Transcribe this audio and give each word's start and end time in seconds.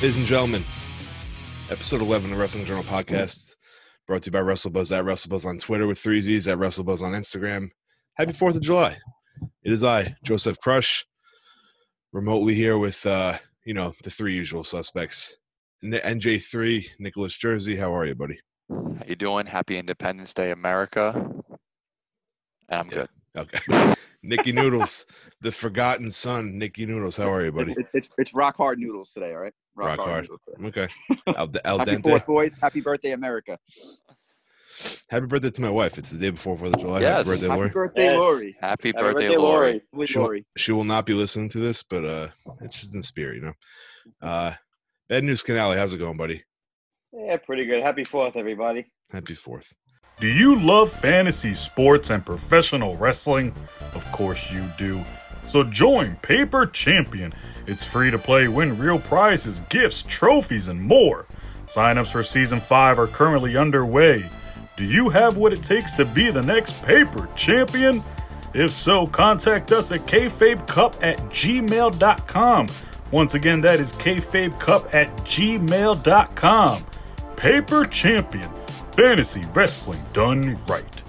Ladies 0.00 0.16
and 0.16 0.26
gentlemen, 0.26 0.64
episode 1.70 2.00
11 2.00 2.30
of 2.30 2.36
the 2.36 2.40
Wrestling 2.40 2.64
Journal 2.64 2.82
podcast 2.84 3.54
brought 4.06 4.22
to 4.22 4.28
you 4.28 4.32
by 4.32 4.40
WrestleBuzz 4.40 4.96
at 4.96 5.04
WrestleBuzz 5.04 5.44
on 5.44 5.58
Twitter 5.58 5.86
with 5.86 5.98
three 5.98 6.20
Z's 6.20 6.48
at 6.48 6.56
WrestleBuzz 6.58 7.02
on 7.02 7.12
Instagram. 7.12 7.68
Happy 8.14 8.32
4th 8.32 8.56
of 8.56 8.62
July. 8.62 8.96
It 9.62 9.72
is 9.72 9.84
I, 9.84 10.14
Joseph 10.24 10.58
Crush, 10.58 11.04
remotely 12.12 12.54
here 12.54 12.78
with, 12.78 13.04
uh, 13.04 13.36
you 13.66 13.74
know, 13.74 13.92
the 14.02 14.10
three 14.10 14.34
usual 14.34 14.64
suspects. 14.64 15.36
N- 15.84 15.92
NJ3, 15.92 16.86
Nicholas 16.98 17.36
Jersey. 17.36 17.76
How 17.76 17.94
are 17.94 18.06
you, 18.06 18.14
buddy? 18.14 18.40
How 18.70 19.04
you 19.06 19.16
doing? 19.16 19.44
Happy 19.46 19.76
Independence 19.76 20.32
Day, 20.32 20.50
America. 20.50 21.12
And 22.70 22.80
I'm 22.80 22.88
Yeah. 22.88 22.94
good. 22.94 23.08
Okay. 23.36 23.94
Nikki 24.22 24.52
Noodles, 24.52 25.06
the 25.40 25.52
forgotten 25.52 26.10
son, 26.10 26.58
Nikki 26.58 26.84
Noodles. 26.86 27.16
How 27.16 27.30
are 27.32 27.44
you, 27.44 27.52
buddy? 27.52 27.72
It, 27.72 27.86
it's 27.94 28.08
it's 28.18 28.34
rock 28.34 28.56
hard 28.56 28.78
noodles 28.78 29.12
today, 29.12 29.32
all 29.32 29.40
right? 29.40 29.54
Rock 29.76 29.98
hard. 30.00 30.24
noodles 30.24 30.40
today. 30.46 30.68
Okay. 30.68 30.88
Al, 31.36 31.50
al 31.64 31.78
Happy 31.78 31.90
dente. 31.92 32.02
Fourth, 32.08 32.26
boys! 32.26 32.52
Happy 32.60 32.80
birthday, 32.80 33.12
America! 33.12 33.58
Happy 35.10 35.26
birthday 35.26 35.50
to 35.50 35.60
my 35.60 35.68
wife. 35.70 35.98
It's 35.98 36.10
the 36.10 36.18
day 36.18 36.30
before 36.30 36.56
4th 36.56 36.74
of 36.74 36.80
July. 36.80 37.00
Yes. 37.00 37.26
Happy 37.28 37.28
birthday, 37.28 37.48
Lori. 37.48 37.58
Happy 37.58 37.58
Lori. 37.58 37.70
birthday, 37.70 38.04
Yes. 38.04 38.14
Lori! 38.16 38.56
Happy 38.60 38.88
Happy 38.88 38.92
birthday, 38.92 39.12
birthday, 39.12 39.36
Lori. 39.36 39.38
Lori. 39.72 39.82
Lovely 39.92 40.06
Sure. 40.06 40.22
Lori. 40.22 40.46
She 40.56 40.72
will 40.72 40.84
not 40.84 41.04
be 41.06 41.12
listening 41.14 41.48
to 41.50 41.58
this, 41.58 41.82
but 41.82 42.04
uh 42.04 42.28
it's 42.62 42.80
just 42.80 42.94
in 42.94 43.02
spirit, 43.02 43.36
you 43.36 43.42
know. 43.42 43.52
Uh 44.22 44.54
Bad 45.08 45.24
News 45.24 45.42
Canale, 45.42 45.76
how's 45.76 45.92
it 45.92 45.98
going, 45.98 46.16
buddy? 46.16 46.44
Yeah, 47.12 47.36
pretty 47.38 47.66
good. 47.66 47.82
Happy 47.82 48.04
Fourth, 48.04 48.36
everybody. 48.36 48.86
Happy 49.10 49.34
fourth. 49.34 49.72
Do 50.20 50.28
you 50.28 50.58
love 50.60 50.92
fantasy 50.92 51.54
sports 51.54 52.10
and 52.10 52.24
professional 52.24 52.96
wrestling? 52.96 53.52
Of 53.94 54.10
course 54.12 54.52
you 54.52 54.64
do. 54.78 55.00
So 55.50 55.64
join 55.64 56.14
Paper 56.22 56.64
Champion. 56.64 57.34
It's 57.66 57.84
free 57.84 58.12
to 58.12 58.18
play, 58.18 58.46
win 58.46 58.78
real 58.78 59.00
prizes, 59.00 59.58
gifts, 59.68 60.04
trophies, 60.04 60.68
and 60.68 60.80
more. 60.80 61.26
Signups 61.66 62.12
for 62.12 62.22
season 62.22 62.60
5 62.60 63.00
are 63.00 63.08
currently 63.08 63.56
underway. 63.56 64.24
Do 64.76 64.84
you 64.84 65.08
have 65.08 65.36
what 65.36 65.52
it 65.52 65.64
takes 65.64 65.92
to 65.94 66.04
be 66.04 66.30
the 66.30 66.40
next 66.40 66.80
Paper 66.84 67.28
Champion? 67.34 68.00
If 68.54 68.70
so, 68.70 69.08
contact 69.08 69.72
us 69.72 69.90
at 69.90 70.06
kfabecup 70.06 71.02
at 71.02 71.18
gmail.com. 71.18 72.68
Once 73.10 73.34
again, 73.34 73.60
that 73.62 73.80
is 73.80 73.92
kfabecup 73.94 74.94
at 74.94 75.08
gmail.com. 75.18 76.86
Paper 77.34 77.84
Champion. 77.86 78.50
Fantasy 78.92 79.42
wrestling 79.52 80.02
done 80.12 80.60
right. 80.68 81.02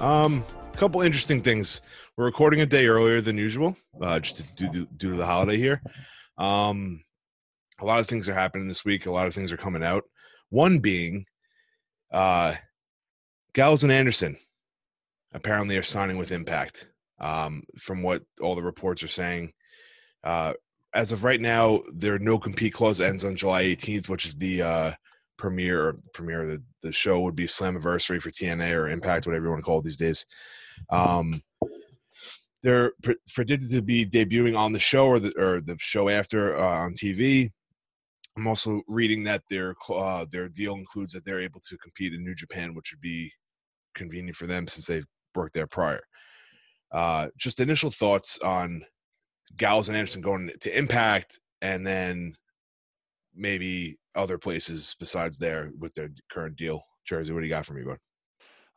Um, 0.00 0.44
a 0.74 0.76
couple 0.76 1.00
interesting 1.00 1.42
things. 1.42 1.80
We're 2.16 2.26
recording 2.26 2.60
a 2.60 2.66
day 2.66 2.86
earlier 2.86 3.22
than 3.22 3.38
usual, 3.38 3.76
uh, 4.00 4.20
just 4.20 4.36
to 4.36 4.68
do 4.68 4.86
due 4.96 5.10
to 5.10 5.16
the 5.16 5.24
holiday 5.24 5.56
here. 5.56 5.80
Um, 6.36 7.02
a 7.80 7.86
lot 7.86 8.00
of 8.00 8.06
things 8.06 8.28
are 8.28 8.34
happening 8.34 8.68
this 8.68 8.84
week. 8.84 9.06
A 9.06 9.10
lot 9.10 9.26
of 9.26 9.34
things 9.34 9.52
are 9.52 9.56
coming 9.56 9.82
out. 9.82 10.04
One 10.50 10.80
being, 10.80 11.24
uh, 12.12 12.54
Gallows 13.54 13.84
and 13.84 13.92
Anderson 13.92 14.36
apparently 15.32 15.78
are 15.78 15.82
signing 15.82 16.18
with 16.18 16.30
Impact. 16.32 16.88
Um, 17.18 17.62
from 17.78 18.02
what 18.02 18.22
all 18.42 18.54
the 18.54 18.62
reports 18.62 19.02
are 19.02 19.08
saying, 19.08 19.54
uh, 20.22 20.52
as 20.92 21.10
of 21.10 21.24
right 21.24 21.40
now, 21.40 21.80
their 21.94 22.18
no 22.18 22.38
compete 22.38 22.74
clause 22.74 23.00
ends 23.00 23.24
on 23.24 23.34
July 23.34 23.62
18th, 23.64 24.10
which 24.10 24.26
is 24.26 24.36
the 24.36 24.60
uh, 24.60 24.92
premiere 25.38 25.96
premiere 26.12 26.46
the, 26.46 26.62
the 26.86 26.92
show 26.92 27.20
would 27.20 27.36
be 27.36 27.46
Slammiversary 27.46 28.20
for 28.22 28.30
TNA 28.30 28.72
or 28.74 28.88
Impact, 28.88 29.26
whatever 29.26 29.46
you 29.46 29.50
want 29.50 29.60
to 29.60 29.64
call 29.64 29.80
it 29.80 29.84
these 29.84 29.96
days. 29.96 30.24
Um, 30.90 31.32
they're 32.62 32.92
pre- 33.02 33.16
predicted 33.34 33.70
to 33.70 33.82
be 33.82 34.06
debuting 34.06 34.56
on 34.56 34.72
the 34.72 34.78
show 34.78 35.06
or 35.06 35.18
the 35.18 35.32
or 35.38 35.60
the 35.60 35.76
show 35.78 36.08
after 36.08 36.56
uh, 36.56 36.84
on 36.84 36.94
TV. 36.94 37.50
I'm 38.36 38.46
also 38.46 38.82
reading 38.88 39.24
that 39.24 39.42
their 39.50 39.74
uh, 39.90 40.26
their 40.30 40.48
deal 40.48 40.74
includes 40.74 41.12
that 41.12 41.24
they're 41.24 41.40
able 41.40 41.60
to 41.60 41.78
compete 41.78 42.14
in 42.14 42.24
New 42.24 42.34
Japan, 42.34 42.74
which 42.74 42.92
would 42.92 43.00
be 43.00 43.32
convenient 43.94 44.36
for 44.36 44.46
them 44.46 44.68
since 44.68 44.86
they've 44.86 45.06
worked 45.34 45.54
there 45.54 45.66
prior. 45.66 46.02
Uh, 46.92 47.28
just 47.36 47.60
initial 47.60 47.90
thoughts 47.90 48.38
on 48.38 48.82
Gallows 49.56 49.88
and 49.88 49.96
Anderson 49.96 50.22
going 50.22 50.50
to 50.60 50.78
Impact, 50.78 51.38
and 51.62 51.86
then 51.86 52.34
maybe 53.36 53.96
other 54.14 54.38
places 54.38 54.96
besides 54.98 55.38
there 55.38 55.70
with 55.78 55.94
their 55.94 56.10
current 56.30 56.56
deal. 56.56 56.82
Jersey, 57.06 57.32
what 57.32 57.40
do 57.40 57.46
you 57.46 57.50
got 57.50 57.66
for 57.66 57.74
me, 57.74 57.82
bud? 57.82 57.98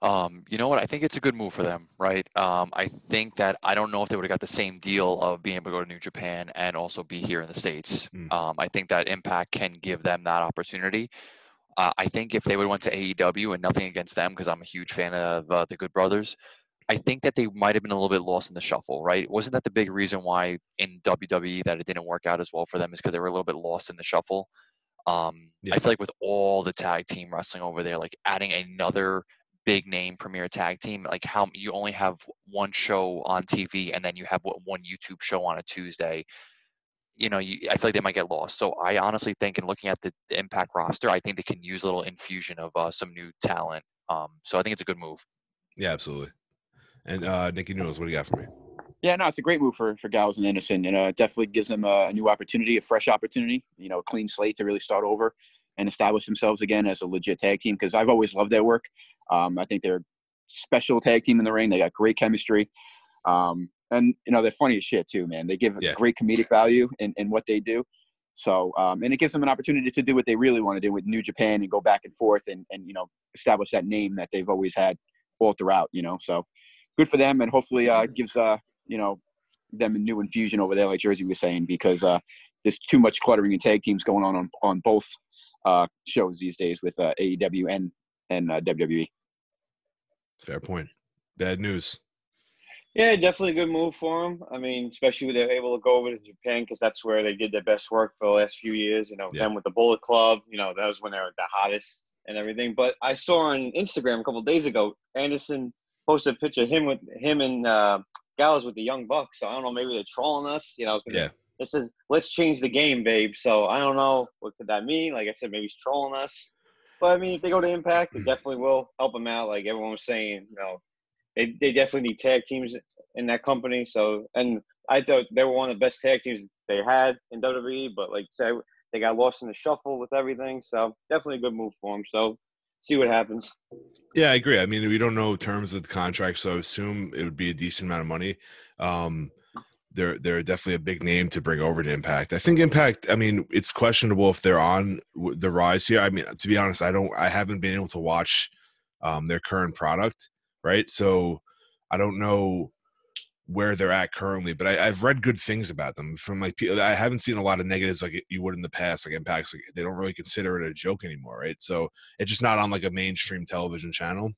Um, 0.01 0.45
you 0.49 0.57
know 0.57 0.69
what? 0.69 0.79
I 0.79 0.85
think 0.85 1.03
it's 1.03 1.17
a 1.17 1.19
good 1.19 1.35
move 1.35 1.53
for 1.53 1.63
them, 1.63 1.89
right? 1.97 2.25
Um, 2.35 2.69
I 2.73 2.87
think 2.87 3.35
that 3.35 3.57
I 3.63 3.75
don't 3.75 3.91
know 3.91 4.01
if 4.01 4.07
they 4.07 4.15
would 4.15 4.23
have 4.23 4.29
got 4.29 4.39
the 4.39 4.47
same 4.47 4.79
deal 4.79 5.19
of 5.21 5.43
being 5.43 5.57
able 5.57 5.71
to 5.71 5.77
go 5.77 5.83
to 5.83 5.89
New 5.89 5.99
Japan 5.99 6.49
and 6.55 6.75
also 6.77 7.03
be 7.03 7.17
here 7.17 7.41
in 7.41 7.47
the 7.47 7.53
States. 7.53 8.07
Mm. 8.15 8.31
Um, 8.33 8.55
I 8.57 8.69
think 8.69 8.87
that 8.89 9.09
Impact 9.09 9.51
can 9.51 9.73
give 9.81 10.01
them 10.03 10.23
that 10.23 10.41
opportunity. 10.41 11.09
Uh, 11.75 11.91
I 11.97 12.05
think 12.05 12.33
if 12.33 12.43
they 12.43 12.55
would 12.55 12.63
have 12.63 12.69
went 12.69 12.83
to 12.83 12.95
AEW 12.95 13.53
and 13.53 13.61
nothing 13.61 13.87
against 13.87 14.15
them 14.15 14.31
because 14.31 14.47
I'm 14.47 14.61
a 14.61 14.65
huge 14.65 14.93
fan 14.93 15.13
of 15.13 15.49
uh, 15.51 15.65
the 15.69 15.77
Good 15.77 15.91
Brothers, 15.93 16.35
I 16.89 16.97
think 16.97 17.21
that 17.21 17.35
they 17.35 17.45
might 17.53 17.75
have 17.75 17.83
been 17.83 17.91
a 17.91 17.95
little 17.95 18.09
bit 18.09 18.23
lost 18.23 18.49
in 18.49 18.55
the 18.55 18.61
shuffle, 18.61 19.03
right? 19.03 19.29
Wasn't 19.29 19.53
that 19.53 19.63
the 19.63 19.69
big 19.69 19.91
reason 19.91 20.23
why 20.23 20.57
in 20.79 20.99
WWE 21.03 21.63
that 21.63 21.79
it 21.79 21.85
didn't 21.85 22.05
work 22.05 22.25
out 22.25 22.41
as 22.41 22.49
well 22.51 22.65
for 22.65 22.79
them 22.79 22.91
is 22.91 22.99
because 22.99 23.13
they 23.13 23.19
were 23.19 23.27
a 23.27 23.31
little 23.31 23.43
bit 23.43 23.55
lost 23.55 23.91
in 23.91 23.95
the 23.95 24.03
shuffle. 24.03 24.49
Um, 25.05 25.51
Yeah. 25.61 25.75
I 25.75 25.79
feel 25.79 25.91
like 25.91 25.99
with 25.99 26.11
all 26.19 26.63
the 26.63 26.73
tag 26.73 27.05
team 27.05 27.31
wrestling 27.31 27.61
over 27.61 27.83
there, 27.83 27.97
like 27.99 28.15
adding 28.25 28.53
another 28.53 29.23
big 29.65 29.85
name 29.85 30.17
premier 30.17 30.47
tag 30.47 30.79
team, 30.79 31.03
like 31.03 31.23
how 31.23 31.47
you 31.53 31.71
only 31.73 31.91
have 31.91 32.15
one 32.47 32.71
show 32.71 33.21
on 33.25 33.43
TV 33.43 33.91
and 33.93 34.03
then 34.03 34.15
you 34.15 34.25
have 34.25 34.39
what 34.43 34.57
one 34.63 34.81
YouTube 34.81 35.21
show 35.21 35.45
on 35.45 35.59
a 35.59 35.63
Tuesday. 35.63 36.25
You 37.15 37.29
know, 37.29 37.37
you, 37.37 37.67
I 37.69 37.77
feel 37.77 37.89
like 37.89 37.93
they 37.93 38.01
might 38.01 38.15
get 38.15 38.31
lost. 38.31 38.57
So 38.57 38.71
I 38.83 38.97
honestly 38.97 39.35
think, 39.39 39.59
in 39.59 39.67
looking 39.67 39.91
at 39.91 40.01
the, 40.01 40.11
the 40.29 40.39
Impact 40.39 40.71
roster, 40.75 41.09
I 41.09 41.19
think 41.19 41.35
they 41.35 41.43
can 41.43 41.61
use 41.61 41.83
a 41.83 41.85
little 41.85 42.01
infusion 42.01 42.57
of 42.57 42.71
uh, 42.75 42.89
some 42.89 43.13
new 43.13 43.29
talent. 43.43 43.83
Um, 44.07 44.29
so 44.43 44.57
I 44.57 44.63
think 44.63 44.73
it's 44.73 44.81
a 44.81 44.85
good 44.85 44.97
move. 44.97 45.19
Yeah, 45.75 45.91
absolutely. 45.91 46.31
And 47.05 47.25
uh, 47.25 47.51
Nikki 47.51 47.73
Noodles, 47.73 47.99
what 47.99 48.05
do 48.05 48.11
you 48.11 48.17
got 48.17 48.27
for 48.27 48.37
me? 48.37 48.45
Yeah, 49.01 49.15
no, 49.15 49.27
it's 49.27 49.37
a 49.37 49.41
great 49.41 49.61
move 49.61 49.75
for 49.75 49.95
for 49.97 50.09
Gallows 50.09 50.37
and 50.37 50.45
Anderson, 50.45 50.85
and 50.85 50.95
uh, 50.95 51.01
it 51.01 51.15
definitely 51.15 51.47
gives 51.47 51.69
them 51.69 51.85
a, 51.85 52.07
a 52.07 52.13
new 52.13 52.27
opportunity, 52.29 52.77
a 52.77 52.81
fresh 52.81 53.07
opportunity. 53.07 53.63
You 53.77 53.87
know, 53.89 53.99
a 53.99 54.03
clean 54.03 54.27
slate 54.27 54.57
to 54.57 54.65
really 54.65 54.79
start 54.79 55.05
over 55.05 55.33
and 55.77 55.87
establish 55.87 56.25
themselves 56.25 56.61
again 56.61 56.85
as 56.85 57.01
a 57.01 57.07
legit 57.07 57.39
tag 57.39 57.61
team. 57.61 57.75
Because 57.75 57.93
I've 57.93 58.09
always 58.09 58.33
loved 58.33 58.51
their 58.51 58.63
work. 58.63 58.85
Um, 59.31 59.57
I 59.57 59.65
think 59.65 59.83
they're 59.83 59.97
a 59.97 60.03
special 60.47 60.99
tag 60.99 61.23
team 61.23 61.39
in 61.39 61.45
the 61.45 61.53
ring. 61.53 61.69
They 61.69 61.77
got 61.77 61.93
great 61.93 62.17
chemistry, 62.17 62.69
um, 63.25 63.69
and 63.89 64.15
you 64.25 64.33
know 64.33 64.41
they're 64.41 64.51
funny 64.51 64.75
as 64.77 64.83
shit 64.83 65.07
too, 65.07 65.27
man. 65.27 65.47
They 65.47 65.55
give 65.55 65.77
Yeah. 65.81 65.93
great 65.93 66.17
comedic 66.21 66.49
value 66.49 66.89
in, 66.99 67.13
in 67.15 67.29
what 67.29 67.45
they 67.45 67.61
do. 67.61 67.85
So, 68.35 68.71
um, 68.77 69.03
and 69.03 69.13
it 69.13 69.17
gives 69.17 69.33
them 69.33 69.43
an 69.43 69.49
opportunity 69.49 69.91
to 69.91 70.01
do 70.01 70.15
what 70.15 70.25
they 70.25 70.35
really 70.35 70.61
want 70.61 70.77
to 70.77 70.81
do 70.81 70.93
with 70.93 71.05
New 71.05 71.21
Japan 71.21 71.61
and 71.61 71.69
go 71.69 71.81
back 71.81 72.01
and 72.05 72.15
forth 72.15 72.43
and, 72.47 72.65
and 72.71 72.85
you 72.85 72.93
know 72.93 73.07
establish 73.33 73.71
that 73.71 73.85
name 73.85 74.15
that 74.17 74.29
they've 74.33 74.49
always 74.49 74.75
had 74.75 74.97
all 75.39 75.53
throughout. 75.53 75.89
You 75.93 76.01
know, 76.01 76.17
so 76.21 76.45
good 76.99 77.09
for 77.09 77.17
them, 77.17 77.39
and 77.39 77.49
hopefully 77.49 77.89
uh, 77.89 78.05
gives 78.13 78.35
uh, 78.35 78.57
you 78.85 78.97
know 78.97 79.19
them 79.71 79.95
a 79.95 79.99
new 79.99 80.19
infusion 80.19 80.59
over 80.59 80.75
there, 80.75 80.87
like 80.87 80.99
Jersey 80.99 81.23
was 81.25 81.39
saying, 81.39 81.65
because 81.65 82.03
uh, 82.03 82.19
there's 82.63 82.77
too 82.77 82.99
much 82.99 83.19
cluttering 83.21 83.53
and 83.53 83.61
tag 83.61 83.81
teams 83.83 84.03
going 84.03 84.23
on 84.25 84.35
on, 84.35 84.49
on 84.61 84.79
both 84.81 85.07
uh, 85.65 85.87
shows 86.05 86.39
these 86.39 86.57
days 86.57 86.81
with 86.83 86.99
uh, 86.99 87.13
AEW 87.19 87.65
and 87.69 87.91
and 88.29 88.51
uh, 88.51 88.59
WWE. 88.61 89.07
Fair 90.45 90.59
point. 90.59 90.89
Bad 91.37 91.59
news. 91.59 91.99
Yeah, 92.95 93.15
definitely 93.15 93.51
a 93.51 93.65
good 93.65 93.71
move 93.71 93.95
for 93.95 94.23
them. 94.23 94.43
I 94.51 94.57
mean, 94.57 94.89
especially 94.91 95.27
when 95.27 95.35
they're 95.35 95.51
able 95.51 95.77
to 95.77 95.81
go 95.81 95.95
over 95.95 96.09
to 96.11 96.17
Japan 96.17 96.63
because 96.63 96.79
that's 96.79 97.05
where 97.05 97.23
they 97.23 97.35
did 97.35 97.51
their 97.51 97.63
best 97.63 97.91
work 97.91 98.13
for 98.19 98.27
the 98.27 98.35
last 98.35 98.57
few 98.57 98.73
years. 98.73 99.09
You 99.09 99.15
know, 99.17 99.29
Yeah. 99.31 99.43
them 99.43 99.53
with 99.53 99.63
the 99.63 99.71
Bullet 99.71 100.01
Club. 100.01 100.39
You 100.49 100.57
know, 100.57 100.73
that 100.75 100.87
was 100.87 100.99
when 101.01 101.11
they 101.13 101.19
were 101.19 101.33
the 101.37 101.47
hottest 101.51 102.11
and 102.27 102.37
everything. 102.37 102.73
But 102.73 102.95
I 103.01 103.15
saw 103.15 103.39
on 103.39 103.71
Instagram 103.71 104.19
a 104.19 104.23
couple 104.23 104.41
days 104.41 104.65
ago, 104.65 104.95
Anderson 105.15 105.71
posted 106.09 106.35
a 106.35 106.39
picture 106.39 106.63
of 106.63 106.69
him 106.69 106.85
with 106.85 106.99
him 107.27 107.41
and 107.41 107.67
uh, 107.67 107.99
Gallows 108.39 108.65
with 108.65 108.75
the 108.75 108.81
Young 108.91 109.05
Bucks. 109.05 109.39
So 109.39 109.47
I 109.47 109.53
don't 109.53 109.63
know, 109.63 109.71
maybe 109.71 109.93
they're 109.93 110.15
trolling 110.17 110.51
us. 110.51 110.65
You 110.77 110.85
know, 110.87 110.97
'cause 111.01 111.13
Yeah. 111.21 111.29
It 111.59 111.67
says, 111.67 111.91
"Let's 112.09 112.29
change 112.31 112.61
the 112.61 112.69
game, 112.81 113.03
babe." 113.03 113.33
So 113.35 113.65
I 113.65 113.79
don't 113.79 113.97
know 113.97 114.27
what 114.39 114.55
could 114.57 114.67
that 114.67 114.85
mean. 114.85 115.11
Like 115.17 115.27
I 115.27 115.33
said, 115.33 115.51
maybe 115.51 115.63
he's 115.63 115.75
trolling 115.75 116.15
us. 116.23 116.33
But 117.01 117.09
I 117.15 117.17
mean, 117.21 117.33
if 117.35 117.41
they 117.41 117.49
go 117.49 117.59
to 117.61 117.67
Impact, 117.67 118.15
it 118.15 118.23
definitely 118.25 118.61
will 118.65 118.81
help 118.99 119.11
them 119.13 119.27
out. 119.27 119.49
Like 119.49 119.65
everyone 119.65 119.91
was 119.91 120.05
saying, 120.05 120.47
you 120.49 120.55
know, 120.61 120.73
they 121.35 121.45
they 121.61 121.71
definitely 121.73 122.07
need 122.09 122.19
tag 122.19 122.41
teams 122.45 122.75
in 123.15 123.25
that 123.27 123.43
company. 123.43 123.85
So, 123.85 124.25
and 124.35 124.61
I 124.89 125.01
thought 125.01 125.25
they 125.35 125.43
were 125.43 125.51
one 125.61 125.69
of 125.69 125.75
the 125.75 125.85
best 125.85 126.01
tag 126.01 126.21
teams 126.23 126.41
they 126.69 126.81
had 126.95 127.17
in 127.31 127.41
WWE. 127.41 127.89
But 127.99 128.09
like 128.15 128.25
I 128.25 128.31
said, 128.31 128.53
they 128.91 128.99
got 129.05 129.17
lost 129.23 129.41
in 129.43 129.49
the 129.49 129.53
shuffle 129.63 129.99
with 129.99 130.13
everything. 130.13 130.61
So 130.61 130.95
definitely 131.11 131.39
a 131.39 131.45
good 131.45 131.53
move 131.61 131.73
for 131.81 131.93
them. 131.95 132.03
So 132.13 132.37
see 132.81 132.97
what 132.97 133.07
happens. 133.07 133.51
Yeah, 134.15 134.31
I 134.31 134.35
agree. 134.35 134.59
I 134.59 134.65
mean, 134.65 134.87
we 134.87 134.97
don't 134.97 135.15
know 135.15 135.35
terms 135.35 135.73
of 135.73 135.83
the 135.83 135.87
contract, 135.87 136.39
so 136.39 136.55
I 136.55 136.59
assume 136.59 137.13
it 137.15 137.23
would 137.23 137.37
be 137.37 137.49
a 137.49 137.53
decent 137.53 137.87
amount 137.87 138.01
of 138.01 138.07
money. 138.07 138.37
Um, 138.79 139.31
they're 139.91 140.17
they're 140.19 140.43
definitely 140.43 140.75
a 140.75 140.79
big 140.79 141.03
name 141.03 141.29
to 141.29 141.41
bring 141.41 141.61
over 141.61 141.81
to 141.81 141.91
Impact. 141.91 142.33
I 142.33 142.39
think 142.39 142.59
Impact. 142.59 143.09
I 143.09 143.15
mean, 143.15 143.45
it's 143.49 143.71
questionable 143.71 144.29
if 144.29 144.41
they're 144.41 144.59
on 144.59 144.99
the 145.15 145.51
rise 145.51 145.87
here. 145.87 145.99
I 145.99 146.09
mean, 146.09 146.25
to 146.25 146.47
be 146.47 146.57
honest, 146.57 146.81
I 146.81 146.91
don't. 146.91 147.11
I 147.17 147.29
haven't 147.29 147.59
been 147.59 147.75
able 147.75 147.87
to 147.89 147.99
watch 147.99 148.49
um, 149.01 149.25
their 149.25 149.39
current 149.39 149.75
product, 149.75 150.29
right? 150.63 150.89
So 150.89 151.41
I 151.91 151.97
don't 151.97 152.19
know 152.19 152.71
where 153.51 153.75
they're 153.75 153.91
at 153.91 154.13
currently, 154.13 154.53
but 154.53 154.67
I, 154.67 154.87
I've 154.87 155.01
read 155.01 155.23
good 155.23 155.39
things 155.39 155.71
about 155.71 155.95
them 155.95 156.15
from 156.17 156.39
like 156.39 156.55
people. 156.55 156.79
I 156.79 156.93
haven't 156.93 157.17
seen 157.17 157.37
a 157.37 157.41
lot 157.41 157.59
of 157.59 157.65
negatives 157.65 158.03
like 158.03 158.23
you 158.29 158.43
would 158.43 158.53
in 158.53 158.61
the 158.61 158.69
past. 158.69 159.07
Like 159.07 159.15
impacts, 159.15 159.53
like 159.53 159.63
they 159.75 159.81
don't 159.81 159.97
really 159.97 160.13
consider 160.13 160.61
it 160.61 160.69
a 160.69 160.73
joke 160.73 161.03
anymore, 161.03 161.39
right? 161.39 161.55
So 161.59 161.89
it's 162.19 162.29
just 162.29 162.43
not 162.43 162.59
on 162.59 162.69
like 162.69 162.83
a 162.83 162.91
mainstream 162.91 163.47
television 163.47 163.91
channel. 163.91 164.29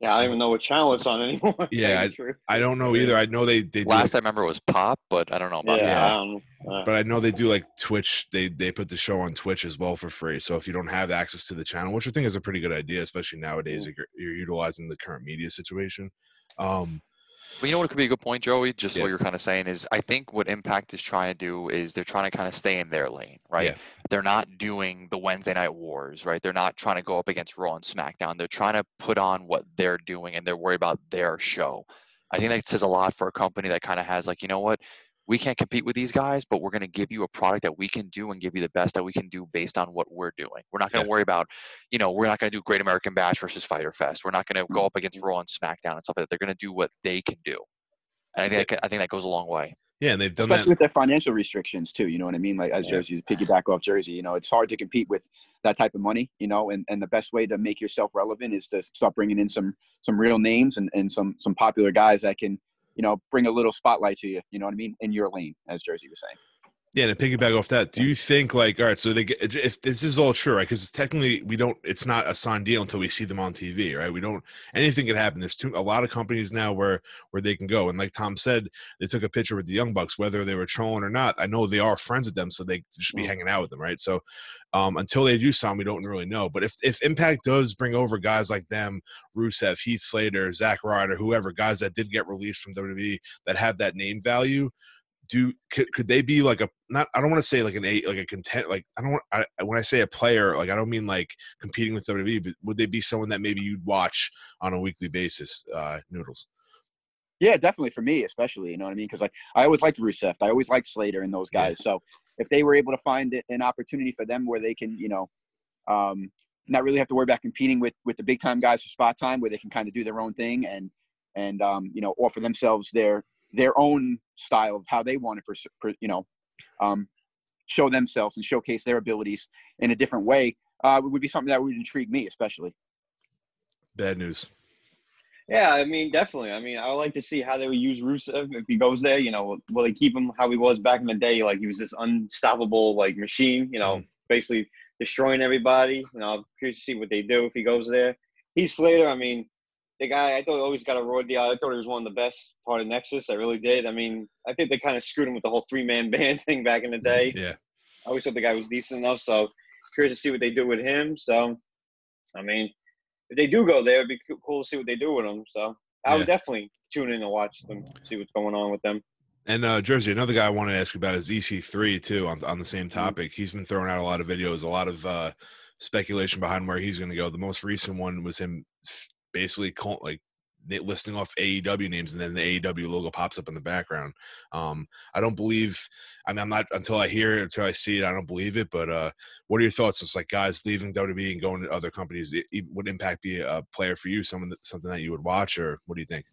Yeah, 0.00 0.14
I 0.14 0.16
don't 0.16 0.26
even 0.26 0.38
know 0.38 0.48
what 0.48 0.62
channel 0.62 0.94
it's 0.94 1.06
on 1.06 1.22
anymore. 1.22 1.54
Yeah, 1.70 1.88
tell 1.88 2.02
you 2.02 2.08
the 2.08 2.14
truth. 2.16 2.36
I 2.48 2.58
don't 2.58 2.78
know 2.78 2.96
either. 2.96 3.16
I 3.16 3.26
know 3.26 3.44
they 3.44 3.60
they 3.60 3.84
do 3.84 3.90
Last 3.90 4.16
I 4.16 4.18
remember 4.18 4.44
was 4.44 4.58
Pop, 4.58 4.98
but 5.10 5.32
I 5.32 5.38
don't 5.38 5.50
know 5.50 5.60
about 5.60 5.78
yeah, 5.78 5.84
yeah. 5.86 6.36
I. 6.68 6.74
Uh, 6.74 6.84
but 6.84 6.96
I 6.96 7.02
know 7.04 7.20
they 7.20 7.30
do 7.30 7.48
like 7.48 7.64
Twitch. 7.78 8.26
They 8.32 8.48
they 8.48 8.72
put 8.72 8.88
the 8.88 8.96
show 8.96 9.20
on 9.20 9.34
Twitch 9.34 9.64
as 9.64 9.78
well 9.78 9.94
for 9.94 10.10
free. 10.10 10.40
So 10.40 10.56
if 10.56 10.66
you 10.66 10.72
don't 10.72 10.88
have 10.88 11.12
access 11.12 11.44
to 11.46 11.54
the 11.54 11.64
channel, 11.64 11.92
which 11.92 12.08
I 12.08 12.10
think 12.10 12.26
is 12.26 12.34
a 12.34 12.40
pretty 12.40 12.60
good 12.60 12.72
idea, 12.72 13.02
especially 13.02 13.38
nowadays, 13.38 13.86
if 13.86 13.96
you're, 13.96 14.06
you're 14.16 14.34
utilizing 14.34 14.88
the 14.88 14.96
current 14.96 15.22
media 15.22 15.50
situation. 15.50 16.10
Um, 16.58 17.00
But 17.58 17.68
you 17.68 17.74
know 17.74 17.78
what 17.78 17.90
could 17.90 17.98
be 17.98 18.04
a 18.04 18.08
good 18.08 18.20
point, 18.20 18.42
Joey? 18.42 18.72
Just 18.72 18.96
Yeah. 18.96 19.02
what 19.02 19.08
you're 19.08 19.18
kind 19.18 19.34
of 19.34 19.40
saying 19.40 19.66
is, 19.66 19.86
I 19.92 20.00
think 20.00 20.32
what 20.32 20.48
Impact 20.48 20.94
is 20.94 21.02
trying 21.02 21.30
to 21.30 21.36
do 21.36 21.68
is 21.68 21.92
they're 21.92 22.04
trying 22.04 22.30
to 22.30 22.36
kind 22.36 22.48
of 22.48 22.54
stay 22.54 22.80
in 22.80 22.88
their 22.88 23.10
lane, 23.10 23.38
right? 23.50 23.66
Yeah. 23.66 23.74
They're 24.08 24.22
not 24.22 24.56
doing 24.56 25.08
the 25.10 25.18
Wednesday 25.18 25.52
night 25.52 25.74
wars, 25.74 26.24
right? 26.24 26.40
They're 26.40 26.52
not 26.52 26.76
trying 26.76 26.96
to 26.96 27.02
go 27.02 27.18
up 27.18 27.28
against 27.28 27.58
Raw 27.58 27.74
and 27.74 27.84
SmackDown. 27.84 28.38
They're 28.38 28.48
trying 28.48 28.74
to 28.74 28.84
put 28.98 29.18
on 29.18 29.46
what 29.46 29.64
they're 29.76 29.98
doing, 29.98 30.34
and 30.34 30.46
they're 30.46 30.56
worried 30.56 30.76
about 30.76 31.00
their 31.10 31.38
show. 31.38 31.84
I 32.30 32.38
think 32.38 32.50
that 32.50 32.68
says 32.68 32.82
a 32.82 32.86
lot 32.86 33.14
for 33.14 33.28
a 33.28 33.32
company 33.32 33.68
that 33.70 33.82
kind 33.82 33.98
of 33.98 34.06
has 34.06 34.26
like, 34.26 34.42
you 34.42 34.48
know 34.48 34.60
what? 34.60 34.80
We 35.30 35.38
can't 35.38 35.56
compete 35.56 35.84
with 35.86 35.94
these 35.94 36.10
guys, 36.10 36.44
but 36.44 36.60
we're 36.60 36.72
going 36.72 36.82
to 36.82 36.88
give 36.88 37.12
you 37.12 37.22
a 37.22 37.28
product 37.28 37.62
that 37.62 37.78
we 37.78 37.86
can 37.86 38.08
do 38.08 38.32
and 38.32 38.40
give 38.40 38.56
you 38.56 38.62
the 38.62 38.68
best 38.70 38.94
that 38.94 39.04
we 39.04 39.12
can 39.12 39.28
do 39.28 39.46
based 39.52 39.78
on 39.78 39.86
what 39.94 40.10
we're 40.10 40.32
doing. 40.36 40.64
We're 40.72 40.80
not 40.80 40.90
going 40.90 41.04
to 41.04 41.06
Yeah. 41.06 41.10
worry 41.12 41.22
about, 41.22 41.46
you 41.92 42.00
know, 42.00 42.10
we're 42.10 42.26
not 42.26 42.40
going 42.40 42.50
to 42.50 42.58
do 42.58 42.60
Great 42.62 42.80
American 42.80 43.14
Bash 43.14 43.38
versus 43.38 43.64
Fyter 43.64 43.92
Fest. 43.92 44.24
We're 44.24 44.32
not 44.32 44.46
going 44.46 44.56
to 44.56 44.66
go 44.72 44.80
mm-hmm. 44.80 44.86
up 44.86 44.96
against 44.96 45.20
Raw 45.22 45.38
and 45.38 45.48
SmackDown 45.48 45.94
and 45.94 46.02
stuff 46.02 46.14
like 46.16 46.24
that. 46.24 46.30
They're 46.30 46.44
going 46.44 46.52
to 46.52 46.58
do 46.66 46.72
what 46.72 46.90
they 47.04 47.22
can 47.22 47.36
do. 47.44 47.56
And 48.36 48.44
I 48.44 48.48
think, 48.48 48.70
that, 48.70 48.80
I 48.84 48.88
think 48.88 49.02
that 49.02 49.08
goes 49.08 49.22
a 49.22 49.28
long 49.28 49.46
way. 49.46 49.76
yeah, 50.00 50.14
and 50.14 50.20
they've 50.20 50.34
done 50.34 50.46
it. 50.46 50.50
especially 50.50 50.64
that. 50.64 50.68
with 50.70 50.78
their 50.80 50.88
financial 50.88 51.32
restrictions 51.32 51.92
too. 51.92 52.08
You 52.08 52.18
know 52.18 52.24
what 52.26 52.34
I 52.34 52.38
mean? 52.38 52.56
Like 52.56 52.72
as 52.72 52.86
Yeah. 52.86 52.96
Jersey, 52.96 53.22
piggyback 53.30 53.72
off 53.72 53.82
Jersey. 53.82 54.10
You 54.10 54.22
know, 54.22 54.34
it's 54.34 54.50
hard 54.50 54.68
to 54.70 54.76
compete 54.76 55.08
with 55.08 55.22
that 55.62 55.76
type 55.76 55.94
of 55.94 56.00
money. 56.00 56.28
You 56.40 56.48
know, 56.48 56.70
and, 56.70 56.84
and 56.88 57.00
the 57.00 57.06
best 57.06 57.32
way 57.32 57.46
to 57.46 57.56
make 57.56 57.80
yourself 57.80 58.10
relevant 58.14 58.52
is 58.52 58.66
to 58.68 58.82
start 58.82 59.14
bringing 59.14 59.38
in 59.38 59.48
some 59.48 59.76
some 60.00 60.18
real 60.18 60.40
names 60.40 60.76
and, 60.76 60.90
and 60.92 61.12
some 61.12 61.36
some 61.38 61.54
popular 61.54 61.92
guys 61.92 62.22
that 62.22 62.36
can 62.36 62.58
you 62.94 63.02
know 63.02 63.20
bring 63.30 63.46
a 63.46 63.50
little 63.50 63.72
spotlight 63.72 64.18
to 64.18 64.28
you. 64.28 64.40
You 64.50 64.58
know 64.58 64.66
what 64.66 64.74
I 64.74 64.76
mean? 64.76 64.96
In 65.00 65.12
your 65.12 65.30
lane, 65.30 65.54
as 65.68 65.82
Jersey 65.82 66.08
was 66.08 66.20
saying. 66.20 66.49
Yeah, 66.92 67.06
and 67.06 67.16
to 67.16 67.24
piggyback 67.24 67.56
off 67.56 67.68
that, 67.68 67.92
do 67.92 68.02
you 68.02 68.16
think 68.16 68.52
like 68.52 68.80
all 68.80 68.86
right? 68.86 68.98
So 68.98 69.12
they 69.12 69.22
get 69.22 69.54
if 69.54 69.80
this 69.80 70.02
is 70.02 70.18
all 70.18 70.32
true, 70.32 70.56
right? 70.56 70.68
Because 70.68 70.90
technically 70.90 71.40
we 71.42 71.54
don't. 71.56 71.78
It's 71.84 72.04
not 72.04 72.26
a 72.26 72.34
signed 72.34 72.64
deal 72.64 72.82
until 72.82 72.98
we 72.98 73.06
see 73.06 73.24
them 73.24 73.38
on 73.38 73.52
TV, 73.52 73.96
right? 73.96 74.12
We 74.12 74.20
don't. 74.20 74.42
Anything 74.74 75.06
can 75.06 75.14
happen. 75.14 75.38
There's 75.38 75.54
too 75.54 75.70
a 75.76 75.80
lot 75.80 76.02
of 76.02 76.10
companies 76.10 76.52
now 76.52 76.72
where 76.72 77.00
where 77.30 77.40
they 77.40 77.54
can 77.54 77.68
go. 77.68 77.90
And 77.90 77.96
like 77.98 78.10
Tom 78.12 78.36
said, 78.36 78.66
they 78.98 79.06
took 79.06 79.22
a 79.22 79.28
picture 79.28 79.54
with 79.54 79.66
the 79.66 79.72
Young 79.72 79.92
Bucks, 79.92 80.18
whether 80.18 80.44
they 80.44 80.56
were 80.56 80.66
trolling 80.66 81.04
or 81.04 81.10
not. 81.10 81.36
I 81.38 81.46
know 81.46 81.64
they 81.64 81.78
are 81.78 81.96
friends 81.96 82.26
with 82.26 82.34
them, 82.34 82.50
so 82.50 82.64
they 82.64 82.82
just 82.98 83.14
be 83.14 83.22
Mm. 83.22 83.26
hanging 83.28 83.48
out 83.48 83.60
with 83.60 83.70
them, 83.70 83.80
right? 83.80 84.00
So 84.00 84.20
um, 84.72 84.96
until 84.96 85.22
they 85.22 85.38
do 85.38 85.52
sign, 85.52 85.76
we 85.76 85.84
don't 85.84 86.04
really 86.04 86.26
know. 86.26 86.48
But 86.50 86.64
if 86.64 86.74
if 86.82 87.00
Impact 87.02 87.44
does 87.44 87.72
bring 87.74 87.94
over 87.94 88.18
guys 88.18 88.50
like 88.50 88.66
them, 88.68 89.00
Rusev, 89.36 89.80
Heath 89.80 90.00
Slater, 90.00 90.50
Zack 90.50 90.80
Ryder, 90.82 91.14
whoever, 91.14 91.52
guys 91.52 91.78
that 91.80 91.94
did 91.94 92.10
get 92.10 92.26
released 92.26 92.62
from 92.62 92.74
WWE 92.74 93.20
that 93.46 93.54
have 93.56 93.78
that 93.78 93.94
name 93.94 94.20
value, 94.20 94.70
do 95.30 95.52
could, 95.72 95.92
could 95.92 96.08
they 96.08 96.22
be 96.22 96.42
like 96.42 96.60
a 96.60 96.68
not 96.88 97.08
I 97.14 97.20
don't 97.20 97.30
want 97.30 97.42
to 97.42 97.48
say 97.48 97.62
like 97.62 97.76
an 97.76 97.84
eight 97.84 98.06
like 98.06 98.18
a 98.18 98.26
content 98.26 98.68
like 98.68 98.84
I 98.98 99.02
don't 99.02 99.12
want 99.12 99.22
I, 99.32 99.44
when 99.62 99.78
I 99.78 99.82
say 99.82 100.00
a 100.00 100.06
player 100.06 100.56
like 100.56 100.70
I 100.70 100.76
don't 100.76 100.90
mean 100.90 101.06
like 101.06 101.30
competing 101.60 101.94
with 101.94 102.06
WWE 102.06 102.44
but 102.44 102.54
would 102.64 102.76
they 102.76 102.86
be 102.86 103.00
someone 103.00 103.28
that 103.30 103.40
maybe 103.40 103.62
you'd 103.62 103.84
watch 103.86 104.30
on 104.60 104.74
a 104.74 104.80
weekly 104.80 105.08
basis 105.08 105.64
uh 105.74 106.00
noodles 106.10 106.48
Yeah, 107.38 107.56
definitely 107.56 107.90
for 107.90 108.02
me, 108.02 108.24
especially. 108.24 108.70
You 108.70 108.76
know 108.76 108.84
what 108.84 108.92
I 108.92 108.94
mean? 108.94 109.06
Because 109.06 109.20
like 109.22 109.32
I 109.56 109.64
always 109.64 109.82
liked 109.82 109.98
Rusev. 109.98 110.34
I 110.40 110.48
always 110.50 110.68
liked 110.68 110.86
Slater 110.86 111.22
and 111.22 111.32
those 111.32 111.48
Yeah. 111.52 111.70
guys. 111.70 111.78
So 111.82 112.00
if 112.38 112.48
they 112.48 112.62
were 112.62 112.74
able 112.74 112.92
to 112.92 112.98
find 112.98 113.42
an 113.48 113.62
opportunity 113.62 114.12
for 114.12 114.26
them 114.26 114.46
where 114.46 114.60
they 114.60 114.74
can, 114.74 114.98
you 114.98 115.08
know, 115.08 115.30
um, 115.88 116.30
not 116.68 116.84
really 116.84 116.98
have 116.98 117.08
to 117.08 117.14
worry 117.14 117.24
about 117.24 117.40
competing 117.40 117.80
with 117.80 117.94
with 118.04 118.16
the 118.16 118.22
big 118.22 118.40
time 118.40 118.60
guys 118.60 118.82
for 118.82 118.88
spot 118.88 119.16
time, 119.18 119.40
where 119.40 119.50
they 119.50 119.58
can 119.58 119.70
kind 119.70 119.88
of 119.88 119.94
do 119.94 120.04
their 120.04 120.20
own 120.20 120.34
thing 120.34 120.66
and 120.66 120.90
and 121.34 121.62
um, 121.62 121.90
you 121.94 122.00
know 122.00 122.14
offer 122.18 122.40
themselves 122.40 122.90
their 122.92 123.24
their 123.52 123.78
own 123.78 124.18
style 124.36 124.76
of 124.76 124.84
how 124.86 125.02
they 125.02 125.16
want 125.16 125.38
to, 125.38 125.42
pers- 125.42 125.66
per, 125.80 125.92
you 126.00 126.08
know, 126.08 126.26
um, 126.80 127.08
show 127.66 127.88
themselves 127.88 128.36
and 128.36 128.44
showcase 128.44 128.84
their 128.84 128.96
abilities 128.96 129.48
in 129.78 129.90
a 129.90 129.96
different 129.96 130.26
way, 130.26 130.56
uh, 130.82 131.00
would 131.02 131.22
be 131.22 131.28
something 131.28 131.48
that 131.48 131.62
would 131.62 131.74
intrigue 131.74 132.10
me, 132.10 132.26
especially. 132.26 132.74
bad 133.96 134.18
news 134.18 134.50
Yeah, 135.48 135.72
I 135.74 135.84
mean, 135.84 136.10
definitely. 136.10 136.52
I 136.52 136.60
mean, 136.60 136.78
I 136.78 136.88
would 136.88 136.96
like 136.96 137.14
to 137.14 137.22
see 137.22 137.40
how 137.40 137.56
they 137.56 137.68
would 137.68 137.78
use 137.78 138.00
Rusev 138.00 138.54
if 138.54 138.64
he 138.66 138.76
goes 138.76 139.00
there. 139.00 139.18
You 139.18 139.30
know, 139.30 139.58
will 139.72 139.84
they 139.84 139.92
keep 139.92 140.16
him 140.16 140.32
how 140.38 140.50
he 140.50 140.56
was 140.56 140.78
back 140.78 141.00
in 141.00 141.06
the 141.06 141.14
day? 141.14 141.42
Like 141.42 141.58
he 141.58 141.66
was 141.66 141.78
this 141.78 141.94
unstoppable 141.98 142.96
like 142.96 143.16
machine. 143.16 143.68
You 143.72 143.80
know, 143.80 144.02
basically 144.28 144.68
destroying 144.98 145.42
everybody. 145.42 146.04
You 146.14 146.20
know, 146.20 146.34
I'm 146.34 146.44
curious 146.58 146.78
to 146.78 146.84
see 146.84 146.94
what 146.94 147.10
they 147.10 147.22
do 147.22 147.46
if 147.46 147.52
he 147.52 147.62
goes 147.62 147.88
there. 147.88 148.16
Heath 148.54 148.72
Slater. 148.72 149.08
I 149.08 149.14
mean, 149.14 149.48
the 150.00 150.08
guy 150.08 150.36
I 150.36 150.42
thought 150.42 150.58
always 150.60 150.82
got 150.82 150.96
a 150.96 151.02
raw 151.02 151.22
deal. 151.22 151.42
I 151.42 151.56
thought 151.56 151.72
he 151.72 151.76
was 151.78 151.86
one 151.86 152.06
of 152.06 152.12
the 152.12 152.16
best 152.20 152.54
part 152.66 152.80
of 152.80 152.86
Nexus. 152.86 153.28
I 153.30 153.34
really 153.34 153.58
did. 153.58 153.86
I 153.86 153.92
mean, 153.92 154.28
I 154.48 154.54
think 154.54 154.70
they 154.70 154.78
kind 154.78 154.96
of 154.96 155.04
screwed 155.04 155.28
him 155.28 155.34
with 155.34 155.42
the 155.42 155.50
whole 155.50 155.64
three 155.68 155.84
man 155.84 156.10
band 156.16 156.40
thing 156.42 156.64
back 156.64 156.82
in 156.84 156.90
the 156.90 156.98
day. 156.98 157.32
yeah 157.36 157.52
I 158.06 158.08
always 158.08 158.24
thought 158.24 158.34
the 158.34 158.40
guy 158.40 158.54
was 158.54 158.66
decent 158.68 158.98
enough. 159.04 159.20
So 159.20 159.48
curious 159.94 160.16
to 160.16 160.20
see 160.20 160.30
what 160.30 160.40
they 160.40 160.50
do 160.50 160.66
with 160.66 160.80
him. 160.80 161.16
So, 161.18 161.56
I 162.36 162.42
mean, 162.42 162.70
if 163.28 163.36
they 163.36 163.46
do 163.46 163.66
go 163.66 163.82
there, 163.82 163.96
it'd 163.98 164.08
be 164.08 164.18
cool 164.44 164.62
to 164.62 164.68
see 164.68 164.76
what 164.78 164.86
they 164.86 164.96
do 164.96 165.12
with 165.12 165.26
him. 165.26 165.44
So 165.48 165.74
I 166.06 166.16
would 166.16 166.26
definitely 166.26 166.70
tune 166.92 167.12
in 167.12 167.22
and 167.22 167.30
watch 167.30 167.62
them, 167.68 167.84
see 168.04 168.16
what's 168.16 168.32
going 168.34 168.54
on 168.54 168.70
with 168.72 168.80
them. 168.82 169.02
and 169.46 169.64
uh 169.64 169.80
Jersey 169.80 170.12
another 170.12 170.32
guy 170.32 170.46
I 170.46 170.50
wanted 170.50 170.72
to 170.72 170.78
ask 170.78 170.94
about 170.94 171.14
is 171.14 171.28
EC3 171.28 172.02
too 172.02 172.26
on 172.26 172.42
on 172.44 172.58
the 172.58 172.64
same 172.64 172.88
Mm-hmm. 172.88 172.98
topic 172.98 173.32
he's 173.32 173.52
been 173.52 173.64
throwing 173.64 173.88
out 173.90 173.98
a 173.98 174.02
lot 174.02 174.20
of 174.20 174.26
videos 174.26 174.64
a 174.64 174.68
lot 174.68 174.88
of 174.88 175.04
uh 175.06 175.30
speculation 175.78 176.40
behind 176.40 176.66
where 176.68 176.78
he's 176.78 176.98
going 176.98 177.10
to 177.10 177.16
go 177.16 177.30
the 177.30 177.38
most 177.38 177.62
recent 177.64 177.96
one 177.96 178.22
was 178.22 178.38
him 178.38 178.64
basically 179.32 179.72
call, 179.72 179.98
like 180.02 180.20
listing 180.68 181.16
off 181.16 181.34
AEW 181.36 181.88
names 181.88 182.12
and 182.12 182.20
then 182.20 182.34
the 182.34 182.60
AEW 182.60 182.88
logo 182.88 183.10
pops 183.10 183.38
up 183.38 183.48
in 183.48 183.54
the 183.54 183.60
background. 183.60 184.12
Um, 184.52 184.86
I 185.14 185.20
don't 185.20 185.34
believe. 185.34 185.80
I 186.26 186.32
mean, 186.32 186.40
I'm 186.40 186.48
not 186.48 186.66
until 186.72 186.98
I 186.98 187.08
hear 187.08 187.38
it, 187.38 187.42
until 187.42 187.64
I 187.64 187.70
see 187.70 187.98
it, 187.98 188.04
I 188.04 188.12
don't 188.12 188.26
believe 188.26 188.56
it. 188.56 188.70
But 188.70 188.88
uh, 188.88 189.10
what 189.48 189.58
are 189.58 189.62
your 189.62 189.70
thoughts? 189.70 190.02
It's 190.02 190.16
like 190.16 190.28
guys 190.28 190.64
leaving 190.66 190.92
WWE 190.92 191.32
and 191.32 191.40
going 191.40 191.62
to 191.62 191.70
other 191.70 191.90
companies. 191.90 192.32
It, 192.32 192.46
it 192.52 192.64
would 192.72 192.88
impact 192.88 193.22
be 193.22 193.40
a 193.40 193.64
player 193.74 193.96
for 193.96 194.08
you? 194.08 194.22
Someone 194.22 194.50
that 194.50 194.64
something 194.64 194.90
that 194.90 195.02
you 195.02 195.10
would 195.12 195.24
watch, 195.24 195.58
or 195.58 195.78
what 195.86 195.96
do 195.96 196.02
you 196.02 196.06
think? 196.06 196.26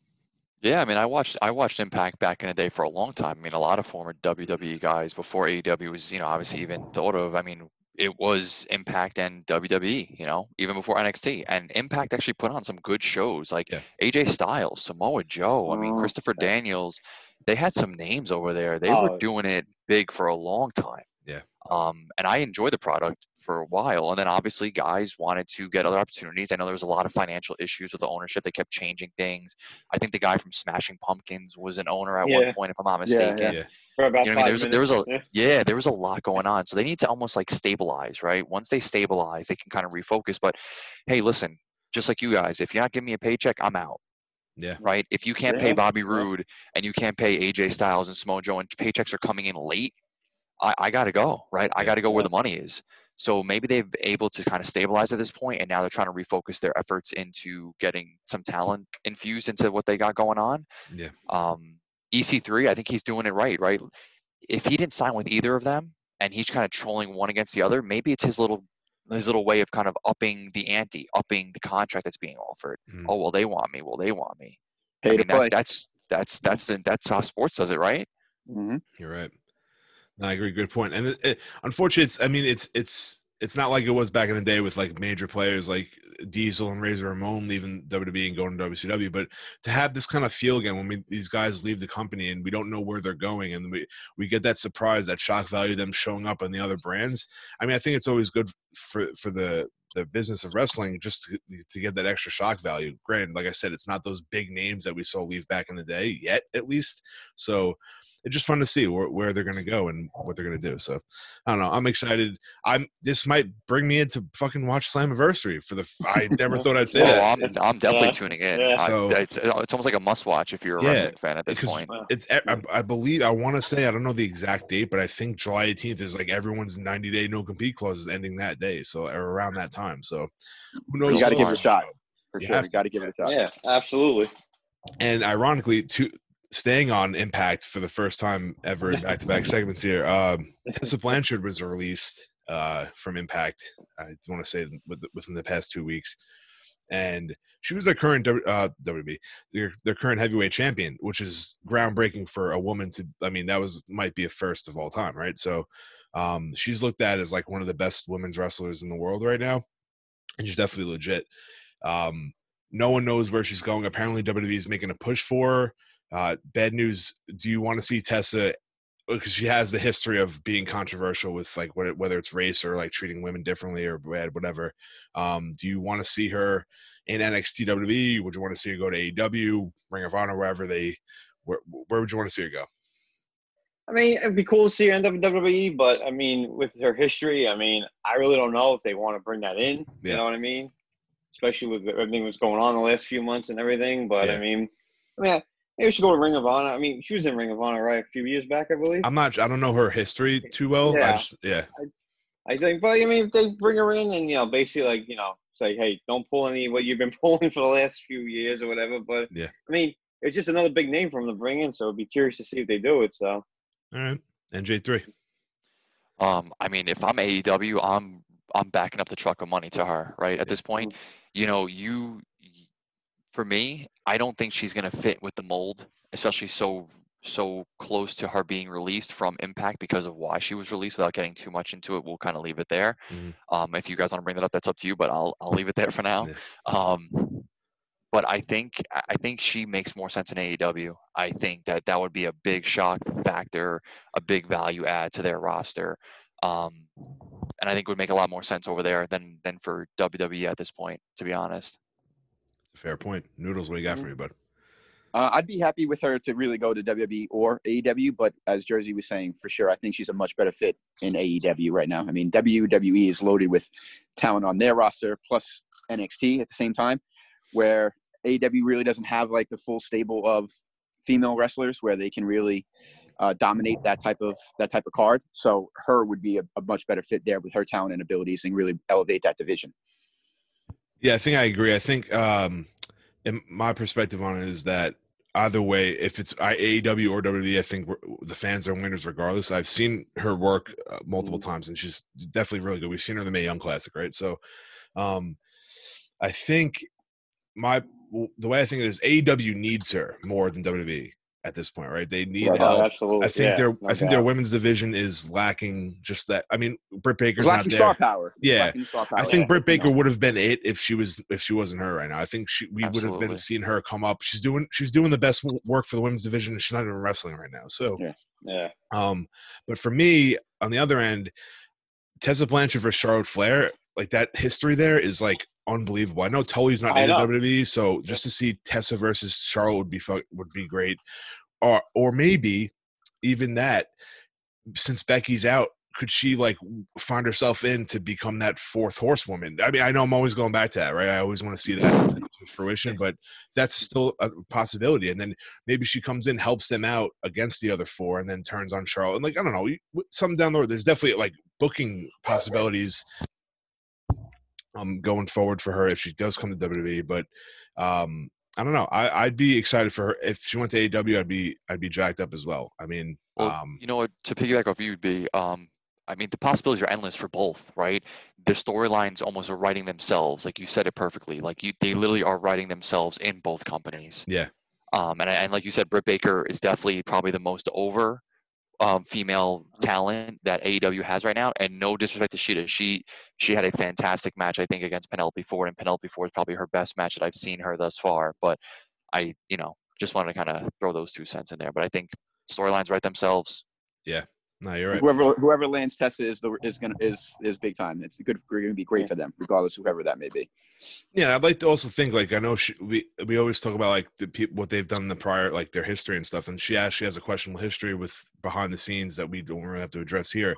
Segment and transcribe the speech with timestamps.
[0.61, 3.13] Yeah, I mean, I watched I watched Impact back in the day for a long
[3.13, 3.37] time.
[3.39, 6.81] I mean, a lot of former WWE guys before AEW was, you know, obviously even
[6.91, 7.35] thought of.
[7.35, 11.43] I mean, it was Impact and WWE, you know, even before NXT.
[11.47, 13.81] And Impact actually put on some good shows like Yeah.
[14.01, 15.71] AJ Styles, Samoa Joe.
[15.71, 16.33] I mean, Oh, Christopher.
[16.33, 16.99] Daniels.
[17.45, 18.77] They had some names over there.
[18.79, 19.03] They Oh.
[19.03, 21.03] were doing it big for a long time.
[21.69, 21.77] Yeah.
[21.77, 24.09] Um, and I enjoyed the product for a while.
[24.09, 26.51] And then obviously guys wanted to get other opportunities.
[26.51, 28.43] I know there was a lot of financial issues with the ownership.
[28.43, 29.55] They kept changing things.
[29.93, 32.83] I think the guy from Smashing Pumpkins was an owner at one point, if I'm
[32.83, 33.29] not Yeah, yeah.
[33.31, 33.55] mistaken.
[33.55, 33.63] Yeah.
[33.95, 34.69] For about You know what I mean?
[34.69, 35.27] There was- there was minutes.
[35.31, 36.67] Yeah, there was a lot going on.
[36.67, 38.47] So they need to almost like stabilize, right?
[38.47, 40.39] Once they stabilize, they can kind of refocus.
[40.41, 40.55] But
[41.05, 41.57] hey, listen,
[41.93, 44.01] just like you guys, if you're not giving me a paycheck, I'm out,
[44.57, 45.07] Yeah, right?
[45.09, 46.07] If you can't pay Bobby yeah.
[46.07, 46.45] Roode
[46.75, 49.93] and you can't pay AJ Styles and Samoa Joe and paychecks are coming in late,
[50.61, 51.69] I, I got to go, right?
[51.75, 52.81] I got to go where the money is.
[53.15, 56.07] So maybe they've able to kind of stabilize at this point, and now they're trying
[56.07, 60.65] to refocus their efforts into getting some talent infused into what they got going on.
[60.93, 61.79] yeah, Um,
[62.13, 63.81] EC3, I think he's doing it right, right?
[64.49, 67.53] If he didn't sign with either of them and he's kind of trolling one against
[67.53, 68.63] the other, maybe it's his little
[69.09, 72.77] his little way of kind of upping the ante, upping the contract that's being offered.
[72.89, 73.05] Mhm.
[73.07, 73.81] Oh well, they want me.
[73.81, 74.59] Well, they want me.
[75.01, 75.49] Pay I to mean, play.
[75.49, 78.07] that, that's that's that's that's how sports does it, right?
[78.49, 78.81] Mhm.
[78.99, 79.31] you're right.
[80.17, 80.51] No, I agree.
[80.51, 80.93] Good point.
[80.93, 82.21] And it, it, unfortunately, it's.
[82.21, 84.99] I mean, it's it's it's not like it was back in the day with like
[84.99, 85.69] major players.
[85.69, 85.91] Like
[86.29, 89.27] Diesel and Razor Ramon leaving WWE and going to WCW, but
[89.63, 92.43] to have this kind of feel again when we, these guys leave the company and
[92.43, 93.85] we don't know where they're going, and we
[94.17, 97.27] we get that surprise, that shock value, them showing up on the other brands.
[97.59, 101.23] I mean, I think it's always good for for the the business of wrestling just
[101.23, 101.39] to,
[101.71, 102.95] to get that extra shock value.
[103.03, 105.75] Granted, like I said, it's not those big names that we saw leave back in
[105.75, 107.01] the day yet, at least.
[107.35, 107.77] So
[108.27, 110.59] it's just fun to see where, where they're going to go and what they're going
[110.59, 110.77] to do.
[110.77, 110.99] So
[111.45, 111.71] I don't know.
[111.71, 112.37] I'm excited.
[112.65, 112.87] I'm.
[113.01, 115.89] This might bring me into fucking watch Slammiversary for the.
[116.05, 117.57] I never thought I'd say Well, that.
[117.57, 118.11] I'm, I'm definitely Yeah.
[118.11, 118.59] tuning in.
[118.59, 118.75] Yeah.
[118.79, 121.15] I- So- it's, uh, it's almost like a must watch if you're a Yeah, wrestling
[121.19, 121.89] fan at this point.
[122.09, 122.27] It's.
[122.29, 123.21] I, I believe.
[123.23, 123.85] I want to say.
[123.87, 127.09] I don't know the exact date, but I think July 18th is like everyone's 90
[127.11, 128.83] day no compete clause is ending that day.
[128.83, 130.03] So or around that time.
[130.03, 130.27] So
[130.91, 131.13] who knows?
[131.13, 131.85] You got to give it a shot
[132.31, 132.61] for You sure.
[132.61, 133.31] You got to give it a shot.
[133.31, 134.27] Yeah, absolutely.
[134.99, 136.09] and ironically to
[136.51, 141.43] staying on impact for the first time ever in back-to-back segments here um tessa blanchard
[141.43, 144.65] was released uh from impact i want to say
[145.13, 146.15] within the past two weeks
[146.89, 149.17] and she was their current uh wb
[149.51, 153.59] their, their current heavyweight champion which is groundbreaking for a woman to i mean that
[153.59, 155.65] was might be a first of all time right so
[156.13, 159.21] um she's looked at as like one of the best women's wrestlers in the world
[159.21, 159.61] right now
[160.39, 161.25] and she's definitely legit
[161.83, 162.31] um
[162.71, 163.85] no one knows where she's going.
[163.85, 165.73] Apparently, WWE is making a push for her.
[166.11, 167.13] Uh, bad news.
[167.35, 168.53] Do you want to see Tessa?
[169.07, 172.75] Because she has the history of being controversial with like what whether it's race or
[172.75, 174.73] like treating women differently or bad, whatever.
[175.15, 176.65] Um, do you want to see her
[177.07, 178.23] in NXT WWE?
[178.23, 180.97] Would you want to see her go to AEW, Ring of Honor, wherever they?
[181.45, 182.65] Where, where would you want to see her go?
[183.89, 186.93] I mean, it'd be cool to see her in WWE, but I mean, with her
[186.93, 189.85] history, I mean, I really don't know if they want to bring that in.
[190.03, 190.11] Yeah.
[190.11, 190.71] You know what I mean?
[191.31, 194.09] Especially with everything that's going on the last few months and everything.
[194.09, 194.35] But Yeah.
[194.35, 194.67] I mean,
[195.17, 195.41] I mean,
[195.77, 196.69] maybe she should go to Ring of Honor.
[196.69, 199.01] I mean, she was in Ring of Honor right a few years back, I believe.
[199.03, 199.37] I'm not.
[199.39, 200.95] I don't know her history too well.
[200.95, 201.11] I Yeah.
[201.13, 201.65] just, yeah.
[202.49, 205.07] I think, but I mean, if they bring her in and you know, basically like
[205.09, 208.19] you know, say, hey, don't pull any what you've been pulling for the last few
[208.21, 208.99] years or whatever.
[208.99, 209.49] But Yeah.
[209.67, 212.05] I mean, it's just another big name for them to bring in, so I'd be
[212.05, 213.13] curious to see if they do it.
[213.15, 213.43] So All
[213.93, 214.19] right.
[214.53, 215.03] NJ three.
[216.19, 218.23] Um, I mean, if I'm AEW, I'm
[218.55, 220.39] I'm backing up the truck of money to her, right?
[220.39, 220.93] At this point,
[221.33, 222.36] you know, you y-
[223.37, 226.89] for me, I don't think she's gonna fit with the mold, especially so
[227.21, 230.97] so close to her being released from Impact because of why she was released.
[230.97, 232.97] Without getting too much into it, we'll kind of leave it there.
[233.11, 233.35] Mhm.
[233.51, 235.37] Um, if you guys want to bring that up, that's up to you, but I'll
[235.39, 236.25] I'll leave it there for now.
[236.27, 236.35] Yeah.
[236.65, 237.43] Um,
[238.11, 240.95] but I think I think she makes more sense in AEW.
[241.15, 243.83] I think that that would be a big shock factor,
[244.15, 245.95] a big value add to their roster,
[246.41, 246.87] um,
[247.61, 250.47] and I think would make a lot more sense over there than than for WWE
[250.47, 250.99] at this point.
[251.17, 251.77] To be honest,
[252.77, 253.25] fair point.
[253.37, 254.31] Noodles, what do you got for me, bud?
[255.13, 258.65] Uh, I'd be happy with her to really go to WWE or AEW, but as
[258.65, 261.89] Jersey was saying, for sure, I think she's a much better fit in AEW right
[261.89, 262.01] now.
[262.01, 263.67] I mean, WWE is loaded with
[264.15, 266.99] talent on their roster plus NXT at the same time,
[267.53, 270.51] where AEW really doesn't have like the full stable of
[271.05, 272.65] female wrestlers where they can really
[273.19, 275.21] uh, dominate that type of that type of card.
[275.33, 278.43] So her would be a, a much better fit there with her talent and abilities
[278.43, 279.73] and really elevate that division.
[281.01, 281.73] Yeah, I think I agree.
[281.75, 282.67] I think um
[283.25, 284.95] in my perspective on it is that
[285.35, 287.89] either way, if it's AEW or WWE, I think
[288.21, 289.51] the fans are winners regardless.
[289.51, 292.89] I've seen her work uh, multiple times, and she's definitely really good.
[292.89, 294.13] We've seen her in the Mae Young Classic, right?
[294.13, 294.39] So,
[294.95, 295.37] um,
[296.21, 296.83] I think
[297.55, 297.83] my
[298.37, 301.11] the way I think it is AEW needs her more than WWE
[301.43, 302.09] at this point, right?
[302.09, 302.59] They need Right.
[302.59, 302.83] Oh, help.
[302.85, 303.25] absolutely.
[303.25, 306.45] I think yeah, their no I think their women's division is lacking just that.
[306.51, 307.77] I mean, Britt Baker's not Lacking there.
[307.79, 308.33] star power.
[308.41, 308.71] Yeah.
[308.83, 309.19] Star power.
[309.19, 309.65] I think yeah, Britt.
[309.65, 312.19] Baker would have been it if she was if she wasn't her right now.
[312.19, 314.21] I think she we would have been seeing her come up.
[314.23, 316.53] She's doing she's doing the best work for the women's division.
[316.53, 317.67] and She's not even wrestling right now.
[317.67, 318.13] So, Yeah.
[318.43, 318.69] Yeah.
[318.93, 319.27] um,
[319.67, 321.31] but for me on the other end,
[322.19, 326.23] Tessa Blanchard versus Charlotte Flair, like that history there is like unbelievable.
[326.23, 327.13] I know Tully's not in the.
[327.13, 330.97] WWE, so just to see Tessa versus Charlotte would be would be great.
[331.61, 332.71] Or or maybe
[333.23, 333.87] even that
[334.75, 336.57] since Becky's out, could she like
[336.99, 339.57] find herself in to become that fourth horsewoman?
[339.63, 341.09] I mean, I know I'm always going back to that, right?
[341.09, 343.15] I always want to see that to fruition, but
[343.55, 345.09] that's still a possibility.
[345.09, 345.33] And then
[345.65, 348.85] maybe she comes in, helps them out against the other four, and then turns on
[348.85, 349.15] Charlotte.
[349.15, 350.69] And like I don't know, some down the road.
[350.69, 353.03] There's definitely like booking possibilities
[354.77, 357.05] um going forward for her if she does come to WWE.
[357.05, 357.25] But
[357.77, 358.87] um I don't know.
[358.91, 361.19] I, I'd be excited for her if she went to AEW.
[361.19, 362.71] I'd be I'd be jacked up as well.
[362.79, 364.11] I mean, Well, um, you know what?
[364.25, 365.69] To piggyback off you would be, um,
[366.07, 368.03] I mean, the possibilities are endless for both, right?
[368.45, 370.43] Their storylines almost are writing themselves.
[370.43, 371.39] Like you said it perfectly.
[371.39, 374.25] Like you, they literally are writing themselves in both companies.
[374.27, 374.47] Yeah.
[374.93, 378.21] Um, and, and like you said, Britt Baker is definitely probably the most over
[378.79, 381.51] um, female talent that AEW has right now.
[381.59, 383.03] And no disrespect to Shida, she
[383.37, 386.55] she had a fantastic match I think against Penelope Ford, and Penelope Ford is probably
[386.55, 388.33] her best match that I've seen her thus far.
[388.41, 388.59] But
[389.13, 391.71] I you know just wanted to kind of throw those two cents in there.
[391.71, 392.09] But I think
[392.51, 393.63] storylines write themselves.
[394.59, 394.99] No, you're right.
[394.99, 398.01] Whoever whoever lands Tessa is the is gonna is is big time.
[398.03, 398.39] It's good.
[398.49, 400.49] We're Going to be great for them, regardless of whoever that may be.
[401.13, 403.89] Yeah, I'd like to also think like I know she, we we always talk about
[403.89, 406.59] like the people what they've done in the prior like their history and stuff, and
[406.59, 409.91] she actually has a questionable history with behind the scenes that we don't really have
[409.91, 410.55] to address here.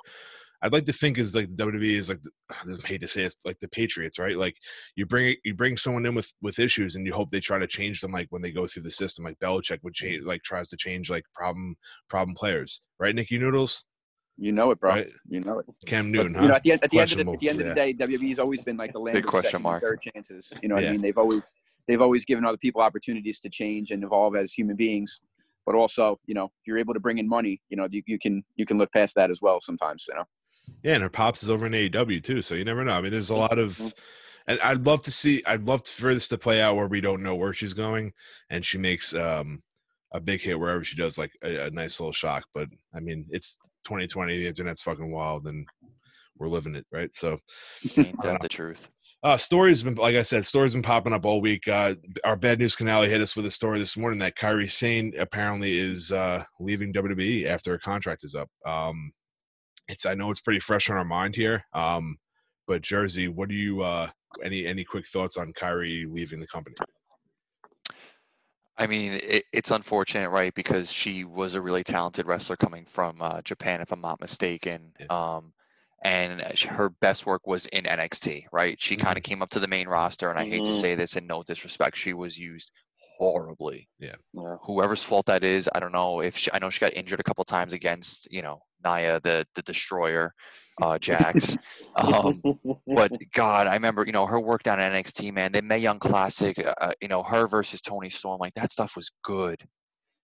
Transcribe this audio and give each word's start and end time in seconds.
I'd 0.62 0.74
like 0.74 0.86
to 0.86 0.94
think 0.94 1.18
is 1.18 1.36
like 1.36 1.56
the 1.56 1.64
WWE 1.64 1.96
is 1.96 2.10
like 2.10 2.22
the, 2.22 2.32
I 2.50 2.88
hate 2.88 3.02
to 3.02 3.08
say 3.08 3.24
it's 3.24 3.38
like 3.46 3.60
the 3.60 3.70
Patriots, 3.70 4.20
right? 4.20 4.36
Like 4.36 4.56
you 4.96 5.06
bring 5.06 5.36
you 5.46 5.54
bring 5.54 5.78
someone 5.78 6.06
in 6.06 6.16
with 6.16 6.32
with 6.42 6.60
issues 6.60 6.96
and 6.96 7.06
you 7.06 7.14
hope 7.14 7.32
they 7.32 7.40
try 7.40 7.60
to 7.60 7.68
change 7.68 8.02
them 8.02 8.12
like 8.12 8.28
when 8.30 8.42
they 8.42 8.52
go 8.52 8.68
through 8.68 8.84
the 8.84 8.92
system. 8.92 9.24
Like 9.24 9.40
Belichick 9.40 9.80
would 9.84 9.94
change 9.94 10.24
like 10.24 10.44
tries 10.44 10.68
to 10.70 10.78
change 10.78 11.10
like 11.10 11.24
problem 11.34 11.76
problem 12.10 12.36
players, 12.36 12.82
right? 13.00 13.16
Nikki 13.16 13.38
Noodles, 13.38 13.86
You 14.42 14.52
know 14.54 14.72
it, 14.72 14.80
bro. 14.80 14.92
Right. 14.92 15.10
You 15.28 15.42
know 15.42 15.60
it. 15.60 15.66
Cam 15.86 16.06
But, 16.12 16.18
Newton, 16.18 16.34
you 16.36 16.42
know, 16.42 16.48
huh? 16.48 16.54
at 16.56 16.64
the 16.64 16.72
end, 16.72 16.84
at 16.84 16.92
the 16.92 17.00
end 17.00 17.12
of 17.12 17.18
the, 17.18 17.32
at 17.34 17.40
the 17.40 17.50
end 17.50 17.62
of 17.62 17.68
the 17.68 17.74
day, 17.76 17.94
WWE's 17.94 18.40
always 18.40 18.62
been 18.62 18.78
like 18.78 18.94
the 18.94 19.00
land 19.00 19.16
Big 19.16 19.26
of 19.26 19.30
question 19.30 19.48
second 19.50 19.58
and 19.58 19.64
mark. 19.64 19.82
third 19.84 20.02
chances. 20.02 20.54
You 20.64 20.70
know 20.70 20.76
what 20.76 20.84
Yeah. 20.86 20.90
I 20.90 20.94
mean? 20.94 21.02
They've 21.02 21.18
always 21.18 21.42
they've 21.88 22.02
always 22.02 22.24
given 22.24 22.46
other 22.46 22.58
people 22.58 22.82
opportunities 22.82 23.40
to 23.42 23.50
change 23.50 23.92
and 23.92 24.04
evolve 24.04 24.36
as 24.36 24.54
human 24.54 24.76
beings. 24.78 25.20
But 25.66 25.76
also, 25.76 26.20
you 26.26 26.34
know, 26.34 26.46
if 26.46 26.52
you're 26.66 26.78
able 26.78 26.94
to 26.94 27.00
bring 27.00 27.18
in 27.18 27.28
money, 27.28 27.62
you 27.70 27.76
know, 27.78 27.88
you, 27.92 28.02
you 28.08 28.18
can 28.18 28.44
you 28.56 28.66
can 28.66 28.78
look 28.78 28.92
past 28.94 29.14
that 29.16 29.30
as 29.30 29.42
well 29.42 29.60
sometimes. 29.60 30.06
You 30.08 30.16
know. 30.16 30.24
Yeah, 30.84 30.94
and 30.94 31.04
her 31.04 31.10
pops 31.10 31.44
is 31.44 31.50
over 31.50 31.66
in 31.68 31.74
AEW 31.74 32.24
too, 32.24 32.42
so 32.42 32.56
you 32.56 32.64
never 32.64 32.84
know. 32.86 32.94
I 32.94 33.02
mean, 33.02 33.12
there's 33.12 33.30
a 33.30 33.36
lot 33.36 33.60
of, 33.60 33.74
Mhm. 33.78 33.94
and 34.48 34.60
I'd 34.62 34.86
love 34.86 35.02
to 35.04 35.12
see. 35.12 35.44
I'd 35.46 35.66
love 35.68 35.86
for 35.86 36.14
this 36.14 36.28
to 36.30 36.38
play 36.38 36.62
out 36.62 36.76
where 36.78 36.88
we 36.88 37.02
don't 37.02 37.22
know 37.22 37.36
where 37.36 37.54
she's 37.54 37.74
going, 37.74 38.14
and 38.50 38.66
she 38.66 38.78
makes 38.78 39.14
um 39.14 39.62
a 40.12 40.20
big 40.22 40.42
hit 40.42 40.58
wherever 40.60 40.84
she 40.84 40.96
does, 40.96 41.18
like 41.20 41.32
a, 41.44 41.68
a 41.68 41.70
nice 41.72 42.00
little 42.00 42.14
shock. 42.14 42.46
But 42.54 42.70
I 42.96 43.00
mean, 43.00 43.26
it's 43.30 43.60
2020. 43.86 44.38
The 44.38 44.48
internet's 44.48 44.82
fucking 44.82 45.12
wild, 45.12 45.48
and 45.48 45.68
we're 46.38 46.48
living 46.48 46.76
it, 46.76 46.86
right? 46.92 47.14
So, 47.14 47.40
Ain't 47.98 48.22
that 48.22 48.42
the 48.42 48.50
truth? 48.50 48.90
uh, 49.24 49.38
stories 49.38 49.84
been 49.84 49.96
like 49.96 50.16
I 50.16 50.22
said, 50.22 50.46
stories 50.46 50.74
been 50.74 50.82
popping 50.82 51.14
up 51.14 51.26
all 51.26 51.42
week. 51.42 51.68
Uh, 51.68 51.96
our 52.24 52.38
bad 52.38 52.60
news 52.60 52.76
canale 52.76 53.04
hit 53.04 53.22
us 53.22 53.36
with 53.36 53.46
a 53.46 53.52
story 53.52 53.80
this 53.80 53.98
morning 53.98 54.20
that 54.20 54.36
Kairi 54.36 54.70
Sane 54.70 55.14
apparently 55.20 55.78
is 55.78 56.12
uh, 56.12 56.44
leaving 56.60 56.94
WWE 56.94 57.46
after 57.46 57.72
her 57.72 57.80
contract 57.80 58.24
is 58.24 58.36
up. 58.36 58.50
Um, 58.66 59.12
it's 59.90 60.06
I 60.06 60.14
know 60.14 60.32
it's 60.32 60.40
pretty 60.40 60.60
fresh 60.60 60.90
on 60.90 60.98
our 60.98 61.06
mind 61.06 61.36
here. 61.36 61.66
Um, 61.74 62.18
but 62.68 62.82
Jersey, 62.82 63.28
what 63.28 63.50
do 63.50 63.56
you 63.56 63.82
uh, 63.82 64.10
any 64.44 64.66
any 64.66 64.84
quick 64.84 65.08
thoughts 65.08 65.36
on 65.36 65.52
Kyrie 65.54 66.06
leaving 66.06 66.40
the 66.40 66.48
company? 66.48 66.76
I 68.80 68.88
mean, 68.88 69.14
it, 69.24 69.46
it's 69.54 69.72
unfortunate, 69.72 70.30
right? 70.30 70.54
Because 70.56 70.92
she 70.92 71.26
was 71.26 71.56
a 71.56 71.62
really 71.62 71.84
talented 71.84 72.26
wrestler 72.28 72.56
coming 72.58 72.86
from 72.86 73.22
uh, 73.22 73.42
Japan, 73.44 73.82
if 73.82 73.92
I'm 73.92 74.02
not 74.02 74.22
mistaken. 74.22 74.94
Um, 75.10 75.54
and 76.04 76.42
uh, 76.42 76.52
her 76.70 76.90
best 76.90 77.26
work 77.28 77.46
was 77.46 77.68
in 77.68 77.86
NXT, 77.86 78.48
right? 78.54 78.82
She 78.82 78.96
kind 78.98 79.18
of 79.18 79.24
came 79.24 79.42
up 79.44 79.50
to 79.52 79.60
the 79.60 79.68
main 79.68 79.88
roster, 79.90 80.30
and 80.32 80.40
I 80.40 80.46
hate 80.46 80.64
to 80.66 80.74
Mhm. 80.74 80.74
say 80.74 80.96
this 80.96 81.18
in 81.18 81.28
no 81.28 81.44
disrespect, 81.44 81.98
she 81.98 82.14
was 82.14 82.38
used 82.38 82.72
horribly. 83.20 83.88
Yeah. 84.00 84.16
Whoever's 84.64 85.04
fault 85.04 85.26
that 85.26 85.44
is, 85.44 85.70
I 85.76 85.80
don't 85.80 85.92
know. 85.92 86.22
If 86.22 86.38
she, 86.38 86.50
I 86.54 86.60
know 86.60 86.70
she 86.70 86.80
got 86.80 86.94
injured 86.94 87.20
a 87.20 87.24
couple 87.24 87.44
times 87.44 87.74
against, 87.74 88.32
you 88.32 88.42
know, 88.42 88.62
Nia, 88.84 89.20
the 89.20 89.46
the 89.56 89.62
Destroyer, 89.62 90.34
uh, 90.82 90.98
Jax. 90.98 91.58
um, 91.98 92.42
but 92.88 93.12
God, 93.34 93.68
I 93.68 93.74
remember, 93.74 94.06
you 94.06 94.14
know, 94.14 94.26
her 94.26 94.40
work 94.40 94.64
down 94.64 94.80
at 94.80 94.92
NXT, 94.92 95.34
man. 95.34 95.52
The 95.52 95.62
Mae 95.62 95.80
Young 95.80 96.00
Classic, 96.00 96.58
uh, 96.82 96.94
you 97.02 97.10
know, 97.10 97.22
her 97.24 97.48
versus 97.48 97.82
Toni 97.82 98.10
Storm, 98.10 98.40
like 98.40 98.54
that 98.54 98.72
stuff 98.72 98.96
was 98.96 99.12
good. 99.24 99.62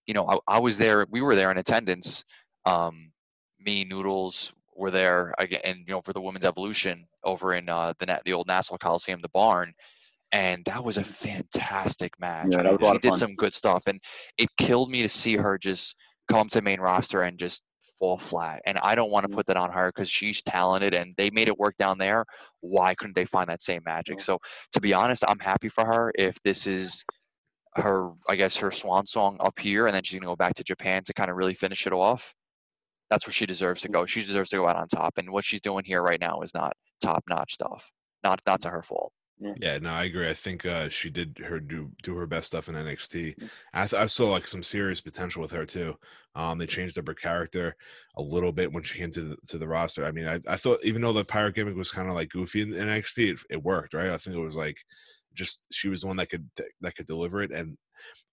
You 0.07 0.13
know, 0.13 0.29
I, 0.29 0.55
I 0.55 0.59
was 0.59 0.77
there. 0.77 1.05
We 1.09 1.21
were 1.21 1.35
there 1.35 1.51
in 1.51 1.57
attendance. 1.57 2.23
Um, 2.65 3.11
me, 3.59 3.83
Noodles 3.83 4.53
were 4.75 4.91
there 4.91 5.33
again, 5.37 5.61
and 5.65 5.79
you 5.79 5.93
know, 5.93 6.01
for 6.01 6.13
the 6.13 6.21
Women's 6.21 6.45
Evolution 6.45 7.07
over 7.23 7.53
in 7.53 7.67
uh, 7.67 7.93
the 7.99 8.21
the 8.23 8.33
old 8.33 8.47
Nassau 8.47 8.77
Coliseum, 8.77 9.21
the 9.21 9.29
barn, 9.29 9.73
and 10.35 10.65
that 10.65 10.83
was 10.83 10.97
a 10.97 11.03
fantastic 11.03 12.11
match. 12.19 12.49
Yeah, 12.51 12.59
I 12.59 12.63
that 12.63 12.71
was 12.73 12.79
mean, 12.79 12.89
a 12.89 12.93
lot 12.93 13.01
she 13.01 13.09
did 13.09 13.17
some 13.17 13.35
good 13.35 13.53
stuff, 13.53 13.83
and 13.87 14.01
it 14.37 14.49
killed 14.57 14.91
me 14.91 15.01
to 15.01 15.07
see 15.07 15.37
her 15.37 15.57
just 15.57 15.95
come 16.29 16.49
to 16.49 16.61
main 16.61 16.81
roster 16.81 17.21
and 17.21 17.39
just 17.39 17.63
fall 17.99 18.17
flat. 18.17 18.61
And 18.65 18.77
I 18.79 18.95
don't 18.95 19.11
want 19.11 19.23
to 19.23 19.33
put 19.33 19.45
that 19.45 19.55
on 19.55 19.71
her 19.71 19.93
because 19.95 20.09
she's 20.09 20.41
talented 20.41 20.93
and 20.93 21.13
they 21.17 21.29
made 21.29 21.47
it 21.47 21.57
work 21.57 21.77
down 21.77 21.97
there. 21.97 22.25
Why 22.59 22.93
couldn't 22.95 23.15
they 23.15 23.23
find 23.23 23.47
that 23.47 23.63
same 23.63 23.81
magic? 23.85 24.19
So 24.19 24.39
to 24.73 24.81
be 24.81 24.93
honest, 24.93 25.23
I'm 25.25 25.39
happy 25.39 25.69
for 25.69 25.85
her 25.85 26.11
if 26.17 26.35
this 26.43 26.67
is 26.67 27.05
her, 27.75 28.11
I 28.27 28.35
guess, 28.35 28.57
her 28.57 28.71
swan 28.71 29.05
song 29.05 29.37
up 29.39 29.57
here, 29.57 29.87
and 29.87 29.95
then 29.95 30.03
she's 30.03 30.19
gonna 30.19 30.29
go 30.29 30.35
back 30.35 30.55
to 30.55 30.65
Japan 30.65 31.01
to 31.05 31.13
kind 31.13 31.31
of 31.31 31.37
really 31.37 31.53
finish 31.53 31.87
it 31.87 31.93
off. 31.93 32.33
That's 33.09 33.25
where 33.25 33.33
she 33.33 33.45
deserves 33.45 33.83
to 33.83 33.87
go. 33.87 34.05
She 34.05 34.19
deserves 34.19 34.49
to 34.49 34.57
go 34.57 34.67
out 34.67 34.75
on 34.75 34.87
top. 34.89 35.17
And 35.17 35.29
what 35.29 35.45
she's 35.45 35.61
doing 35.61 35.85
here 35.85 36.01
right 36.01 36.19
now 36.19 36.41
is 36.41 36.53
not 36.53 36.73
top 37.01 37.23
notch 37.29 37.53
stuff. 37.53 37.89
Not 38.21 38.41
not 38.45 38.59
to 38.61 38.69
her 38.69 38.81
fault. 38.81 39.13
Yeah, 39.39 39.77
no, 39.79 39.89
I 39.89 40.05
agree. 40.05 40.29
I 40.29 40.33
think 40.33 40.65
uh, 40.65 40.87
she 40.89 41.09
did 41.09 41.37
her 41.45 41.59
do 41.59 41.91
do 42.03 42.15
her 42.15 42.25
best 42.25 42.47
stuff 42.47 42.69
in 42.69 42.75
NXT. 42.75 43.37
Mm. 43.37 43.49
I, 43.73 43.87
th- 43.87 44.01
I 44.01 44.07
saw 44.07 44.29
like 44.29 44.47
some 44.47 44.63
serious 44.63 45.01
potential 45.01 45.41
with 45.41 45.51
her 45.51 45.65
too. 45.65 45.95
Um, 46.35 46.57
they 46.57 46.65
changed 46.65 46.97
up 46.97 47.07
her 47.07 47.13
character 47.13 47.75
a 48.17 48.21
little 48.21 48.51
bit 48.51 48.71
when 48.71 48.83
she 48.83 48.97
came 48.97 49.11
to 49.11 49.21
the, 49.21 49.37
to 49.47 49.57
the 49.57 49.67
roster. 49.67 50.05
I 50.05 50.11
mean, 50.11 50.27
I, 50.27 50.39
I 50.47 50.55
thought 50.55 50.79
even 50.83 51.01
though 51.01 51.13
the 51.13 51.25
pirate 51.25 51.55
gimmick 51.55 51.75
was 51.75 51.91
kind 51.91 52.07
of 52.07 52.15
like 52.15 52.29
goofy 52.29 52.61
in, 52.61 52.73
in 52.73 52.87
NXT, 52.87 53.33
it, 53.33 53.39
it 53.49 53.63
worked, 53.63 53.93
right? 53.93 54.09
I 54.09 54.17
think 54.17 54.37
it 54.37 54.41
was 54.41 54.55
like 54.55 54.77
just 55.33 55.65
she 55.71 55.89
was 55.89 56.01
the 56.01 56.07
one 56.07 56.17
that 56.17 56.29
could 56.29 56.49
that 56.81 56.95
could 56.95 57.07
deliver 57.07 57.41
it, 57.41 57.51
and 57.51 57.77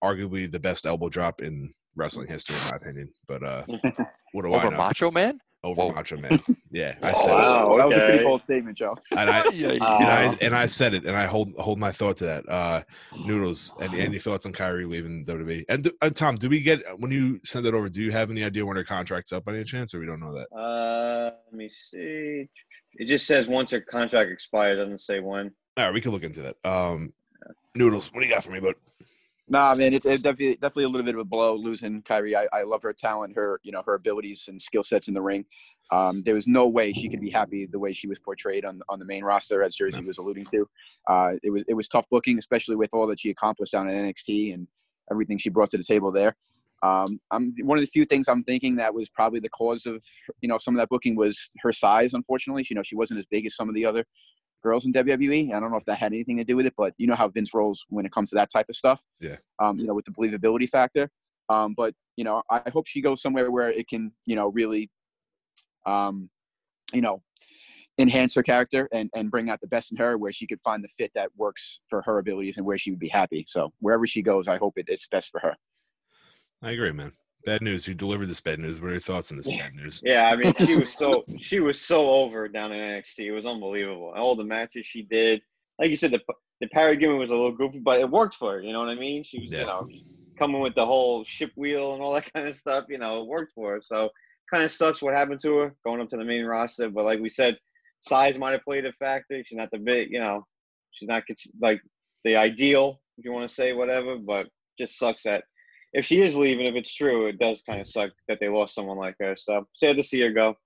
arguably 0.05 0.51
the 0.51 0.61
best 0.61 0.87
elbow 0.87 1.09
drop 1.09 1.43
in 1.43 1.73
wrestling 1.97 2.29
history, 2.29 2.57
in 2.57 2.71
my 2.71 2.77
opinion. 2.77 3.09
But 3.27 3.43
uh, 3.43 3.65
what 4.33 4.43
do 4.45 4.55
I 4.55 4.69
know? 4.69 4.77
Macho 4.77 5.11
Man? 5.11 5.41
Over 5.65 5.83
Whoa. 5.83 5.93
Macho 5.93 6.17
Man. 6.17 6.43
Yeah, 6.73 6.97
I 7.03 7.13
said 7.15 7.31
it. 7.31 7.35
wow. 7.35 7.77
that 7.77 7.87
was 7.87 7.97
a 7.97 8.01
pretty 8.01 8.25
bold 8.25 8.43
statement, 8.43 8.77
Joe. 8.77 8.97
And 9.17 9.31
I, 9.31 9.49
yeah, 9.53 9.71
and 9.71 9.83
I 9.83 10.39
and 10.41 10.55
I 10.57 10.67
said 10.67 10.93
it, 10.93 11.05
and 11.05 11.17
I 11.17 11.25
hold 11.27 11.53
hold 11.57 11.79
my 11.79 11.93
thought 11.93 12.17
to 12.17 12.25
that. 12.25 12.49
Uh, 12.49 12.83
Noodles, 13.25 13.73
any 13.81 14.01
any 14.01 14.19
thoughts 14.19 14.45
on 14.45 14.53
Kairi 14.53 14.89
leaving 14.89 15.25
WWE? 15.25 15.65
And, 15.69 15.85
do- 15.85 15.93
and 16.03 16.17
Tom, 16.17 16.35
do 16.35 16.49
we 16.49 16.61
get 16.63 16.81
when 16.99 17.13
you 17.13 17.39
send 17.45 17.65
it 17.67 17.75
over? 17.75 17.89
Do 17.89 18.03
you 18.03 18.11
have 18.11 18.31
any 18.31 18.43
idea 18.43 18.67
when 18.67 18.77
her 18.77 18.83
contract's 18.85 19.33
up 19.33 19.45
by 19.45 19.55
any 19.55 19.63
chance, 19.65 19.95
or 19.95 20.01
we 20.01 20.07
don't 20.07 20.19
know 20.21 20.35
that? 20.35 20.49
Uh, 20.53 21.31
let 21.47 21.55
me 21.57 21.69
see. 21.91 22.49
It 22.95 23.05
just 23.07 23.27
says 23.27 23.47
once 23.47 23.71
her 23.71 23.81
contract 23.81 24.31
expires. 24.33 24.79
Doesn't 24.79 25.01
say 25.01 25.21
when. 25.21 25.53
All 25.77 25.85
right, 25.85 25.95
we 25.95 26.01
can 26.01 26.11
look 26.11 26.25
into 26.25 26.43
that. 26.43 26.57
Um, 26.69 27.13
Noodles, 27.77 28.13
what 28.13 28.21
do 28.21 28.27
you 28.27 28.35
got 28.35 28.43
for 28.45 28.51
me, 28.51 28.59
bud? 28.61 28.75
Nah, 29.53 29.75
man, 29.75 29.93
it's, 29.93 30.07
it's 30.07 30.23
definitely 30.23 30.55
definitely 30.55 30.85
a 30.85 30.89
little 30.89 31.05
bit 31.05 31.15
of 31.15 31.21
a 31.21 31.25
blow 31.25 31.55
losing 31.55 32.01
Kairi. 32.01 32.35
I, 32.35 32.49
I 32.59 32.63
love 32.63 32.83
her 32.85 32.95
talent, 32.95 33.37
her 33.37 33.61
you 33.63 33.71
know 33.71 33.83
her 33.85 33.93
abilities 33.93 34.47
and 34.49 34.61
skill 34.61 34.83
sets 34.83 35.09
in 35.09 35.15
the 35.15 35.21
ring. 35.21 35.45
Um, 35.91 36.23
there 36.23 36.35
was 36.35 36.47
no 36.47 36.67
way 36.67 36.95
she 36.95 37.07
could 37.11 37.21
be 37.21 37.29
happy 37.29 37.67
the 37.67 37.79
way 37.79 37.93
she 37.93 38.09
was 38.09 38.19
portrayed 38.19 38.65
on 38.65 38.81
on 38.89 38.99
the 38.99 39.05
main 39.05 39.23
roster, 39.23 39.63
as 39.63 39.77
Jersey 39.77 40.03
was 40.05 40.17
alluding 40.17 40.47
to. 40.47 40.67
Uh, 41.07 41.33
it 41.43 41.51
was 41.51 41.65
it 41.69 41.75
was 41.75 41.87
tough 41.87 42.07
booking, 42.11 42.39
especially 42.39 42.77
with 42.77 42.95
all 42.95 43.07
that 43.09 43.21
she 43.21 43.29
accomplished 43.29 43.73
down 43.73 43.89
at 43.89 43.95
NXT 43.95 44.55
and 44.55 44.67
everything 45.11 45.37
she 45.37 45.51
brought 45.51 45.69
to 45.73 45.77
the 45.77 45.85
table 45.85 46.11
there. 46.11 46.35
Um, 46.83 47.21
I'm 47.31 47.55
one 47.63 47.77
of 47.77 47.85
the 47.85 47.91
few 47.91 48.07
things 48.07 48.29
I'm 48.29 48.45
thinking 48.45 48.77
that 48.77 48.95
was 48.95 49.11
probably 49.11 49.41
the 49.41 49.51
cause 49.51 49.85
of 49.85 50.03
you 50.41 50.49
know 50.49 50.57
some 50.57 50.75
of 50.75 50.79
that 50.79 50.89
booking 50.89 51.15
was 51.15 51.51
her 51.59 51.75
size. 51.75 52.15
Unfortunately, 52.15 52.65
you 52.71 52.75
know 52.75 52.83
she 52.83 52.97
wasn't 52.97 53.19
as 53.19 53.27
big 53.27 53.45
as 53.45 53.55
some 53.55 53.69
of 53.69 53.75
the 53.75 53.85
other 53.85 54.07
girls 54.63 54.87
in 54.87 54.93
WWE. 54.93 55.53
I 55.53 55.61
don't 55.61 55.71
know 55.71 55.77
if 55.77 55.85
that 55.87 55.99
had 55.99 56.13
anything 56.13 56.37
to 56.39 56.45
do 56.45 56.57
with 56.57 56.67
it, 56.67 56.75
but 56.77 56.95
you 56.99 57.07
know 57.07 57.15
how 57.15 57.29
Vince 57.29 57.53
rolls 57.55 57.85
when 57.89 58.07
it 58.07 58.13
comes 58.13 58.31
to 58.31 58.37
that 58.37 58.51
type 58.51 58.67
of 58.69 58.77
stuff. 58.77 59.05
Yeah. 59.21 59.37
Um, 59.59 59.77
you 59.77 59.87
know, 59.87 59.95
with 59.95 60.05
the 60.05 60.13
believability 60.13 60.69
factor. 60.69 61.11
Um, 61.49 61.75
but 61.77 61.95
you 62.17 62.25
know, 62.25 62.43
I 62.51 62.63
hope 62.71 62.87
she 62.87 63.01
goes 63.01 63.23
somewhere 63.23 63.51
where 63.51 63.71
it 63.71 63.89
can, 63.89 64.13
you 64.27 64.37
know, 64.37 64.49
really, 64.49 64.91
um, 65.87 66.31
you 66.93 67.01
know, 67.01 67.23
enhance 67.99 68.35
her 68.35 68.43
character 68.43 68.89
and 68.93 69.11
and 69.15 69.31
bring 69.31 69.51
out 69.51 69.61
the 69.61 69.67
best 69.67 69.93
in 69.93 69.99
her, 69.99 70.17
where 70.17 70.33
she 70.33 70.47
could 70.47 70.61
find 70.63 70.83
the 70.83 70.89
fit 70.89 71.11
that 71.15 71.31
works 71.37 71.81
for 71.89 72.03
her 72.03 72.19
abilities 72.19 72.57
and 72.57 72.67
where 72.67 72.79
she 72.79 72.91
would 72.91 73.01
be 73.01 73.09
happy. 73.09 73.45
So 73.49 73.73
wherever 73.81 74.07
she 74.07 74.23
goes, 74.23 74.49
I 74.49 74.57
hope 74.57 74.75
it, 74.77 74.87
it's 74.89 75.09
best 75.09 75.31
for 75.31 75.41
her. 75.41 75.55
I 76.63 76.71
agree, 76.71 76.93
man. 76.93 77.13
Bad 77.45 77.63
news. 77.63 77.89
You 77.89 77.95
delivered 77.95 78.27
this 78.27 78.41
bad 78.41 78.59
news. 78.61 78.81
What 78.81 78.89
are 78.89 78.93
your 78.93 79.01
thoughts 79.01 79.31
on 79.31 79.37
this 79.37 79.49
bad 79.49 79.75
news? 79.75 80.01
Yeah, 80.05 80.31
I 80.31 80.37
mean, 80.37 80.55
she 80.55 80.77
was 80.79 80.93
so 80.93 81.25
she 81.41 81.61
was 81.61 81.81
so 81.81 82.09
over 82.09 82.49
down 82.49 82.73
in 82.73 82.79
NXT. 82.79 83.19
It 83.21 83.33
was 83.33 83.47
unbelievable. 83.47 84.13
All 84.17 84.37
the 84.37 84.45
matches 84.45 84.87
she 84.87 85.03
did, 85.03 85.43
like 85.79 85.91
you 85.91 85.97
said, 85.97 86.13
the 86.13 86.21
the 86.61 86.69
parry 86.69 86.97
gimmick 86.97 87.19
was 87.19 87.31
a 87.31 87.35
little 87.35 87.51
goofy, 87.53 87.81
but 87.81 88.01
it 88.01 88.09
worked 88.09 88.37
for 88.37 88.53
her. 88.53 88.63
You 88.63 88.73
know 88.73 88.79
what 88.79 88.89
I 88.89 88.95
mean? 88.95 89.25
She 89.25 89.41
was, 89.41 89.51
Yeah. 89.51 89.61
you 89.61 89.67
know, 89.67 89.89
coming 90.39 90.61
with 90.61 90.77
the 90.77 90.87
whole 90.87 91.25
ship 91.25 91.51
wheel 91.57 91.95
and 91.95 92.03
all 92.03 92.13
that 92.15 92.33
kind 92.35 92.47
of 92.47 92.55
stuff. 92.57 92.85
You 92.89 92.99
know, 92.99 93.23
it 93.23 93.27
worked 93.27 93.53
for 93.55 93.73
her. 93.75 93.83
So 93.85 94.11
kind 94.53 94.63
of 94.65 94.71
sucks 94.71 95.03
what 95.03 95.15
happened 95.15 95.41
to 95.41 95.57
her 95.57 95.75
going 95.85 96.01
up 96.01 96.09
to 96.11 96.17
the 96.17 96.25
main 96.25 96.45
roster. 96.45 96.89
But 96.89 97.05
like 97.05 97.21
we 97.21 97.29
said, 97.29 97.59
size 98.01 98.39
might 98.39 98.53
have 98.53 98.63
played 98.65 98.87
a 98.87 98.93
factor. 98.93 99.43
She's 99.45 99.57
not 99.57 99.71
the 99.73 99.79
big, 99.79 100.11
you 100.13 100.21
know, 100.21 100.47
she's 100.93 101.09
not 101.09 101.25
like 101.61 101.81
the 102.25 102.37
ideal 102.37 103.01
if 103.19 103.25
you 103.25 103.33
want 103.33 103.49
to 103.49 103.55
say 103.55 103.73
whatever. 103.73 104.17
But 104.17 104.47
just 104.79 104.99
sucks 104.99 105.25
that 105.25 105.43
if 105.93 106.05
she 106.05 106.23
is 106.23 106.35
leaving, 106.35 106.67
if 106.67 106.75
it's 106.75 106.93
true, 106.93 107.27
it 107.27 107.39
does 107.39 107.63
kind 107.67 107.81
of 107.81 107.87
suck 107.87 108.11
that 108.29 108.41
they 108.41 108.49
lost 108.49 108.75
someone 108.75 108.97
like 108.97 109.17
her. 109.21 109.37
So 109.37 109.67
sad 109.75 109.97
to 109.97 110.03
see 110.03 110.21
her 110.21 110.31
go. 110.31 110.57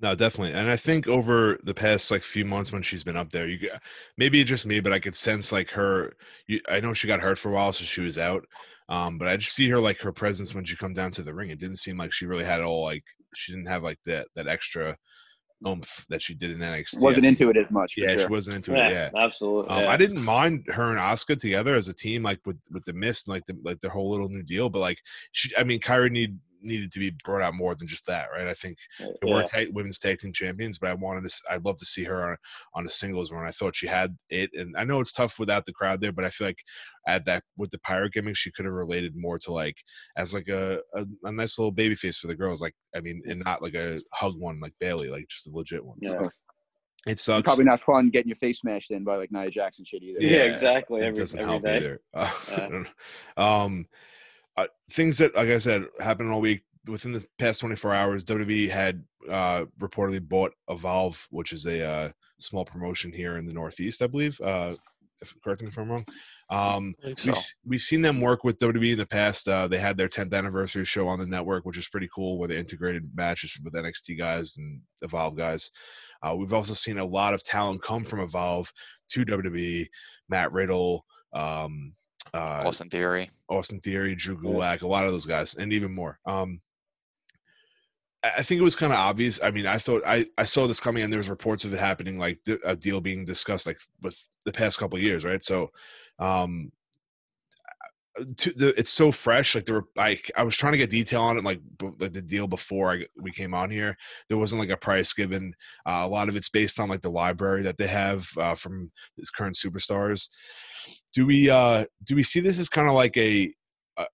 No, 0.00 0.16
definitely. 0.16 0.58
And 0.58 0.68
I 0.68 0.76
think 0.76 1.06
over 1.06 1.60
the 1.62 1.74
past 1.74 2.10
like 2.10 2.24
few 2.24 2.44
months 2.44 2.72
when 2.72 2.82
she's 2.82 3.04
been 3.04 3.16
up 3.16 3.30
there, 3.30 3.48
you 3.48 3.70
maybe 4.16 4.42
just 4.42 4.66
me, 4.66 4.80
but 4.80 4.92
I 4.92 4.98
could 4.98 5.14
sense 5.14 5.52
like 5.52 5.70
her. 5.70 6.14
You, 6.48 6.60
I 6.68 6.80
know 6.80 6.92
she 6.92 7.06
got 7.06 7.20
hurt 7.20 7.38
for 7.38 7.50
a 7.50 7.54
while, 7.54 7.72
so 7.72 7.84
she 7.84 8.00
was 8.00 8.18
out. 8.18 8.44
Um, 8.88 9.16
but 9.16 9.28
I 9.28 9.36
just 9.36 9.54
see 9.54 9.68
her 9.68 9.78
like 9.78 10.00
her 10.00 10.12
presence 10.12 10.54
when 10.54 10.64
she 10.64 10.76
come 10.76 10.92
down 10.92 11.12
to 11.12 11.22
the 11.22 11.32
ring. 11.32 11.50
It 11.50 11.60
didn't 11.60 11.76
seem 11.76 11.96
like 11.96 12.12
she 12.12 12.26
really 12.26 12.44
had 12.44 12.60
all 12.60 12.82
like 12.82 13.04
she 13.34 13.52
didn't 13.52 13.68
have 13.68 13.84
like 13.84 13.98
that 14.06 14.26
that 14.34 14.48
extra 14.48 14.96
oomph 15.66 16.04
that 16.08 16.22
she 16.22 16.34
did 16.34 16.50
in 16.50 16.58
NXT. 16.58 17.00
Wasn't 17.00 17.24
into 17.24 17.50
it 17.50 17.56
as 17.56 17.70
much. 17.70 17.94
Yeah, 17.96 18.18
she 18.18 18.26
wasn't 18.26 18.56
into 18.56 18.74
it. 18.74 18.90
Yeah. 18.90 19.10
absolutely. 19.16 19.70
Um, 19.70 19.82
yeah. 19.82 19.90
I 19.90 19.96
didn't 19.96 20.24
mind 20.24 20.66
her 20.68 20.90
and 20.90 20.98
Asuka 20.98 21.38
together 21.38 21.74
as 21.74 21.88
a 21.88 21.94
team, 21.94 22.22
like 22.22 22.40
with 22.44 22.58
with 22.70 22.84
the 22.84 22.92
mist, 22.92 23.28
like 23.28 23.44
the 23.46 23.56
like 23.64 23.80
their 23.80 23.90
whole 23.90 24.10
little 24.10 24.28
new 24.28 24.42
deal. 24.42 24.68
But 24.70 24.80
like, 24.80 24.98
she, 25.32 25.50
I 25.56 25.64
mean, 25.64 25.80
Kairi 25.80 26.10
need 26.10 26.38
needed 26.62 26.92
to 26.92 26.98
be 26.98 27.12
brought 27.24 27.42
out 27.42 27.54
more 27.54 27.74
than 27.74 27.86
just 27.86 28.06
that, 28.06 28.28
right? 28.32 28.46
I 28.48 28.54
think 28.54 28.76
they 28.98 29.06
yeah. 29.24 29.34
were 29.34 29.42
tag, 29.42 29.68
women's 29.74 29.98
tag 29.98 30.18
team 30.18 30.32
champions, 30.32 30.78
but 30.78 30.90
I 30.90 30.94
wanted 30.94 31.28
to. 31.28 31.42
I'd 31.50 31.64
love 31.64 31.76
to 31.78 31.84
see 31.84 32.04
her 32.04 32.30
on 32.30 32.36
on 32.74 32.86
a 32.86 32.88
singles 32.88 33.32
run. 33.32 33.46
I 33.46 33.50
thought 33.50 33.76
she 33.76 33.86
had 33.86 34.16
it, 34.30 34.50
and 34.54 34.74
I 34.76 34.84
know 34.84 35.00
it's 35.00 35.12
tough 35.12 35.38
without 35.38 35.66
the 35.66 35.72
crowd 35.72 36.00
there, 36.00 36.12
but 36.12 36.24
I 36.24 36.30
feel 36.30 36.46
like 36.48 36.58
at 37.06 37.24
that 37.26 37.42
with 37.56 37.70
the 37.70 37.78
pirate 37.80 38.12
gimmick, 38.12 38.36
she 38.36 38.52
could 38.52 38.64
have 38.64 38.74
related 38.74 39.14
more 39.16 39.38
to 39.40 39.52
like 39.52 39.76
as 40.16 40.32
like 40.34 40.48
a, 40.48 40.80
a 40.94 41.04
a 41.24 41.32
nice 41.32 41.58
little 41.58 41.72
baby 41.72 41.94
face 41.94 42.18
for 42.18 42.26
the 42.26 42.34
girls. 42.36 42.60
Like, 42.60 42.74
I 42.96 43.00
mean, 43.00 43.22
and 43.26 43.42
not 43.44 43.62
like 43.62 43.74
a 43.74 43.98
hug 44.12 44.34
one 44.38 44.60
like 44.60 44.74
Bayley, 44.80 45.08
like 45.08 45.26
just 45.28 45.46
a 45.46 45.50
legit 45.50 45.84
one. 45.84 45.98
Yeah. 46.00 46.10
So 46.22 46.28
it 47.06 47.18
sucks. 47.18 47.42
Probably 47.44 47.64
not 47.64 47.80
fun 47.82 48.10
getting 48.10 48.28
your 48.28 48.36
face 48.36 48.60
smashed 48.60 48.92
in 48.92 49.02
by 49.02 49.16
like 49.16 49.32
Nia 49.32 49.50
Jackson 49.50 49.84
shit 49.84 50.02
either. 50.02 50.20
Yeah, 50.20 50.44
exactly, 50.44 51.00
It 51.00 51.06
every- 51.06 51.18
doesn't 51.18 51.40
every 51.40 51.50
help 51.50 51.64
day. 51.64 51.76
either. 51.76 52.00
Uh, 52.14 52.30
Yeah. 52.50 52.84
um, 53.36 53.86
uh, 54.56 54.66
things 54.90 55.18
that, 55.18 55.34
like 55.34 55.48
I 55.48 55.58
said, 55.58 55.84
happened 56.00 56.32
all 56.32 56.40
week. 56.40 56.62
Within 56.86 57.12
the 57.12 57.24
past 57.38 57.60
24 57.60 57.94
hours, 57.94 58.24
WWE 58.24 58.68
had 58.68 59.04
uh, 59.30 59.66
reportedly 59.78 60.20
bought 60.20 60.52
Evolve, 60.68 61.28
which 61.30 61.52
is 61.52 61.66
a 61.66 61.86
uh, 61.86 62.10
small 62.40 62.64
promotion 62.64 63.12
here 63.12 63.36
in 63.36 63.46
the 63.46 63.52
Northeast, 63.52 64.02
I 64.02 64.08
believe. 64.08 64.40
Uh, 64.40 64.74
if, 65.20 65.32
correct 65.42 65.62
me 65.62 65.68
if 65.68 65.78
I'm 65.78 65.90
wrong. 65.90 66.04
Um, 66.50 66.94
we've, 67.04 67.18
so. 67.18 67.34
we've 67.64 67.80
seen 67.80 68.02
them 68.02 68.20
work 68.20 68.44
with 68.44 68.58
WWE 68.58 68.92
in 68.92 68.98
the 68.98 69.06
past. 69.06 69.48
Uh, 69.48 69.68
they 69.68 69.78
had 69.78 69.96
their 69.96 70.08
10th 70.08 70.34
anniversary 70.34 70.84
show 70.84 71.08
on 71.08 71.18
the 71.18 71.26
network, 71.26 71.64
which 71.64 71.78
is 71.78 71.88
pretty 71.88 72.08
cool, 72.14 72.38
where 72.38 72.48
they 72.48 72.58
integrated 72.58 73.08
matches 73.14 73.56
with 73.62 73.74
NXT 73.74 74.18
guys 74.18 74.56
and 74.58 74.80
Evolve 75.02 75.36
guys. 75.36 75.70
Uh, 76.22 76.34
we've 76.36 76.52
also 76.52 76.74
seen 76.74 76.98
a 76.98 77.04
lot 77.04 77.34
of 77.34 77.42
talent 77.42 77.82
come 77.82 78.04
from 78.04 78.20
Evolve 78.20 78.72
to 79.10 79.24
WWE. 79.24 79.86
Matt 80.28 80.52
Riddle, 80.52 81.04
um, 81.32 81.94
uh, 82.34 82.64
Austin 82.66 82.88
Theory. 82.88 83.30
Austin 83.48 83.80
Theory, 83.80 84.14
Drew 84.14 84.36
Gulak, 84.36 84.82
a 84.82 84.86
lot 84.86 85.04
of 85.04 85.12
those 85.12 85.26
guys, 85.26 85.54
and 85.54 85.72
even 85.72 85.94
more. 85.94 86.18
Um, 86.26 86.60
I 88.22 88.30
I 88.38 88.42
think 88.42 88.60
it 88.60 88.64
was 88.64 88.76
kind 88.76 88.92
of 88.92 88.98
obvious. 88.98 89.40
I 89.42 89.50
mean, 89.50 89.66
I 89.66 89.78
thought 89.78 90.02
I, 90.06 90.26
I 90.38 90.44
saw 90.44 90.66
this 90.66 90.80
coming, 90.80 91.02
and 91.02 91.12
there 91.12 91.18
was 91.18 91.30
reports 91.30 91.64
of 91.64 91.72
it 91.72 91.80
happening, 91.80 92.18
like 92.18 92.38
a 92.64 92.76
deal 92.76 93.00
being 93.00 93.24
discussed, 93.24 93.66
like 93.66 93.78
with 94.00 94.28
the 94.44 94.52
past 94.52 94.78
couple 94.78 94.96
of 94.96 95.02
years, 95.02 95.24
right? 95.24 95.42
So, 95.42 95.70
um, 96.18 96.72
to 96.72 96.81
the, 98.16 98.74
it's 98.76 98.92
so 98.92 99.10
fresh. 99.10 99.54
Like 99.54 99.64
there 99.64 99.76
were, 99.76 99.88
I, 99.96 100.20
I 100.36 100.42
was 100.42 100.56
trying 100.56 100.72
to 100.72 100.78
get 100.78 100.90
detail 100.90 101.22
on 101.22 101.38
it, 101.38 101.44
like 101.44 101.60
b- 101.78 101.90
like 101.98 102.12
the 102.12 102.22
deal 102.22 102.46
before 102.46 102.92
I, 102.92 103.06
we 103.16 103.30
came 103.30 103.54
on 103.54 103.70
here. 103.70 103.96
There 104.28 104.38
wasn't 104.38 104.60
like 104.60 104.70
a 104.70 104.76
price 104.76 105.12
given. 105.12 105.54
Uh, 105.86 106.02
a 106.04 106.08
lot 106.08 106.28
of 106.28 106.36
it's 106.36 106.48
based 106.48 106.78
on 106.78 106.88
like 106.88 107.00
the 107.00 107.10
library 107.10 107.62
that 107.62 107.78
they 107.78 107.86
have 107.86 108.28
uh, 108.38 108.54
from 108.54 108.90
these 109.16 109.30
current 109.30 109.56
superstars. 109.56 110.28
Do 111.14 111.26
we 111.26 111.48
uh 111.48 111.84
do 112.04 112.16
we 112.16 112.22
see 112.22 112.40
this 112.40 112.58
as 112.58 112.68
kind 112.68 112.88
of 112.88 112.94
like 112.94 113.16
a 113.16 113.52
uh, 113.96 114.04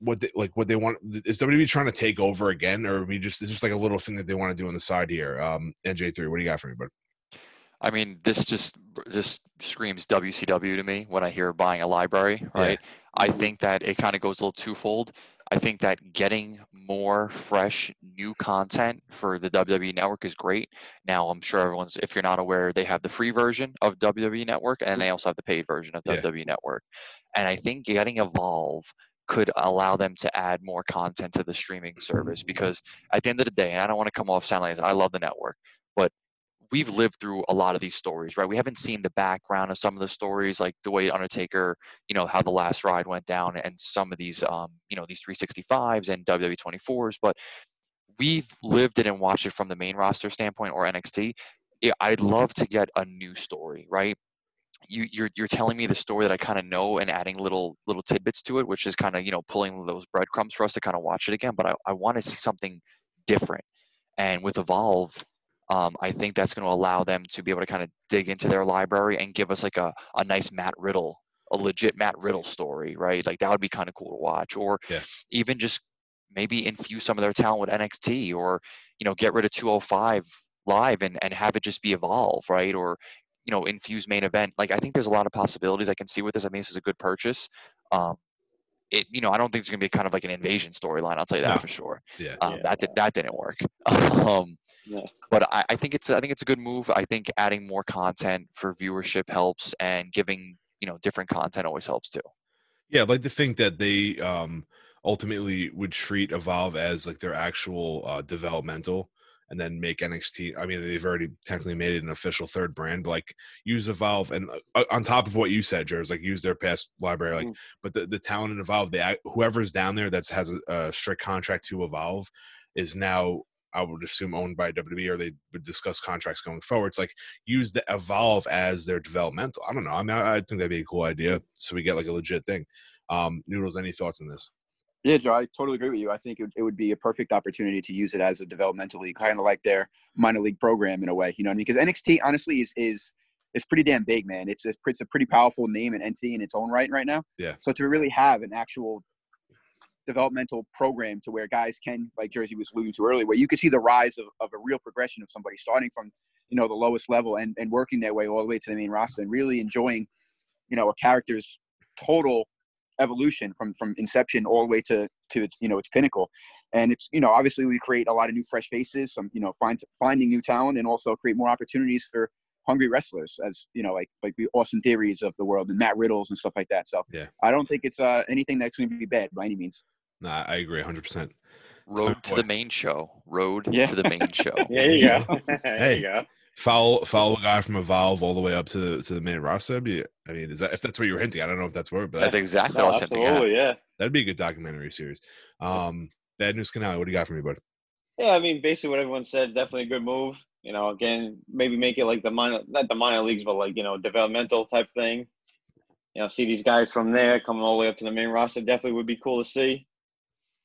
what 0.00 0.20
they, 0.20 0.30
like 0.34 0.56
what 0.56 0.68
they 0.68 0.76
want 0.76 0.98
is 1.24 1.38
WWE 1.38 1.68
trying 1.68 1.86
to 1.86 1.92
take 1.92 2.20
over 2.20 2.50
again, 2.50 2.86
or 2.86 3.04
we 3.04 3.18
just 3.18 3.42
it's 3.42 3.50
just 3.50 3.62
like 3.62 3.72
a 3.72 3.76
little 3.76 3.98
thing 3.98 4.16
that 4.16 4.26
they 4.26 4.34
want 4.34 4.50
to 4.50 4.56
do 4.56 4.68
on 4.68 4.74
the 4.74 4.80
side 4.80 5.10
here? 5.10 5.40
Um, 5.40 5.74
NJ 5.86 6.14
three, 6.14 6.28
what 6.28 6.38
do 6.38 6.44
you 6.44 6.48
got 6.50 6.60
for 6.60 6.68
me, 6.68 6.74
bud? 6.78 6.88
I 7.80 7.90
mean, 7.90 8.18
this 8.24 8.44
just 8.44 8.76
just 9.10 9.42
screams 9.60 10.06
WCW 10.06 10.76
to 10.76 10.82
me 10.82 11.06
when 11.08 11.22
I 11.22 11.30
hear 11.30 11.52
buying 11.52 11.82
a 11.82 11.86
library, 11.86 12.44
right? 12.54 12.78
I 13.14 13.28
think 13.30 13.60
that 13.60 13.82
it 13.82 13.96
kind 13.96 14.14
of 14.14 14.20
goes 14.20 14.40
a 14.40 14.44
little 14.44 14.52
twofold. 14.52 15.12
I 15.50 15.58
think 15.58 15.80
that 15.80 16.12
getting 16.12 16.60
more 16.72 17.28
fresh 17.30 17.92
new 18.16 18.34
content 18.34 19.02
for 19.08 19.38
the 19.38 19.50
WWE 19.50 19.94
network 19.94 20.24
is 20.24 20.34
great. 20.34 20.68
Now, 21.06 21.30
I'm 21.30 21.40
sure 21.40 21.60
everyone's 21.60 21.96
if 22.02 22.14
you're 22.14 22.22
not 22.22 22.38
aware, 22.38 22.72
they 22.72 22.84
have 22.84 23.02
the 23.02 23.08
free 23.08 23.30
version 23.30 23.72
of 23.80 23.98
WWE 23.98 24.46
network 24.46 24.80
and 24.84 25.00
they 25.00 25.06
mm-hmm. 25.06 25.12
also 25.12 25.30
have 25.30 25.36
the 25.36 25.42
paid 25.42 25.66
version 25.66 25.96
of 25.96 26.02
Yeah. 26.04 26.16
WWE 26.16 26.46
network. 26.46 26.82
And 27.34 27.46
I 27.46 27.56
think 27.56 27.86
getting 27.86 28.18
Evolve 28.18 28.84
could 29.26 29.50
allow 29.56 29.96
them 29.96 30.14
to 30.16 30.36
add 30.36 30.60
more 30.62 30.82
content 30.82 31.32
to 31.34 31.44
the 31.44 31.54
streaming 31.54 31.98
service 31.98 32.40
mm-hmm. 32.40 32.46
because 32.46 32.82
at 33.12 33.22
the 33.22 33.30
end 33.30 33.40
of 33.40 33.46
the 33.46 33.50
day, 33.50 33.72
and 33.72 33.80
I 33.80 33.86
don't 33.86 33.96
want 33.96 34.08
to 34.08 34.18
come 34.18 34.30
off 34.30 34.44
sound 34.44 34.62
like 34.62 34.76
this, 34.76 34.84
I 34.84 34.92
love 34.92 35.12
the 35.12 35.18
network, 35.18 35.56
but 35.96 36.12
we've 36.70 36.88
lived 36.88 37.16
through 37.20 37.44
a 37.48 37.54
lot 37.54 37.74
of 37.74 37.80
these 37.80 37.94
stories, 37.94 38.36
right? 38.36 38.48
We 38.48 38.56
haven't 38.56 38.78
seen 38.78 39.02
the 39.02 39.10
background 39.10 39.70
of 39.70 39.78
some 39.78 39.94
of 39.94 40.00
the 40.00 40.08
stories, 40.08 40.60
like 40.60 40.74
the 40.84 40.90
way 40.90 41.10
Undertaker, 41.10 41.76
you 42.08 42.14
know, 42.14 42.26
how 42.26 42.42
the 42.42 42.50
last 42.50 42.84
ride 42.84 43.06
went 43.06 43.26
down, 43.26 43.56
and 43.56 43.74
some 43.78 44.12
of 44.12 44.18
these, 44.18 44.44
um, 44.44 44.68
you 44.90 44.96
know, 44.96 45.04
these 45.08 45.22
365s 45.22 46.08
and 46.10 46.24
WWE 46.26 46.56
24s. 46.56 47.16
But 47.20 47.36
we've 48.18 48.48
lived 48.62 48.98
it 48.98 49.06
and 49.06 49.20
watched 49.20 49.46
it 49.46 49.52
from 49.52 49.68
the 49.68 49.76
main 49.76 49.96
roster 49.96 50.30
standpoint 50.30 50.74
or 50.74 50.84
NXT. 50.84 51.32
Yeah, 51.80 51.92
I'd 52.00 52.20
love 52.20 52.52
to 52.54 52.66
get 52.66 52.88
a 52.96 53.04
new 53.04 53.34
story, 53.34 53.86
right? 53.90 54.16
You, 54.88 55.06
you're 55.10 55.30
you're 55.36 55.48
telling 55.48 55.76
me 55.76 55.86
the 55.86 55.94
story 55.94 56.24
that 56.24 56.32
I 56.32 56.36
kind 56.36 56.58
of 56.58 56.64
know 56.64 56.98
and 56.98 57.10
adding 57.10 57.36
little 57.36 57.76
little 57.86 58.02
tidbits 58.02 58.42
to 58.42 58.58
it, 58.58 58.66
which 58.66 58.86
is 58.86 58.94
kind 58.96 59.16
of 59.16 59.24
you 59.24 59.32
know 59.32 59.42
pulling 59.48 59.84
those 59.86 60.06
breadcrumbs 60.06 60.54
for 60.54 60.64
us 60.64 60.72
to 60.74 60.80
kind 60.80 60.96
of 60.96 61.02
watch 61.02 61.28
it 61.28 61.34
again. 61.34 61.52
But 61.56 61.66
I, 61.66 61.74
I 61.86 61.92
want 61.92 62.16
to 62.16 62.22
see 62.22 62.36
something 62.36 62.80
different. 63.26 63.64
And 64.18 64.42
with 64.42 64.58
Evolve, 64.58 65.14
um, 65.70 65.94
I 66.00 66.12
think 66.12 66.34
that's 66.34 66.54
going 66.54 66.64
to 66.66 66.72
allow 66.72 67.04
them 67.04 67.24
to 67.30 67.42
be 67.42 67.50
able 67.50 67.60
to 67.60 67.66
kind 67.66 67.82
of 67.82 67.90
dig 68.08 68.28
into 68.28 68.48
their 68.48 68.64
library 68.64 69.18
and 69.18 69.34
give 69.34 69.50
us 69.50 69.62
like 69.62 69.76
a, 69.76 69.92
a 70.16 70.24
nice 70.24 70.50
Matt 70.50 70.74
Riddle, 70.78 71.20
a 71.52 71.56
legit 71.56 71.96
Matt 71.96 72.14
Riddle 72.18 72.44
story, 72.44 72.96
right? 72.96 73.24
Like 73.24 73.38
that 73.40 73.50
would 73.50 73.60
be 73.60 73.68
kind 73.68 73.88
of 73.88 73.94
cool 73.94 74.10
to 74.10 74.16
watch. 74.16 74.56
Or 74.56 74.78
Yeah. 74.88 75.00
even 75.30 75.58
just 75.58 75.80
maybe 76.34 76.66
infuse 76.66 77.04
some 77.04 77.18
of 77.18 77.22
their 77.22 77.32
talent 77.32 77.60
with 77.60 77.70
NXT 77.70 78.34
or, 78.34 78.60
you 78.98 79.04
know, 79.04 79.14
get 79.14 79.34
rid 79.34 79.44
of 79.44 79.50
205 79.50 80.24
live 80.66 81.02
and, 81.02 81.18
and 81.22 81.32
have 81.32 81.56
it 81.56 81.62
just 81.62 81.82
be 81.82 81.92
Evolve, 81.92 82.44
right? 82.48 82.74
Or, 82.74 82.96
you 83.44 83.52
know, 83.52 83.64
infuse 83.64 84.08
main 84.08 84.24
event. 84.24 84.52
Like 84.58 84.70
I 84.70 84.76
think 84.78 84.94
there's 84.94 85.06
a 85.06 85.10
lot 85.10 85.26
of 85.26 85.32
possibilities 85.32 85.88
I 85.88 85.94
can 85.94 86.06
see 86.06 86.22
with 86.22 86.34
this. 86.34 86.44
I 86.44 86.48
think 86.48 86.62
this 86.64 86.70
is 86.70 86.76
a 86.76 86.82
good 86.82 86.98
purchase. 86.98 87.48
Um, 87.92 88.16
it, 88.90 89.06
you 89.10 89.20
know, 89.20 89.30
I 89.30 89.38
don't 89.38 89.52
think 89.52 89.60
it's 89.60 89.68
going 89.68 89.80
to 89.80 89.84
be 89.84 89.88
kind 89.88 90.06
of 90.06 90.12
like 90.12 90.24
an 90.24 90.30
invasion 90.30 90.72
storyline. 90.72 91.18
I'll 91.18 91.26
tell 91.26 91.38
you 91.38 91.42
that 91.44 91.56
No. 91.56 91.58
for 91.58 91.68
sure. 91.68 92.02
Yeah. 92.18 92.36
Um, 92.40 92.54
Yeah. 92.56 92.62
That 92.62 92.80
did, 92.80 92.90
that 92.96 93.12
didn't 93.14 93.34
work. 93.36 93.58
um, 93.86 94.56
Yeah. 94.86 95.02
but 95.30 95.42
I, 95.52 95.64
I 95.68 95.76
think 95.76 95.94
it's 95.94 96.08
I 96.10 96.20
think 96.20 96.32
it's 96.32 96.42
a 96.42 96.46
good 96.46 96.58
move. 96.58 96.90
I 96.90 97.04
think 97.04 97.30
adding 97.36 97.66
more 97.66 97.84
content 97.84 98.48
for 98.54 98.74
viewership 98.74 99.28
helps, 99.28 99.74
and 99.80 100.10
giving 100.12 100.56
you 100.80 100.88
know 100.88 100.98
different 101.02 101.28
content 101.28 101.66
always 101.66 101.86
helps 101.86 102.08
too. 102.08 102.20
Yeah, 102.88 103.02
I'd 103.02 103.08
like 103.10 103.22
to 103.22 103.30
think 103.30 103.56
that 103.58 103.78
they 103.78 104.18
um 104.20 104.66
ultimately 105.04 105.70
would 105.70 105.92
treat 105.92 106.32
Evolve 106.32 106.76
as 106.76 107.06
like 107.06 107.18
their 107.18 107.34
actual 107.34 108.02
uh 108.06 108.22
developmental 108.22 109.10
and 109.50 109.58
then 109.58 109.80
make 109.80 109.98
NXT. 109.98 110.58
I 110.58 110.66
mean, 110.66 110.82
they've 110.82 111.04
already 111.04 111.28
technically 111.46 111.74
made 111.74 111.94
it 111.96 112.02
an 112.02 112.10
official 112.10 112.46
third 112.46 112.74
brand, 112.74 113.04
but 113.04 113.10
like 113.10 113.34
use 113.64 113.88
Evolve 113.88 114.30
and 114.32 114.48
uh, 114.74 114.84
on 114.90 115.02
top 115.02 115.26
of 115.26 115.36
what 115.36 115.50
you 115.50 115.62
said, 115.62 115.86
Jers, 115.86 116.10
like 116.10 116.20
use 116.22 116.42
their 116.42 116.54
past 116.54 116.90
library, 117.00 117.34
like, 117.34 117.46
Mm. 117.48 117.54
but 117.82 117.94
the, 117.94 118.06
the 118.06 118.18
talent 118.18 118.52
in 118.52 118.60
Evolve, 118.60 118.90
they 118.90 119.16
whoever's 119.24 119.72
down 119.72 119.94
there 119.94 120.10
that 120.10 120.28
has 120.28 120.52
a, 120.52 120.58
a 120.72 120.92
strict 120.92 121.22
contract 121.22 121.66
to 121.68 121.84
Evolve 121.84 122.28
is 122.74 122.94
now. 122.96 123.42
I 123.74 123.82
would 123.82 124.02
assume 124.02 124.32
owned 124.34 124.56
by 124.56 124.72
WWE, 124.72 125.10
or 125.10 125.16
they 125.18 125.32
would 125.52 125.62
discuss 125.62 126.00
contracts 126.00 126.40
going 126.40 126.62
forward. 126.62 126.86
It's 126.88 126.98
like 126.98 127.12
use 127.44 127.70
the 127.70 127.84
Evolve 127.90 128.46
as 128.46 128.86
their 128.86 128.98
developmental. 128.98 129.62
I 129.68 129.74
don't 129.74 129.84
know. 129.84 129.90
I 129.90 130.02
mean, 130.02 130.16
I, 130.16 130.36
I 130.36 130.40
think 130.40 130.58
that'd 130.58 130.70
be 130.70 130.80
a 130.80 130.84
cool 130.84 131.02
idea, 131.02 131.42
so 131.54 131.74
we 131.76 131.82
get 131.82 131.94
like 131.94 132.06
a 132.06 132.12
legit 132.12 132.46
thing. 132.46 132.64
Um, 133.10 133.42
Noodles, 133.46 133.76
any 133.76 133.92
thoughts 133.92 134.22
on 134.22 134.28
this? 134.28 134.50
Yeah, 135.04 135.18
Joe, 135.18 135.34
I 135.34 135.46
totally 135.56 135.76
agree 135.76 135.90
with 135.90 136.00
you. 136.00 136.10
I 136.10 136.18
think 136.18 136.40
it, 136.40 136.44
would- 136.44 136.52
it 136.56 136.62
would 136.62 136.76
be 136.76 136.90
a 136.90 136.96
perfect 136.96 137.32
opportunity 137.32 137.80
to 137.82 137.92
use 137.92 138.14
it 138.14 138.20
as 138.20 138.40
a 138.40 138.46
developmental 138.46 139.00
league, 139.00 139.16
kind 139.16 139.38
of 139.38 139.44
like 139.44 139.62
their 139.62 139.88
minor 140.16 140.40
league 140.40 140.58
program 140.58 141.02
in 141.02 141.08
a 141.08 141.14
way. 141.14 141.34
You 141.38 141.44
know 141.44 141.50
I 141.50 141.54
mean? 141.54 141.64
Because 141.66 141.76
NXT 141.76 142.18
honestly 142.24 142.60
is 142.60 142.72
is 142.76 143.12
is 143.54 143.64
pretty 143.64 143.82
damn 143.84 144.04
big, 144.04 144.26
man. 144.26 144.48
It's 144.48 144.66
a 144.66 144.74
it's 144.86 145.00
a 145.00 145.06
pretty 145.06 145.26
powerful 145.26 145.68
name 145.68 145.94
and 145.94 146.02
entity 146.02 146.34
in 146.34 146.42
its 146.42 146.54
own 146.54 146.70
right 146.70 146.90
right 146.90 147.06
now. 147.06 147.22
Yeah. 147.38 147.54
So 147.60 147.72
to 147.72 147.88
really 147.88 148.08
have 148.10 148.42
an 148.42 148.52
actual 148.52 149.02
developmental 150.06 150.66
program 150.72 151.20
to 151.22 151.30
where 151.30 151.46
guys 151.46 151.78
can, 151.78 152.10
like 152.18 152.30
Jersey 152.32 152.56
was 152.56 152.70
alluding 152.74 152.94
to 152.94 153.04
earlier, 153.04 153.26
where 153.26 153.36
you 153.36 153.46
could 153.46 153.58
see 153.58 153.68
the 153.68 153.78
rise 153.78 154.16
of, 154.18 154.24
of 154.40 154.48
a 154.54 154.58
real 154.64 154.78
progression 154.78 155.22
of 155.22 155.30
somebody 155.30 155.56
starting 155.58 155.90
from, 155.94 156.10
you 156.48 156.56
know, 156.56 156.66
the 156.66 156.74
lowest 156.74 157.10
level 157.10 157.36
and, 157.36 157.54
and 157.58 157.70
working 157.70 158.00
their 158.00 158.14
way 158.14 158.26
all 158.26 158.40
the 158.40 158.46
way 158.46 158.58
to 158.58 158.70
the 158.70 158.74
main 158.74 158.90
roster 158.90 159.20
and 159.20 159.30
really 159.30 159.60
enjoying, 159.60 160.06
you 160.70 160.76
know, 160.76 160.88
a 160.88 160.94
character's 160.94 161.58
total 162.02 162.48
evolution 163.00 163.52
from 163.56 163.74
from 163.74 163.94
inception 163.98 164.44
all 164.46 164.62
the 164.62 164.68
way 164.68 164.80
to 164.82 165.08
to 165.30 165.42
its 165.42 165.56
you 165.60 165.68
know 165.68 165.78
its 165.78 165.88
pinnacle 165.90 166.28
and 166.72 166.92
it's 166.92 167.08
you 167.12 167.20
know 167.20 167.30
obviously 167.30 167.64
we 167.64 167.78
create 167.78 168.08
a 168.08 168.12
lot 168.12 168.28
of 168.28 168.34
new 168.34 168.44
fresh 168.50 168.68
faces 168.68 169.14
some 169.14 169.30
you 169.32 169.40
know 169.40 169.52
find 169.58 169.78
finding 169.98 170.28
new 170.28 170.42
talent 170.42 170.76
and 170.78 170.86
also 170.86 171.14
create 171.16 171.36
more 171.36 171.48
opportunities 171.48 172.08
for 172.10 172.30
hungry 172.66 172.86
wrestlers, 172.86 173.40
as 173.46 173.66
you 173.72 173.82
know, 173.82 173.94
like 173.94 174.10
like 174.22 174.34
the 174.36 174.46
Austin 174.52 174.82
Theories 174.82 175.22
of 175.22 175.34
the 175.38 175.44
world 175.46 175.70
and 175.70 175.78
Matt 175.78 175.96
Riddles 175.96 176.28
and 176.28 176.36
stuff 176.36 176.52
like 176.54 176.68
that. 176.68 176.86
So 176.86 177.02
Yeah. 177.10 177.28
I 177.42 177.50
don't 177.50 177.66
think 177.66 177.80
it's 177.84 177.98
uh, 177.98 178.24
anything 178.28 178.58
that's 178.58 178.76
going 178.76 178.90
to 178.90 178.98
be 178.98 179.06
bad 179.06 179.30
by 179.32 179.46
any 179.46 179.56
means. 179.56 179.84
Nah, 180.20 180.44
I 180.46 180.56
agree 180.56 180.80
100. 180.80 181.02
percent 181.02 181.32
Road 181.86 182.22
to 182.24 182.32
boy. 182.32 182.36
the 182.36 182.44
main 182.44 182.68
show. 182.68 183.10
Road 183.24 183.68
Yeah. 183.72 183.86
to 183.86 183.94
the 183.94 184.06
main 184.10 184.30
show. 184.32 184.52
Yeah, 184.58 184.64
there 184.68 184.90
you 184.90 185.08
go. 185.08 185.24
there 185.46 185.60
Hey. 185.78 185.96
you 185.96 186.02
go. 186.02 186.26
Follow 186.58 187.04
follow 187.04 187.36
a 187.36 187.40
guy 187.40 187.60
from 187.60 187.76
Evolve 187.76 188.20
all 188.20 188.34
the 188.34 188.40
way 188.40 188.52
up 188.52 188.66
to 188.66 188.78
the 188.78 189.02
to 189.04 189.14
the 189.14 189.20
main 189.20 189.38
roster. 189.38 189.80
Be, 189.80 190.04
I 190.28 190.32
mean, 190.32 190.50
is 190.50 190.58
that 190.58 190.72
if 190.72 190.80
that's 190.80 190.98
what 190.98 191.06
you 191.06 191.14
were 191.14 191.20
hinting? 191.20 191.40
I 191.40 191.46
don't 191.46 191.56
know 191.56 191.66
if 191.66 191.72
that's 191.72 191.92
where, 191.92 192.08
but 192.08 192.18
That's 192.18 192.32
that, 192.32 192.38
exactly 192.38 192.78
No, 192.78 192.86
what 192.86 192.94
I 192.94 192.98
was 192.98 193.00
thinking. 193.08 193.22
yeah. 193.22 193.44
yeah. 193.44 193.74
that'd 193.96 194.12
be 194.12 194.22
a 194.22 194.24
good 194.24 194.36
documentary 194.36 194.90
series. 194.90 195.20
Um, 195.60 196.08
Bad 196.40 196.56
News 196.56 196.72
Canal. 196.72 196.98
What 196.98 197.04
do 197.04 197.12
you 197.12 197.16
got 197.16 197.28
for 197.28 197.34
me, 197.34 197.42
bud? 197.42 197.58
Yeah, 198.18 198.30
I 198.30 198.40
mean, 198.40 198.60
basically 198.60 198.90
what 198.90 198.98
everyone 198.98 199.24
said, 199.24 199.54
definitely 199.54 199.82
a 199.82 199.86
good 199.86 200.02
move. 200.02 200.42
You 200.62 200.72
know, 200.72 200.88
again, 200.88 201.38
maybe 201.48 201.76
make 201.76 201.96
it 201.96 202.06
like 202.06 202.24
the 202.24 202.32
minor, 202.32 202.58
not 202.66 202.88
the 202.88 202.94
minor 202.96 203.20
leagues, 203.20 203.44
but 203.44 203.54
like 203.54 203.76
you 203.76 203.84
know, 203.84 203.96
developmental 203.96 204.64
type 204.66 204.90
thing. 204.90 205.28
You 206.14 206.22
know, 206.22 206.28
see 206.28 206.44
these 206.44 206.64
guys 206.64 206.90
from 206.90 207.12
there 207.12 207.38
coming 207.38 207.62
all 207.62 207.76
the 207.76 207.82
way 207.82 207.88
up 207.88 207.98
to 207.98 208.04
the 208.04 208.10
main 208.10 208.30
roster. 208.30 208.62
Definitely 208.62 208.94
would 208.94 209.06
be 209.06 209.20
cool 209.22 209.44
to 209.44 209.48
see. 209.48 209.86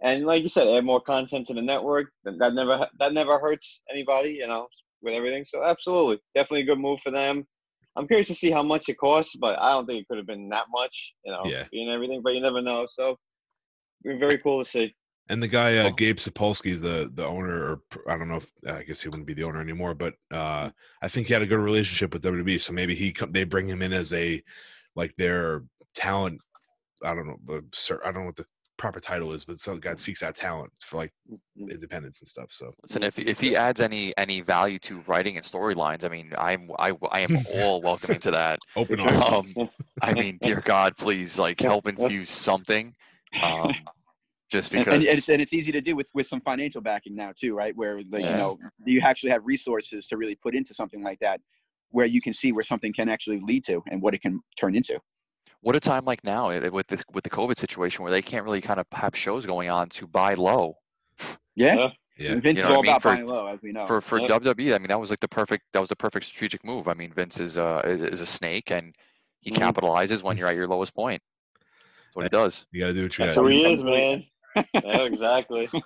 And 0.02 0.26
like 0.26 0.42
you 0.42 0.50
said, 0.50 0.68
add 0.68 0.86
more 0.86 1.02
content 1.02 1.46
to 1.48 1.54
the 1.54 1.62
network. 1.62 2.08
That, 2.24 2.40
that 2.40 2.56
never 2.56 2.90
that 2.98 3.14
never 3.14 3.38
hurts 3.38 3.82
anybody. 3.92 4.32
You 4.32 4.48
know, 4.48 4.68
with 5.04 5.14
everything. 5.14 5.46
So 5.48 5.64
absolutely, 5.64 6.20
definitely 6.36 6.62
a 6.62 6.66
good 6.66 6.80
move 6.80 7.00
for 7.02 7.12
them. 7.12 7.46
I'm 7.96 8.08
curious 8.08 8.28
to 8.28 8.34
see 8.34 8.50
how 8.50 8.64
much 8.64 8.90
it 8.90 8.98
costs, 8.98 9.36
but 9.36 9.60
I 9.60 9.72
don't 9.74 9.86
think 9.86 10.02
it 10.02 10.08
could 10.08 10.18
have 10.18 10.26
been 10.26 10.50
that 10.50 10.66
much. 10.72 11.14
You 11.24 11.34
know, 11.34 11.46
Yeah. 11.46 11.66
being 11.72 11.90
everything, 11.90 12.22
but 12.24 12.34
you 12.34 12.42
never 12.42 12.62
know. 12.62 12.88
So, 12.90 13.18
very 14.04 14.38
cool 14.40 14.64
to 14.64 14.70
see. 14.70 14.96
And 15.30 15.42
the 15.42 15.48
guy 15.48 15.78
uh, 15.78 15.90
Gabe 15.90 16.18
Sapolsky 16.18 16.72
is 16.72 16.82
the 16.82 17.10
the 17.14 17.26
owner, 17.26 17.56
or 17.56 17.82
I 18.10 18.18
don't 18.18 18.28
know 18.28 18.38
if 18.38 18.52
I 18.68 18.84
guess 18.84 19.02
he 19.02 19.08
wouldn't 19.10 19.28
be 19.28 19.34
the 19.34 19.44
owner 19.44 19.62
anymore, 19.62 19.94
but 19.94 20.16
uh, 20.32 20.70
I 21.02 21.08
think 21.08 21.28
he 21.28 21.34
had 21.34 21.42
a 21.42 21.48
good 21.48 21.60
relationship 21.60 22.14
with 22.14 22.24
WWE. 22.24 22.60
So 22.60 22.74
maybe 22.74 22.94
he 22.94 23.16
they 23.30 23.46
bring 23.46 23.68
him 23.68 23.82
in 23.82 23.94
as 23.94 24.12
a 24.12 24.44
like 24.96 25.16
their 25.16 25.64
talent. 25.96 26.42
I 27.04 27.14
don't 27.14 27.28
know, 27.28 27.38
but 27.44 27.64
sir, 27.74 28.02
I 28.04 28.12
don't 28.12 28.22
know 28.22 28.26
what 28.28 28.36
the 28.36 28.46
proper 28.84 29.00
title 29.00 29.32
is, 29.32 29.46
but 29.46 29.58
some 29.58 29.80
guy 29.80 29.96
seeks 29.96 30.22
out 30.24 30.36
talent 30.36 30.70
for 30.82 30.98
like 30.98 31.14
independence 31.58 32.20
and 32.20 32.28
stuff. 32.28 32.48
So 32.50 32.74
Listen, 32.84 33.02
if 33.02 33.18
if 33.18 33.40
he 33.40 33.56
adds 33.56 33.80
any 33.80 34.14
any 34.18 34.42
value 34.42 34.78
to 34.80 35.00
writing 35.08 35.38
and 35.38 35.46
storylines, 35.46 36.04
I 36.04 36.10
mean, 36.10 36.34
I'm 36.38 36.70
I 36.78 36.92
I 37.10 37.22
am 37.22 37.38
all 37.54 37.82
welcoming 37.82 38.20
to 38.20 38.32
that. 38.32 38.60
open 38.76 39.00
arms. 39.00 39.56
Um, 39.58 39.70
I 40.02 40.14
mean, 40.14 40.38
dear 40.42 40.60
God, 40.60 40.98
please 40.98 41.40
like 41.40 41.62
help 41.62 41.88
infuse 41.88 42.30
something. 42.30 42.94
Um, 43.42 43.74
just 44.52 44.70
because 44.70 44.88
and, 44.88 45.04
and, 45.06 45.18
it's, 45.18 45.30
and 45.30 45.42
it's 45.42 45.54
easy 45.54 45.72
to 45.72 45.80
do 45.80 45.96
with, 45.96 46.10
with 46.14 46.28
some 46.28 46.42
financial 46.42 46.82
backing 46.82 47.16
now 47.16 47.32
too, 47.40 47.56
right? 47.56 47.74
Where 47.78 48.02
like 48.12 48.26
Yeah. 48.26 48.32
you 48.32 48.38
know 48.38 48.60
you 48.86 49.00
actually 49.02 49.30
have 49.30 49.46
resources 49.46 50.08
to 50.08 50.18
really 50.18 50.36
put 50.36 50.56
into 50.56 50.74
something 50.74 51.02
like 51.02 51.20
that, 51.20 51.40
where 51.92 52.06
you 52.06 52.20
can 52.20 52.34
see 52.34 52.52
where 52.52 52.66
something 52.66 52.92
can 52.92 53.08
actually 53.08 53.40
lead 53.40 53.64
to 53.64 53.82
and 53.90 54.02
what 54.02 54.14
it 54.14 54.22
can 54.22 54.42
turn 54.58 54.76
into. 54.76 55.00
What 55.64 55.76
a 55.76 55.80
time 55.80 56.06
like 56.06 56.24
now 56.24 56.50
eh, 56.50 56.68
with 56.70 56.88
the 56.88 57.04
with 57.14 57.24
the 57.24 57.30
COVID 57.30 57.58
situation 57.58 58.04
where 58.04 58.12
they 58.12 58.22
can't 58.22 58.46
really 58.46 58.62
kind 58.62 58.80
of 58.80 58.86
have 58.92 59.16
shows 59.16 59.46
going 59.46 59.70
on 59.70 59.90
to 59.90 60.06
buy 60.08 60.36
low. 60.36 60.78
Yeah, 61.56 61.76
Yeah. 61.76 61.90
yeah, 62.18 62.40
Vince 62.40 62.60
You 62.60 62.64
is 62.66 62.70
all 62.70 62.80
I 62.80 62.82
mean? 62.82 62.92
about 62.92 63.02
For- 63.02 63.14
buying 63.16 63.28
low, 63.28 63.48
as 63.48 63.62
we 63.62 63.72
know. 63.72 63.86
for 63.86 64.02
for 64.02 64.20
Yep. 64.20 64.30
WWE, 64.44 64.76
I 64.76 64.78
mean 64.78 64.88
that 64.90 65.00
was 65.00 65.10
like 65.10 65.20
the 65.22 65.28
perfect 65.28 65.64
that 65.74 65.80
was 65.80 65.90
the 65.90 65.96
perfect 65.96 66.26
strategic 66.26 66.64
move. 66.66 66.88
I 66.88 66.94
mean 66.94 67.12
Vince 67.14 67.40
is 67.40 67.58
uh 67.58 67.82
is, 67.86 68.02
is 68.04 68.22
a 68.22 68.26
snake 68.26 68.72
and 68.72 68.94
he 69.42 69.52
Mhm. 69.52 69.58
capitalizes 69.74 70.22
when 70.24 70.38
you're 70.38 70.48
at 70.48 70.56
your 70.56 70.68
lowest 70.68 70.94
point. 70.94 71.22
That's 72.06 72.16
what 72.16 72.26
he 72.26 72.30
does. 72.30 72.66
you 72.72 72.82
got 72.82 72.88
to 72.88 72.94
do 72.94 73.04
what 73.04 73.18
you 73.18 73.26
That's 73.26 73.36
got. 73.36 73.42
who 73.44 73.48
he 73.50 73.64
is, 73.66 73.84
man. 73.84 74.24
yeah, 74.74 75.04
exactly. 75.04 75.70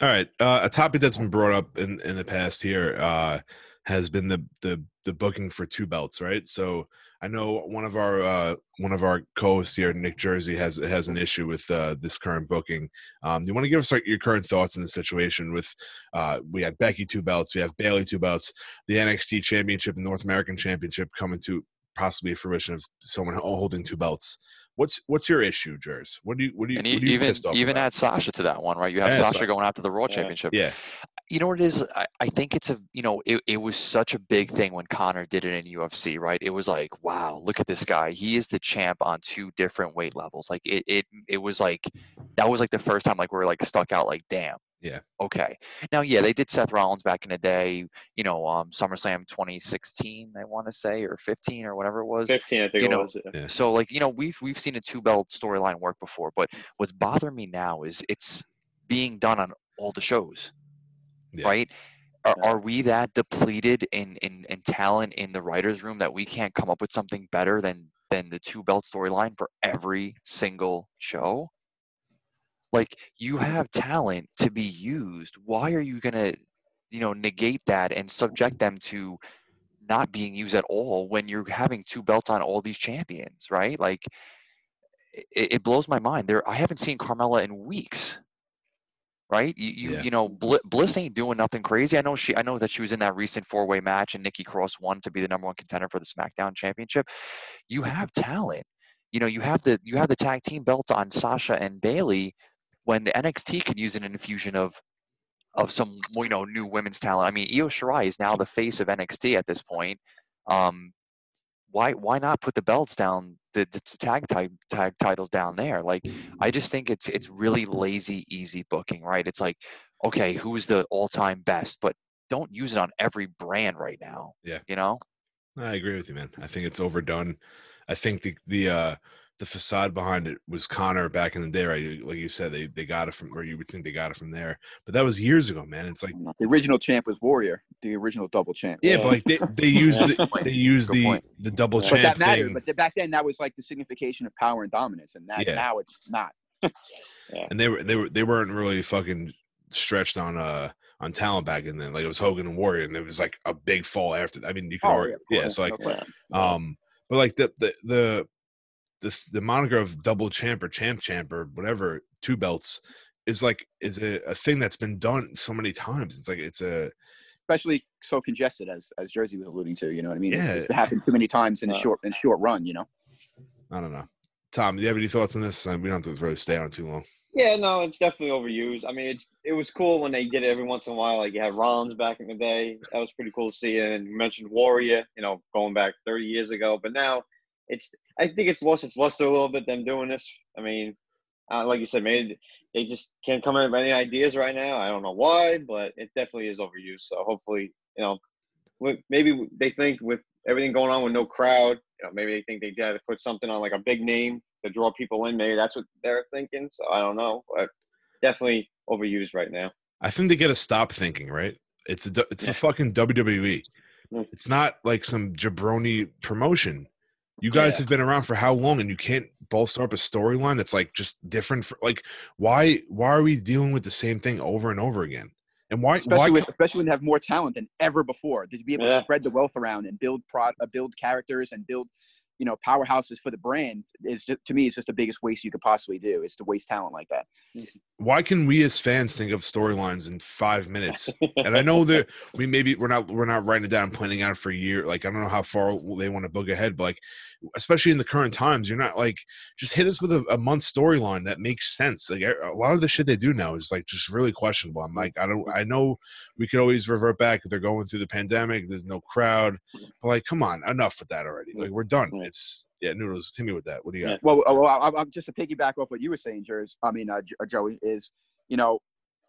All 0.00 0.08
right, 0.08 0.28
uh, 0.40 0.60
a 0.62 0.68
topic 0.68 1.00
that's 1.00 1.16
been 1.16 1.28
brought 1.28 1.52
up 1.52 1.78
in 1.78 2.00
in 2.00 2.16
the 2.16 2.24
past 2.24 2.62
here 2.62 2.96
uh, 2.98 3.40
has 3.84 4.08
been 4.10 4.28
the 4.28 4.44
the 4.60 4.82
the 5.04 5.12
booking 5.12 5.50
for 5.50 5.66
two 5.66 5.86
belts, 5.86 6.20
right? 6.20 6.46
So 6.46 6.86
I 7.22 7.28
know 7.28 7.60
one 7.66 7.84
of 7.84 7.96
our 7.96 8.22
uh, 8.22 8.56
one 8.78 8.92
of 8.92 9.04
our 9.04 9.22
co-hosts 9.36 9.76
here, 9.76 9.92
Nick 9.92 10.16
Jersey, 10.16 10.56
has 10.56 10.76
has 10.76 11.08
an 11.08 11.16
issue 11.16 11.46
with 11.46 11.68
uh, 11.70 11.96
this 12.00 12.18
current 12.18 12.48
booking. 12.48 12.88
Um, 13.22 13.44
do 13.44 13.48
you 13.50 13.54
want 13.54 13.64
to 13.64 13.68
give 13.68 13.78
us 13.78 13.92
like, 13.92 14.06
your 14.06 14.18
current 14.18 14.44
thoughts 14.46 14.76
in 14.76 14.82
the 14.82 14.88
situation? 14.88 15.52
With 15.52 15.72
uh, 16.14 16.40
we 16.50 16.62
had 16.62 16.78
Becky 16.78 17.04
two 17.04 17.22
belts, 17.22 17.54
we 17.54 17.60
have 17.60 17.76
Bayley 17.76 18.04
two 18.04 18.18
belts, 18.18 18.52
the 18.88 18.96
NXT 18.96 19.42
Championship 19.42 19.96
and 19.96 20.04
North 20.04 20.24
American 20.24 20.56
Championship 20.56 21.10
coming 21.16 21.40
to 21.46 21.64
possibly 21.96 22.32
a 22.32 22.36
fruition 22.36 22.74
of 22.74 22.82
someone 23.00 23.34
holding 23.34 23.84
two 23.84 23.96
belts. 23.96 24.38
What's 24.76 25.00
what's 25.06 25.28
your 25.28 25.42
issue, 25.42 25.76
Jers? 25.78 26.18
What 26.24 26.38
do 26.38 26.44
you 26.44 26.52
what 26.54 26.66
do 26.68 26.72
you, 26.74 26.78
And 26.80 26.88
what 26.88 27.00
do 27.00 27.06
you 27.06 27.12
even 27.12 27.34
even 27.54 27.70
about? 27.76 27.86
add 27.86 27.94
Sasha 27.94 28.32
to 28.32 28.42
that 28.44 28.62
one, 28.62 28.78
right? 28.78 28.92
You 28.92 29.02
have 29.02 29.10
Yeah, 29.10 29.18
Sasha 29.18 29.40
Sa- 29.40 29.44
going 29.44 29.66
after 29.66 29.82
the 29.82 29.90
Raw 29.92 30.06
Yeah. 30.08 30.14
Championship. 30.16 30.54
yeah, 30.54 30.70
you 31.32 31.38
know 31.38 31.46
what 31.46 31.60
it 31.60 31.64
is 31.64 31.82
I, 31.96 32.04
I 32.20 32.26
think 32.26 32.54
it's 32.54 32.68
a 32.68 32.78
you 32.92 33.00
know 33.02 33.22
it, 33.24 33.40
it 33.46 33.56
was 33.56 33.74
such 33.74 34.12
a 34.14 34.18
big 34.18 34.50
thing 34.50 34.72
when 34.74 34.86
conor 34.86 35.24
did 35.24 35.46
it 35.46 35.64
in 35.64 35.72
ufc 35.78 36.18
right 36.20 36.38
it 36.42 36.50
was 36.50 36.68
like 36.68 36.90
wow 37.02 37.40
look 37.42 37.58
at 37.58 37.66
this 37.66 37.84
guy 37.86 38.10
he 38.10 38.36
is 38.36 38.46
the 38.46 38.58
champ 38.58 38.98
on 39.00 39.18
two 39.22 39.50
different 39.56 39.96
weight 39.96 40.14
levels 40.14 40.48
like 40.50 40.60
it 40.66 40.84
it, 40.86 41.06
it 41.28 41.38
was 41.38 41.58
like 41.58 41.88
that 42.36 42.48
was 42.48 42.60
like 42.60 42.68
the 42.70 42.78
first 42.78 43.06
time 43.06 43.16
like 43.16 43.32
we 43.32 43.38
were 43.38 43.46
like 43.46 43.64
stuck 43.64 43.92
out 43.92 44.06
like 44.06 44.22
damn 44.28 44.58
Yeah. 44.82 44.98
okay 45.22 45.56
now 45.90 46.02
yeah 46.02 46.20
they 46.20 46.34
did 46.34 46.50
seth 46.50 46.70
rollins 46.70 47.02
back 47.02 47.24
in 47.24 47.30
the 47.30 47.38
day 47.38 47.86
you 48.14 48.24
know 48.24 48.46
um 48.46 48.68
summerslam 48.70 49.26
2016 49.26 50.34
i 50.38 50.44
want 50.44 50.66
to 50.66 50.72
say 50.72 51.02
or 51.04 51.16
15 51.16 51.64
or 51.64 51.74
whatever 51.74 52.00
it 52.00 52.06
was 52.06 52.28
15, 52.28 52.62
I 52.62 52.68
think 52.68 52.82
You 52.82 52.88
it 52.88 52.90
know, 52.90 53.02
was. 53.04 53.16
yeah. 53.24 53.30
Yeah. 53.32 53.46
so 53.46 53.72
like 53.72 53.90
you 53.90 54.00
know 54.00 54.10
we've 54.10 54.36
we've 54.42 54.58
seen 54.58 54.76
a 54.76 54.82
two 54.82 55.00
belt 55.00 55.30
storyline 55.30 55.80
work 55.80 55.96
before 55.98 56.30
but 56.36 56.50
what's 56.76 56.92
bothering 56.92 57.34
me 57.34 57.46
now 57.46 57.84
is 57.84 58.04
it's 58.10 58.44
being 58.86 59.18
done 59.18 59.40
on 59.40 59.52
all 59.78 59.92
the 59.92 60.02
shows 60.02 60.52
Yeah. 61.32 61.46
right? 61.46 61.70
Are, 62.24 62.36
are 62.42 62.58
we 62.58 62.82
that 62.82 63.12
depleted 63.14 63.86
in, 63.90 64.16
in 64.18 64.46
in 64.48 64.60
talent 64.62 65.14
in 65.14 65.32
the 65.32 65.42
writers 65.42 65.82
room 65.82 65.98
that 65.98 66.12
we 66.12 66.24
can't 66.24 66.54
come 66.54 66.70
up 66.70 66.80
with 66.80 66.92
something 66.92 67.28
better 67.32 67.60
than 67.60 67.90
than 68.10 68.28
the 68.30 68.38
two 68.38 68.62
belt 68.62 68.84
storyline 68.84 69.36
for 69.36 69.50
every 69.62 70.14
single 70.22 70.88
show? 70.98 71.50
Like 72.72 72.94
you 73.18 73.36
mm-hmm. 73.36 73.44
have 73.44 73.68
talent 73.70 74.28
to 74.38 74.50
be 74.50 74.62
used. 74.62 75.36
Why 75.44 75.72
are 75.72 75.80
you 75.80 76.00
going 76.00 76.14
to 76.14 76.34
you 76.90 77.00
know 77.00 77.12
negate 77.12 77.62
that 77.66 77.92
and 77.92 78.10
subject 78.10 78.58
them 78.58 78.78
to 78.82 79.18
not 79.88 80.12
being 80.12 80.34
used 80.34 80.54
at 80.54 80.64
all 80.68 81.08
when 81.08 81.26
you're 81.26 81.48
having 81.48 81.82
two 81.84 82.02
belts 82.04 82.30
on 82.30 82.40
all 82.40 82.62
these 82.62 82.78
champions 82.78 83.48
right? 83.50 83.80
Like 83.80 84.04
it, 85.12 85.54
it 85.54 85.62
blows 85.64 85.88
my 85.88 85.98
mind. 85.98 86.28
There 86.28 86.48
i 86.48 86.54
haven't 86.54 86.78
seen 86.78 86.98
carmella 86.98 87.42
in 87.42 87.64
weeks 87.64 88.20
right 89.30 89.56
you 89.56 89.70
you, 89.70 89.90
Yeah. 89.92 90.02
you 90.02 90.10
know 90.10 90.28
bliss 90.28 90.96
ain't 90.96 91.14
doing 91.14 91.38
nothing 91.38 91.62
crazy 91.62 91.96
i 91.96 92.02
know 92.02 92.16
she 92.16 92.36
i 92.36 92.42
know 92.42 92.58
that 92.58 92.70
she 92.70 92.82
was 92.82 92.92
in 92.92 93.00
that 93.00 93.16
recent 93.16 93.46
four 93.46 93.66
way 93.66 93.80
match 93.80 94.14
and 94.14 94.22
nikki 94.22 94.44
cross 94.44 94.78
won 94.80 95.00
to 95.00 95.10
be 95.10 95.20
the 95.20 95.28
number 95.28 95.46
one 95.46 95.54
contender 95.54 95.88
for 95.88 95.98
the 95.98 96.06
smackdown 96.06 96.54
championship 96.54 97.06
you 97.68 97.82
have 97.82 98.12
talent 98.12 98.64
you 99.10 99.20
know 99.20 99.26
you 99.26 99.40
have 99.40 99.62
the 99.62 99.78
you 99.82 99.96
have 99.96 100.08
the 100.08 100.16
tag 100.16 100.42
team 100.42 100.62
belts 100.62 100.90
on 100.90 101.10
sasha 101.10 101.60
and 101.62 101.80
bayley 101.80 102.34
when 102.84 103.04
the 103.04 103.12
nxt 103.12 103.64
could 103.64 103.78
use 103.78 103.96
an 103.96 104.04
infusion 104.04 104.56
of 104.56 104.74
of 105.54 105.70
some 105.70 105.98
you 106.16 106.28
know 106.28 106.44
new 106.44 106.64
women's 106.64 106.98
talent. 106.98 107.28
I 107.28 107.30
mean, 107.30 107.46
Io 107.54 107.68
Shirai 107.68 108.06
is 108.06 108.18
now 108.18 108.36
the 108.36 108.46
face 108.46 108.80
of 108.80 108.88
NXT 108.88 109.36
at 109.36 109.46
this 109.46 109.62
point. 109.62 109.98
Um, 110.46 110.92
why 111.70 111.92
why 111.92 112.18
not 112.18 112.40
put 112.40 112.54
the 112.54 112.62
belts 112.62 112.96
down, 112.96 113.36
the, 113.52 113.66
the 113.70 113.80
tag 113.98 114.26
tag 114.28 114.50
tag 114.70 114.94
titles 114.98 115.28
down 115.28 115.56
there? 115.56 115.82
Like, 115.82 116.02
I 116.40 116.50
just 116.50 116.70
think 116.70 116.90
it's 116.90 117.08
it's 117.08 117.28
really 117.28 117.66
lazy, 117.66 118.24
easy 118.28 118.64
booking, 118.70 119.02
right? 119.02 119.26
It's 119.26 119.40
like, 119.40 119.56
okay, 120.04 120.32
who's 120.32 120.66
the 120.66 120.86
all 120.90 121.08
time 121.08 121.40
best, 121.40 121.78
but 121.80 121.94
don't 122.30 122.50
use 122.54 122.72
it 122.72 122.78
on 122.78 122.90
every 122.98 123.26
brand 123.38 123.78
right 123.78 123.98
now. 124.00 124.32
Yeah. 124.42 124.60
you 124.66 124.76
know. 124.76 124.98
I 125.56 125.74
agree 125.74 125.96
with 125.96 126.08
you, 126.08 126.14
man. 126.14 126.30
I 126.40 126.46
think 126.46 126.66
it's 126.66 126.80
overdone. 126.80 127.36
I 127.88 127.94
think 127.94 128.22
the 128.22 128.36
the 128.46 128.70
uh 128.70 128.96
the 129.38 129.46
facade 129.46 129.92
behind 129.94 130.28
it 130.28 130.38
was 130.48 130.66
Conor 130.66 131.08
back 131.08 131.34
in 131.34 131.42
the 131.42 131.48
day, 131.48 131.64
right? 131.64 132.06
Like 132.06 132.16
you 132.18 132.28
said, 132.28 132.52
they 132.52 132.66
they 132.66 132.84
got 132.84 133.08
it 133.08 133.14
from, 133.14 133.36
or 133.36 133.42
you 133.42 133.58
would 133.58 133.66
think 133.66 133.84
they 133.84 133.90
got 133.92 134.10
it 134.10 134.16
from 134.16 134.30
there, 134.30 134.58
but 134.84 134.94
that 134.94 135.04
was 135.04 135.20
years 135.20 135.50
ago, 135.50 135.64
man. 135.64 135.86
It's 135.86 136.02
like, 136.02 136.14
The 136.38 136.46
original 136.46 136.78
champ 136.78 137.06
was 137.06 137.16
Warrior, 137.20 137.62
the 137.82 137.96
original 137.96 138.28
double 138.28 138.54
champ. 138.54 138.80
yeah, 138.82 138.92
Yeah. 138.92 138.96
but 138.98 139.06
like 139.06 139.24
they 139.24 139.38
they 139.54 139.66
used 139.86 140.00
the, 140.00 140.28
they 140.44 140.50
used 140.52 140.88
Good 140.90 140.96
the 140.98 141.04
point. 141.04 141.24
the 141.40 141.50
double 141.50 141.80
But 141.80 141.90
But 141.90 141.96
champ 141.96 142.02
that 142.02 142.18
mattered. 142.18 142.44
thing, 142.44 142.54
But 142.54 142.64
th- 142.66 142.76
back 142.76 142.92
then, 142.96 143.10
that 143.10 143.24
was 143.24 143.40
like 143.40 143.56
the 143.56 143.62
signification 143.62 144.26
of 144.26 144.34
power 144.36 144.62
and 144.62 144.70
dominance, 144.70 145.14
and 145.16 145.26
that 145.28 145.46
Yeah. 145.46 145.54
now 145.54 145.78
it's 145.78 146.08
not. 146.10 146.32
and 147.50 147.58
they 147.58 147.68
were 147.68 147.82
they 147.82 147.96
were 147.96 148.08
they 148.08 148.22
weren't 148.22 148.52
really 148.52 148.82
fucking 148.82 149.32
stretched 149.70 150.16
on 150.16 150.36
uh 150.36 150.70
on 151.00 151.10
talent 151.12 151.44
back 151.46 151.64
in 151.64 151.76
then. 151.76 151.92
Like 151.92 152.04
it 152.04 152.08
was 152.08 152.18
Hogan 152.18 152.46
and 152.46 152.56
Warrior, 152.56 152.84
and 152.84 152.94
there 152.94 153.02
was 153.02 153.18
like 153.18 153.36
a 153.44 153.52
big 153.54 153.84
fall 153.84 154.14
after. 154.14 154.38
that. 154.40 154.48
I 154.48 154.52
mean, 154.52 154.70
you 154.70 154.78
can 154.78 154.90
Oh, 154.90 154.94
argue, 154.94 155.18
yeah, 155.30 155.40
yeah. 155.42 155.48
So 155.48 155.62
like, 155.62 155.76
course. 155.76 155.98
Um, 156.32 156.76
but 157.10 157.16
like 157.16 157.34
the 157.34 157.52
the 157.58 157.72
the 157.82 158.28
the 159.02 159.22
the 159.32 159.40
moniker 159.40 159.76
of 159.76 160.02
double 160.02 160.30
champ 160.30 160.62
or 160.62 160.68
champ 160.68 161.00
champ 161.00 161.32
or 161.32 161.50
whatever 161.54 162.02
two 162.22 162.36
belts 162.36 162.80
is 163.26 163.42
like 163.42 163.66
is 163.80 163.98
a, 164.02 164.20
a 164.26 164.34
thing 164.34 164.58
that's 164.58 164.76
been 164.76 164.98
done 164.98 165.34
so 165.36 165.52
many 165.52 165.72
times. 165.72 166.18
It's 166.18 166.28
like 166.28 166.38
it's 166.38 166.60
a 166.60 166.90
especially 167.48 167.84
so 168.02 168.20
congested 168.20 168.68
as 168.68 168.92
as 168.98 169.12
Jersey 169.12 169.36
was 169.36 169.46
alluding 169.48 169.76
to. 169.76 169.92
You 169.92 170.02
know 170.02 170.08
what 170.08 170.16
I 170.16 170.20
mean? 170.20 170.34
It's, 170.34 170.44
Yeah. 170.46 170.54
it's 170.54 170.72
happened 170.74 171.02
too 171.04 171.12
many 171.12 171.28
times 171.28 171.62
in 171.62 171.70
a 171.70 171.74
Uh, 171.74 171.78
short 171.78 172.00
in 172.04 172.12
a 172.12 172.14
short 172.14 172.40
run. 172.40 172.64
You 172.64 172.74
know. 172.74 172.88
I 173.70 173.80
don't 173.80 173.92
know. 173.92 174.06
Tom, 174.52 174.76
do 174.76 174.82
you 174.82 174.88
have 174.88 174.96
any 174.96 175.08
thoughts 175.08 175.34
on 175.34 175.42
this? 175.42 175.66
Uh, 175.66 175.78
We 175.80 175.88
don't 175.88 176.04
have 176.04 176.16
to 176.16 176.22
really 176.22 176.36
stay 176.36 176.56
on 176.56 176.66
it 176.66 176.72
too 176.72 176.86
long. 176.86 177.04
Yeah, 177.34 177.56
no, 177.56 177.80
it's 177.80 177.96
definitely 177.96 178.28
overused. 178.38 178.84
I 178.86 178.92
mean, 178.92 179.06
it's 179.06 179.28
it 179.44 179.52
was 179.52 179.70
cool 179.70 180.00
when 180.00 180.12
they 180.12 180.26
did 180.26 180.42
it 180.42 180.48
every 180.50 180.64
once 180.64 180.86
in 180.86 180.92
a 180.92 180.96
while. 180.96 181.16
Like 181.16 181.32
you 181.32 181.40
had 181.40 181.54
Rollins 181.54 181.94
back 181.94 182.20
in 182.20 182.26
the 182.26 182.34
day, 182.34 182.78
that 182.92 182.98
was 182.98 183.10
pretty 183.12 183.30
cool 183.34 183.50
to 183.50 183.56
see. 183.56 183.78
And 183.78 184.06
you 184.06 184.16
mentioned 184.16 184.50
Warrior, 184.50 185.06
you 185.16 185.22
know, 185.22 185.42
going 185.54 185.72
back 185.72 185.94
30 186.06 186.24
years 186.26 186.50
ago. 186.50 186.78
But 186.82 186.92
now, 186.92 187.22
it's 187.68 187.90
I 188.18 188.28
think 188.28 188.48
it's 188.48 188.62
lost 188.62 188.84
its 188.84 188.96
luster 188.96 189.24
a 189.24 189.30
little 189.30 189.48
bit. 189.48 189.66
Them 189.66 189.84
doing 189.84 190.08
this. 190.08 190.28
I 190.58 190.62
mean, 190.62 190.96
uh, 191.50 191.66
like 191.66 191.80
you 191.80 191.86
said, 191.86 192.04
maybe 192.04 192.38
they 192.74 192.84
just 192.84 193.12
can't 193.24 193.42
come 193.42 193.56
up 193.56 193.70
with 193.70 193.80
any 193.80 193.92
ideas 193.92 194.36
right 194.36 194.54
now. 194.54 194.76
I 194.76 194.88
don't 194.88 195.02
know 195.02 195.12
why, 195.12 195.58
but 195.58 195.92
it 195.96 196.10
definitely 196.16 196.48
is 196.48 196.58
overused. 196.58 197.00
So 197.00 197.24
hopefully, 197.24 197.72
you 197.96 198.04
know, 198.04 198.18
maybe 199.10 199.48
they 199.58 199.70
think 199.70 200.00
with 200.00 200.20
everything 200.48 200.72
going 200.72 200.90
on 200.90 201.02
with 201.02 201.12
no 201.12 201.26
crowd, 201.26 201.78
you 202.00 202.06
know, 202.06 202.10
maybe 202.12 202.32
they 202.32 202.42
think 202.42 202.62
they 202.62 202.70
got 202.70 202.92
to 202.92 203.00
put 203.08 203.20
something 203.20 203.50
on 203.50 203.60
like 203.60 203.72
a 203.72 203.78
big 203.78 204.02
name 204.02 204.40
to 204.64 204.72
draw 204.72 204.90
people 204.92 205.26
in. 205.26 205.36
Maybe 205.36 205.54
that's 205.54 205.76
what 205.76 205.84
they're 206.02 206.24
thinking. 206.32 206.68
So 206.72 206.84
I 206.90 207.00
don't 207.00 207.16
know, 207.16 207.44
but 207.54 207.68
definitely 208.22 208.70
overused 208.88 209.34
right 209.34 209.50
now. 209.50 209.70
I 210.00 210.10
think 210.10 210.28
they 210.28 210.36
got 210.36 210.48
to 210.48 210.54
stop 210.54 210.92
thinking. 210.92 211.28
Right? 211.28 211.56
It's 211.86 212.06
a 212.06 212.24
it's 212.30 212.46
the 212.46 212.52
fucking 212.54 212.94
WWE. 212.94 213.62
Mm. 214.12 214.26
It's 214.32 214.48
not 214.48 214.76
like 214.84 215.04
some 215.04 215.34
jabroni 215.34 216.08
promotion. 216.22 216.86
You 217.40 217.50
guys 217.50 217.74
Yeah. 217.74 217.82
have 217.82 217.88
been 217.88 218.00
around 218.00 218.22
for 218.22 218.34
how 218.34 218.52
long, 218.52 218.80
and 218.80 218.88
you 218.90 218.96
can't 218.96 219.26
bolster 219.48 219.82
up 219.82 219.92
a 219.92 219.96
storyline 219.96 220.56
that's 220.56 220.72
like 220.72 220.92
just 220.92 221.28
different. 221.28 221.64
For, 221.64 221.76
like, 221.82 222.04
why 222.36 222.78
why 222.88 223.08
are 223.10 223.22
we 223.22 223.40
dealing 223.40 223.72
with 223.72 223.84
the 223.84 223.90
same 223.90 224.20
thing 224.20 224.40
over 224.40 224.70
and 224.70 224.78
over 224.78 225.02
again? 225.02 225.30
And 225.70 225.82
why 225.82 225.96
especially 225.96 226.18
why 226.18 226.30
with, 226.30 226.48
especially 226.48 226.78
when 226.78 226.86
they 226.86 226.92
have 226.92 227.02
more 227.02 227.18
talent 227.18 227.54
than 227.56 227.68
ever 227.80 228.04
before. 228.04 228.46
To 228.46 228.58
be 228.64 228.74
able 228.74 228.86
Yeah. 228.86 228.98
to 228.98 229.04
spread 229.04 229.22
the 229.22 229.30
wealth 229.30 229.52
around 229.56 229.86
and 229.86 229.98
build 229.98 230.22
pro, 230.28 230.50
uh, 230.60 230.66
build 230.66 230.96
characters 230.96 231.52
and 231.52 231.66
build, 231.66 231.88
you 232.42 232.46
know, 232.46 232.56
powerhouses 232.66 233.20
for 233.22 233.30
the 233.30 233.36
brand 233.36 233.84
is 234.02 234.24
just, 234.24 234.44
to 234.44 234.52
me 234.52 234.66
is 234.66 234.74
just 234.74 234.88
the 234.88 234.92
biggest 234.92 235.22
waste 235.22 235.44
you 235.44 235.50
could 235.52 235.60
possibly 235.60 235.96
do. 235.96 236.24
Is 236.24 236.34
to 236.34 236.44
waste 236.44 236.66
talent 236.66 236.92
like 236.92 237.06
that. 237.08 237.26
Mm-hmm. 237.56 238.04
why 238.04 238.20
can 238.20 238.46
we 238.46 238.64
as 238.64 238.80
fans 238.80 239.16
think 239.16 239.30
of 239.30 239.42
storylines 239.42 240.10
in 240.10 240.18
five 240.18 240.68
minutes? 240.68 241.08
and 241.36 241.56
I 241.56 241.62
know 241.62 241.84
that 241.92 242.08
we 242.34 242.48
maybe 242.48 242.74
we're 242.74 242.88
not 242.88 243.08
we're 243.08 243.26
not 243.26 243.44
writing 243.44 243.66
it 243.66 243.70
down, 243.70 243.92
planning 243.92 244.22
out 244.22 244.36
for 244.36 244.50
a 244.50 244.56
year. 244.56 244.84
Like 244.84 245.04
I 245.04 245.12
don't 245.12 245.22
know 245.22 245.28
how 245.28 245.42
far 245.42 245.78
they 245.96 246.08
want 246.08 246.24
to 246.24 246.28
book 246.28 246.48
ahead, 246.48 246.76
but 246.76 246.82
like 246.82 246.98
especially 247.56 247.92
in 247.92 247.98
the 247.98 248.04
current 248.04 248.34
times, 248.34 248.68
you're 248.68 248.78
not 248.78 248.96
like 248.96 249.18
just 249.56 249.74
hit 249.74 249.86
us 249.86 250.00
with 250.00 250.10
a, 250.10 250.24
a 250.28 250.38
month 250.38 250.62
storyline 250.62 251.24
that 251.24 251.38
makes 251.38 251.76
sense. 251.76 252.10
Like 252.10 252.22
a 252.22 252.56
lot 252.56 252.72
of 252.72 252.80
the 252.80 252.88
shit 252.88 253.06
they 253.06 253.16
do 253.16 253.32
now 253.32 253.54
is 253.54 253.70
like 253.70 253.86
just 253.86 254.08
really 254.08 254.32
questionable. 254.32 254.82
I'm 254.82 254.94
like 254.94 255.16
I 255.16 255.26
don't 255.26 255.44
I 255.54 255.62
know 255.62 255.96
we 256.38 256.48
could 256.48 256.58
always 256.58 256.88
revert 256.88 257.18
back 257.18 257.42
if 257.44 257.50
they're 257.50 257.60
going 257.60 257.86
through 257.86 258.00
the 258.00 258.08
pandemic. 258.08 258.66
There's 258.66 258.84
no 258.84 259.00
crowd, 259.00 259.58
but 259.72 260.08
like 260.08 260.24
come 260.24 260.42
on, 260.42 260.62
enough 260.68 260.96
with 260.98 261.08
that 261.10 261.26
already. 261.26 261.52
Like 261.54 261.70
we're 261.70 261.84
done. 261.84 262.10
Mm-hmm. 262.10 262.31
Yeah. 262.32 262.38
It's 262.38 262.68
yeah, 262.80 262.92
noodles. 262.94 263.32
Hit 263.36 263.46
me 263.46 263.52
with 263.52 263.64
that. 263.64 263.84
What 263.84 263.92
do 263.92 264.00
you 264.00 264.06
got? 264.06 264.12
Yeah. 264.12 264.18
Well, 264.22 264.42
well 264.46 264.66
I, 264.66 264.90
I'm 264.96 265.10
just 265.10 265.26
to 265.26 265.32
piggyback 265.32 265.74
off 265.78 265.90
what 265.90 266.00
you 266.00 266.10
were 266.10 266.16
saying, 266.16 266.44
Jers. 266.44 266.76
I 266.82 266.90
mean, 266.90 267.10
uh, 267.10 267.20
uh, 267.40 267.46
Joey 267.46 267.78
is, 267.82 268.12
you 268.48 268.56
know, 268.56 268.80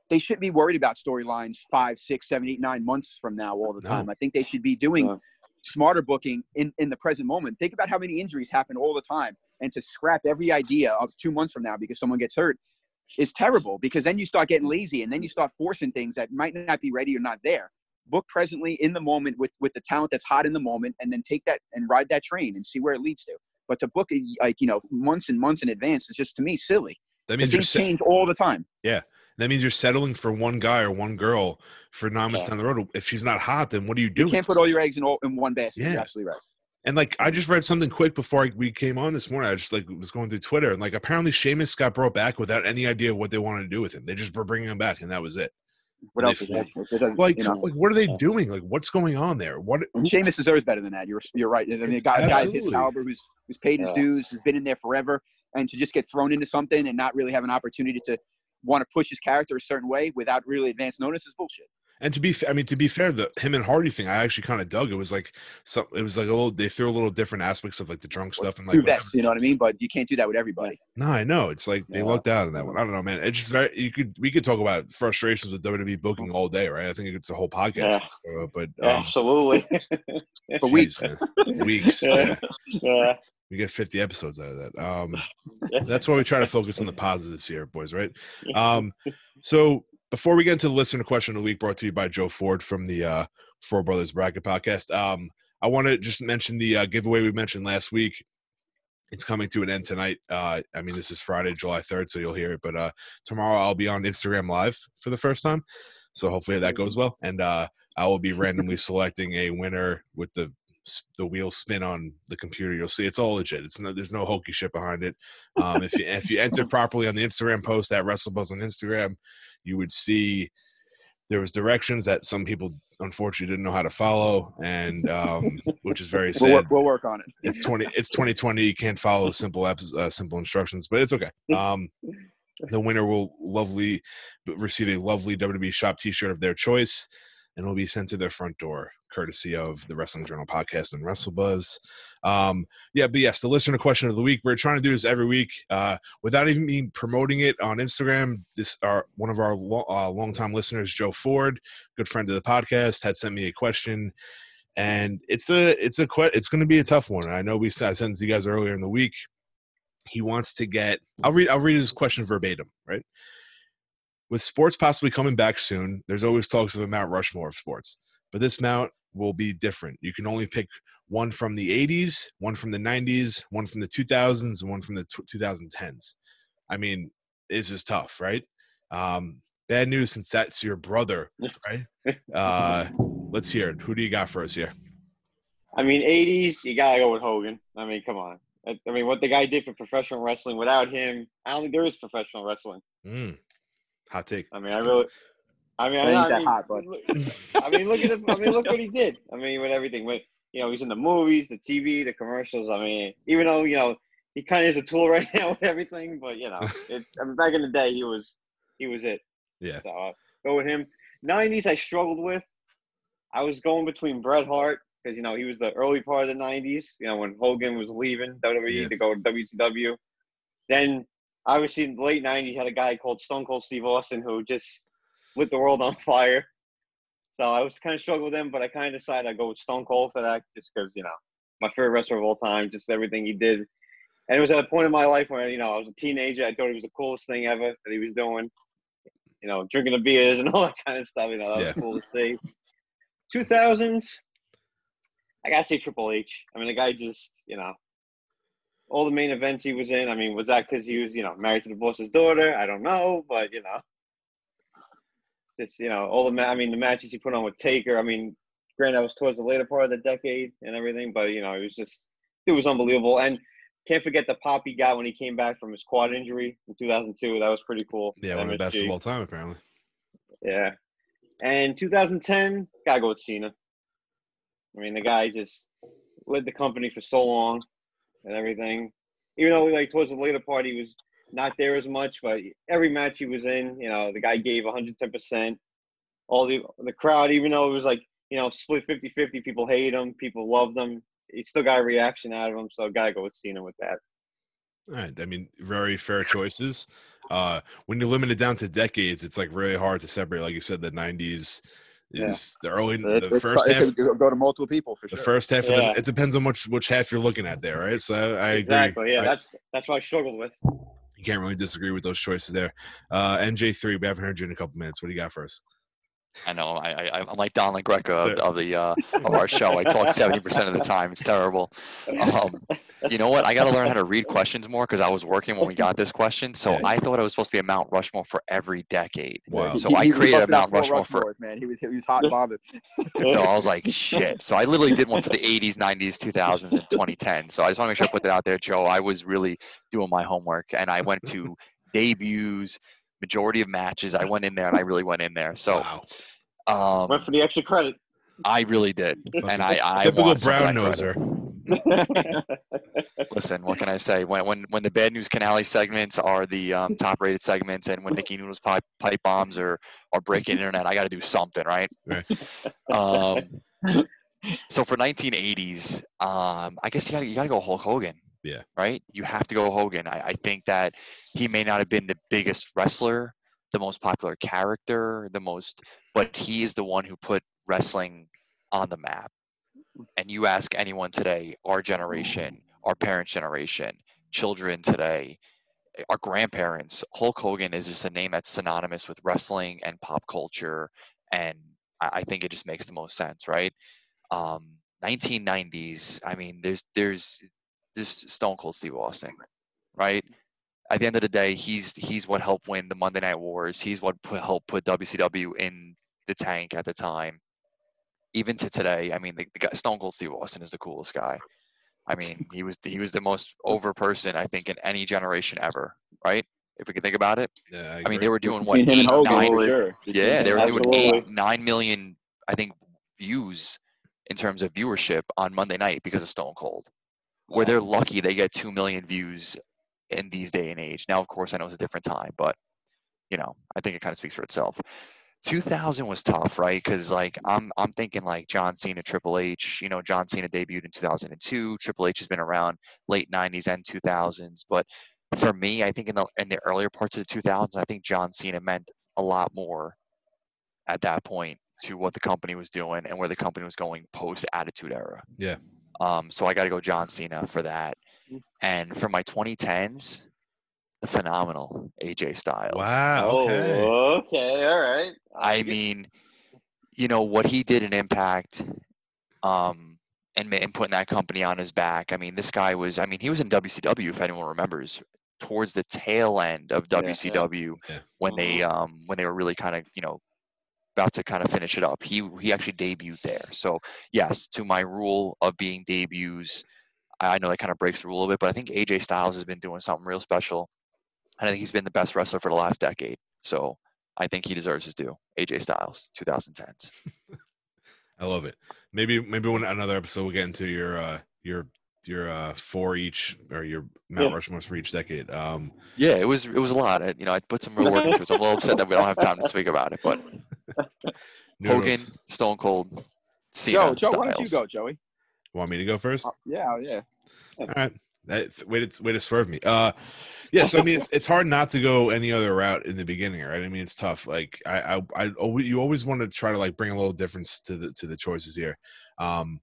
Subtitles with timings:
[0.09, 3.73] they shouldn't be worried about storylines five, six, seven, eight, nine months from now all
[3.73, 3.89] the No.
[3.89, 4.09] time.
[4.09, 5.19] I think they should be doing No.
[5.61, 7.59] smarter booking in in the present moment.
[7.59, 11.15] Think about how many injuries happen all the time, and to scrap every idea of
[11.17, 12.57] two months from now because someone gets hurt
[13.17, 13.77] is terrible.
[13.77, 16.81] Because then you start getting lazy, and then you start forcing things that might not
[16.81, 17.71] be ready or not there.
[18.07, 21.11] Book presently in the moment with with the talent that's hot in the moment, and
[21.11, 23.33] then take that and ride that train and see where it leads to.
[23.67, 26.41] But to book it like you know months and months in advance is just to
[26.41, 26.97] me silly.
[27.27, 28.65] that means you're Things set, change all the time.
[28.83, 29.01] Yeah
[29.37, 31.59] that means you're settling for one guy or one girl
[31.91, 32.49] for nine months Yeah.
[32.51, 32.87] down the road.
[32.93, 34.27] If she's not hot, then what are you doing?
[34.27, 35.83] You can't put all your eggs in all in one basket.
[35.83, 35.91] Yeah.
[35.93, 36.41] You're absolutely right.
[36.85, 39.49] And like I just read something quick before I, we came on this morning.
[39.49, 42.65] I just like was going through Twitter and like apparently Sheamus got brought back without
[42.65, 44.05] any idea of what they wanted to do with him.
[44.05, 45.51] They just were bringing him back and that was it.
[46.13, 46.65] What They else is there?
[46.73, 48.15] formed- It doesn't- Like you know, like what are they Yeah.
[48.17, 48.49] doing?
[48.49, 49.59] Like what's going on there?
[49.59, 51.07] What and Sheamus deserves better than that.
[51.07, 51.67] You're you're right.
[51.71, 53.95] I mean, a guy, a guy of his caliber who's who's paid his Yeah.
[53.95, 55.21] dues, has been in there forever,
[55.55, 58.17] and to just get thrown into something and not really have an opportunity to
[58.65, 61.67] want to push his character a certain way without really advance notice is bullshit.
[62.03, 64.43] And to be I mean to be fair, the him and Hardy thing I actually
[64.43, 64.91] kind of dug.
[64.91, 65.31] It was like
[65.63, 68.07] some it was like a little they threw a little different aspects of like the
[68.07, 69.57] drunk stuff and like Two vets, you know what I mean?
[69.57, 70.79] But you can't do that with everybody.
[70.95, 71.49] No, I know.
[71.49, 72.05] It's like they Yeah.
[72.05, 72.77] lucked out on that one.
[72.77, 73.19] I don't know, man.
[73.23, 76.67] It's just very you could we could talk about frustrations with WWE booking all day,
[76.67, 76.85] right?
[76.87, 78.01] I think it's a whole podcast.
[78.03, 79.65] Uh, but um, Absolutely.
[80.59, 81.01] For weeks.
[81.57, 82.03] weeks.
[82.03, 82.35] yeah.
[82.67, 83.15] yeah.
[83.49, 84.83] We get 50 episodes out of that.
[84.83, 85.15] Um,
[85.85, 88.11] that's why we try to focus on the positives here, boys, right?
[88.55, 88.91] Um,
[89.41, 92.07] so before we get into the listener question of the week brought to you by
[92.07, 93.25] Joe Ford from the uh,
[93.61, 97.65] Four Brothers Bracket podcast, um, I want to just mention the uh, giveaway we mentioned
[97.65, 98.23] last week.
[99.11, 100.19] It's coming to an end tonight.
[100.29, 102.59] Uh, I mean, this is Friday, July 3rd, so you'll hear it.
[102.61, 102.91] But uh,
[103.25, 105.63] tomorrow I'll be on Instagram Live for the first time.
[106.13, 107.17] So hopefully that goes well.
[107.23, 110.53] And uh, I will be randomly selecting a winner with the
[111.17, 112.73] the wheel spin on the computer.
[112.73, 113.63] You'll see it's all legit.
[113.63, 115.15] It's no, there's no hokey shit behind it.
[115.61, 119.15] Um, if you if you enter properly on the Instagram post at WrestleBuzz on Instagram,
[119.63, 120.49] you would see
[121.29, 126.01] there was directions that some people unfortunately didn't know how to follow, and um, which
[126.01, 126.53] is very We'll, sad.
[126.53, 127.25] work, we'll work on it.
[127.43, 127.85] It's twenty.
[127.95, 128.63] It's twenty twenty.
[128.65, 131.29] You can't follow simple uh, simple instructions, but it's okay.
[131.55, 131.89] Um,
[132.69, 134.01] the winner will lovely
[134.45, 137.07] receive a lovely WWE shop T-shirt of their choice,
[137.57, 141.03] and will be sent to their front door, courtesy of the Wrestling Journal podcast and
[141.03, 141.79] WrestleBuzz.
[142.23, 144.41] Um, yeah, but yes, the listener question of the week.
[144.43, 148.43] We're trying to do this every week uh, without even me promoting it on Instagram.
[148.55, 151.59] This our one of our lo- uh, longtime listeners, Joe Ford,
[151.97, 154.13] good friend of the podcast, had sent me a question
[154.75, 157.29] and it's a it's a que- it's going to be a tough one.
[157.29, 159.13] I know we sent you guys earlier in the week.
[160.09, 160.99] He wants to get.
[161.23, 161.49] I'll read.
[161.49, 162.69] I'll read his question verbatim.
[162.87, 163.05] Right.
[164.29, 167.97] With sports possibly coming back soon, there's always talks of a Mount Rushmore of sports,
[168.31, 169.99] but this Mount will be different.
[170.01, 170.67] You can only pick
[171.13, 174.95] one from the 80s, one from the 90s, one from the 2000s, and one from
[174.95, 176.15] the tw 2010s.
[176.71, 177.11] I mean,
[177.51, 178.43] this is tough, right?
[178.89, 179.37] Um,
[179.69, 181.29] bad news since that's your brother,
[181.67, 181.85] right?
[182.33, 182.87] Uh,
[183.31, 183.81] let's hear it.
[183.81, 184.73] Who do you got for us here?
[185.77, 187.59] I mean, 80s, you gotta go with Hogan.
[187.77, 188.39] I mean, come on.
[188.67, 191.73] I I mean, what the guy did for professional wrestling without him, I don't think
[191.73, 192.81] there is professional wrestling.
[193.05, 193.37] Mm.
[194.09, 194.47] Hot take.
[194.51, 195.05] I mean, I really,
[195.77, 196.85] I mean, That ain't I, that mean, hot, bud.
[196.87, 197.01] look-
[197.63, 199.19] I mean, look at the, I mean, look what he did.
[199.31, 200.23] I mean, with everything, with
[200.53, 202.69] you know, he's in the movies, the TV, the commercials.
[202.69, 203.95] I mean, even though you know
[204.35, 206.19] he kind of is a tool right now with everything.
[206.19, 208.37] But you know, it's I mean, back in the day, he was
[208.77, 209.21] he was it.
[209.59, 209.81] Yeah.
[209.83, 210.11] So uh,
[210.45, 210.87] go with him.
[211.25, 212.43] '90s, I struggled with.
[213.33, 216.37] I was going between Bret Hart because you know he was the early part of
[216.37, 216.85] the '90s.
[216.99, 218.87] You know when Hogan was leaving WWE Yeah.
[218.89, 219.95] to go to WCW.
[220.69, 221.05] Then
[221.45, 224.43] obviously in the late '90s, you had a guy called Stone Cold Steve Austin who
[224.43, 224.85] just
[225.35, 226.45] lit the world on fire.
[227.39, 229.49] So I was kind of struggling with him, but I kind of decided I'd go
[229.49, 231.09] with Stone Cold for that, just because you know
[231.61, 233.59] my favorite wrestler of all time, just everything he did.
[234.29, 235.93] And it was at a point in my life where you know I was a
[235.93, 236.45] teenager.
[236.45, 238.49] I thought it was the coolest thing ever that he was doing.
[239.41, 241.29] You know, drinking the beers and all that kind of stuff.
[241.31, 241.73] You know, that was Yeah.
[241.79, 242.37] cool to see.
[243.35, 244.05] 2000s,
[245.45, 246.45] I gotta say Triple H.
[246.55, 247.73] I mean, the guy just you know
[248.89, 250.07] all the main events he was in.
[250.07, 252.55] I mean, was that because he was you know married to the boss's daughter?
[252.55, 253.79] I don't know, but you know,
[255.59, 257.97] just you know all the ma- I mean the matches he put on with Taker.
[257.97, 258.35] I mean,
[258.77, 261.53] granted that was towards the later part of the decade and everything, but you know
[261.53, 261.99] it was just
[262.45, 263.19] it was unbelievable.
[263.19, 263.39] And
[263.87, 266.75] can't forget the pop he got when he came back from his quad injury in
[266.79, 267.39] 2002.
[267.39, 268.15] That was pretty cool.
[268.21, 269.57] Yeah, one of the best of all time, apparently.
[270.41, 270.71] Yeah.
[271.41, 273.53] And 2010, gotta go with Cena.
[274.77, 275.63] I mean, the guy just
[276.25, 277.61] led the company for so long
[278.23, 278.91] and everything.
[279.37, 280.95] Even though, like, towards the later part, he was
[281.33, 284.63] not there as much, but every match he was in, you know, the guy gave
[284.63, 285.57] 110%.
[286.29, 289.67] All the the crowd, even though it was like, you know, split 50 50, people
[289.67, 291.03] hate him, people love him.
[291.31, 293.97] He still got a reaction out of him, so gotta go with Cena with that.
[294.89, 295.13] All right.
[295.19, 296.87] I mean, very fair choices.
[297.31, 300.41] Uh, when you limit it down to decades, it's like really hard to separate.
[300.41, 301.61] Like you said, the '90s
[302.11, 302.25] Yeah.
[302.25, 303.85] is the early, It- the it's- first it half.
[303.85, 305.93] could go- go to multiple people for The first half of Yeah.
[305.93, 307.99] the, it depends on which which half you're looking at there, right?
[307.99, 308.59] So I, I agree.
[308.61, 309.13] Exactly.
[309.13, 310.51] Yeah, I- that's that's what I struggled with.
[311.17, 312.73] You can't really disagree with those choices there.
[313.11, 315.01] Uh, NJ3, we haven't heard you in a couple minutes.
[315.01, 315.61] What do you got for us?
[316.47, 316.69] I know.
[316.75, 319.77] I, I I'm like Don LaGreca That's of, of the uh, of our show.
[319.77, 321.11] I talk seventy percent of the time.
[321.11, 321.71] It's terrible.
[322.19, 322.61] Um,
[323.09, 323.45] you know what?
[323.45, 325.73] I got to learn how to read questions more because I was working when we
[325.73, 326.53] got this question.
[326.53, 326.81] So Yeah.
[326.85, 329.41] I thought it was supposed to be a Mount Rushmore for every decade.
[329.49, 329.75] Wow.
[329.75, 331.57] So I created a Mount Rushmore four for- Rushmores, man.
[331.57, 332.59] He was he was hot and bothered.
[333.33, 334.41] So I was like, shit.
[334.41, 337.49] So I literally did one for the 80s, 90s, 2000s, and 2010.
[337.49, 338.83] So I just want to make sure I put that out there, Joe.
[338.85, 339.57] I was really
[339.91, 341.55] doing my homework and I went to
[341.93, 342.79] debuts,
[343.23, 344.15] majority of matches.
[344.15, 345.55] I went in there and I really went in there.
[345.55, 347.03] So wow.
[347.03, 347.95] um, Went for the extra credit.
[348.43, 349.17] I really did.
[349.47, 351.13] And I, I Typical want some of brown noser.
[353.35, 354.25] Listen, what can I say?
[354.25, 358.03] When when when the bad news canale segments are the um, top rated segments, and
[358.03, 359.79] when Nikki Noodles pipe pipe bombs are
[360.11, 361.89] or breaking internet, I got to do something, right?
[362.05, 362.25] Right.
[362.91, 363.61] Um,
[364.69, 368.15] so for 1980s, um, I guess you got to you got to go Hulk Hogan.
[368.43, 368.63] Yeah.
[368.77, 369.01] Right.
[369.11, 370.07] You have to go Hogan.
[370.07, 370.95] I, I think that
[371.33, 373.33] he may not have been the biggest wrestler,
[373.71, 375.81] the most popular character, the most,
[376.13, 378.27] but he is the one who put wrestling
[378.71, 379.31] on the map.
[380.17, 383.95] And you ask anyone today, our generation, our parents' generation,
[384.31, 385.37] children today,
[386.09, 390.89] our grandparents, Hulk Hogan is just a name that's synonymous with wrestling and pop culture.
[391.31, 391.57] And
[392.01, 393.73] I, I think it just makes the most sense, right?
[394.31, 394.65] Um,
[395.03, 397.39] 1990s, I mean, there's, there's,
[397.95, 399.31] there's Stone Cold Steve Austin,
[399.95, 400.23] right?
[400.91, 403.81] At the end of the day, he's he's what helped win the Monday Night Wars.
[403.81, 405.95] He's what put, helped put WCW in
[406.27, 407.39] the tank at the time
[408.33, 411.13] even to today, I mean, the, the guy, Stone Cold Steve Austin is the coolest
[411.13, 411.39] guy.
[412.07, 415.57] I mean, he was he was the most over person I think in any generation
[415.61, 416.45] ever, right?
[416.77, 417.49] If we can think about it.
[417.71, 419.97] Yeah, I, I mean, they were doing what Between him and eight, Hogan, nine, sure.
[420.05, 422.17] yeah, they were doing eight, nine million,
[422.47, 422.73] I think,
[423.19, 423.77] views
[424.29, 426.87] in terms of viewership on Monday night because of Stone Cold.
[427.47, 429.57] Where they're lucky they get two million views
[430.09, 431.05] in these day and age.
[431.09, 432.55] Now, of course, I know it's a different time, but
[433.29, 434.79] you know, I think it kind of speaks for itself.
[435.45, 436.81] 2000 was tough, right?
[436.81, 439.79] Because like I'm I'm thinking like John Cena, Triple H.
[439.81, 441.77] You know, John Cena debuted in 2002.
[441.79, 442.77] Triple H has been around
[443.07, 444.85] late 90s and 2000s, but
[445.35, 448.03] for me, I think in the in the earlier parts of the 2000s, I think
[448.03, 449.95] John Cena meant a lot more
[450.87, 454.05] at that point to what the company was doing and where the company was going
[454.13, 455.21] post Attitude Era.
[455.37, 455.57] Yeah.
[455.99, 457.97] Um, so I got to go John Cena for that.
[458.61, 460.21] And for my 2010s,
[461.01, 462.75] the phenomenal AJ Styles.
[462.75, 463.29] wow.
[463.29, 463.81] Okay.
[463.81, 465.11] Oh, okay, all right.
[465.35, 466.07] I get- mean,
[466.95, 468.63] you know what he did in Impact,
[469.41, 469.97] um,
[470.35, 472.13] and and putting that company on his back.
[472.13, 472.99] I mean, this guy was.
[472.99, 475.01] I mean, he was in WCW if anyone remembers,
[475.39, 477.11] towards the tail end of Yeah, yeah.
[477.11, 477.99] WCW Yeah.
[478.19, 480.21] when they um when they were really kind of you know
[480.95, 482.01] about to kind of finish it up.
[482.03, 483.45] He he actually debuted there.
[483.51, 483.79] So
[484.11, 486.63] yes, to my rule of being debuts,
[487.19, 488.69] I I know that kind of breaks the rule a little bit, but I think
[488.69, 490.69] AJ Styles has been doing something real special.
[491.39, 493.17] And I think he's been the best wrestler for the last decade.
[493.43, 493.77] So
[494.17, 495.15] I think he deserves his due.
[495.39, 496.91] AJ Styles, 2010s.
[498.19, 498.55] I love it.
[498.93, 501.67] Maybe maybe when another episode we'll get into your uh your
[502.05, 504.35] your uh four each or your Mount Yeah.
[504.35, 505.29] Rushmore for each decade.
[505.31, 507.01] Um, Yeah, it was it was a lot.
[507.01, 508.27] I, you know, I put some real work into it.
[508.27, 509.99] So I'm a little upset that we don't have time to speak about it.
[510.03, 510.19] But
[510.77, 510.85] Hogan,
[511.59, 512.17] Noodles.
[512.27, 513.05] Stone Cold,
[513.51, 514.61] Cena, Joe, Joe, why don't you Styles.
[514.63, 514.97] go, Joey?
[515.53, 516.25] Want me to go first?
[516.25, 517.01] Uh, yeah, yeah.
[517.59, 517.93] All right.
[518.25, 519.59] That, way to way to swerve me.
[519.65, 519.91] Uh,
[520.53, 520.65] yeah.
[520.65, 523.41] So I mean, it's it's hard not to go any other route in the beginning,
[523.41, 523.61] right?
[523.61, 524.27] I mean, it's tough.
[524.27, 527.11] Like I I, I always, you always want to try to like bring a little
[527.11, 528.77] difference to the to the choices here.
[529.19, 529.59] Um,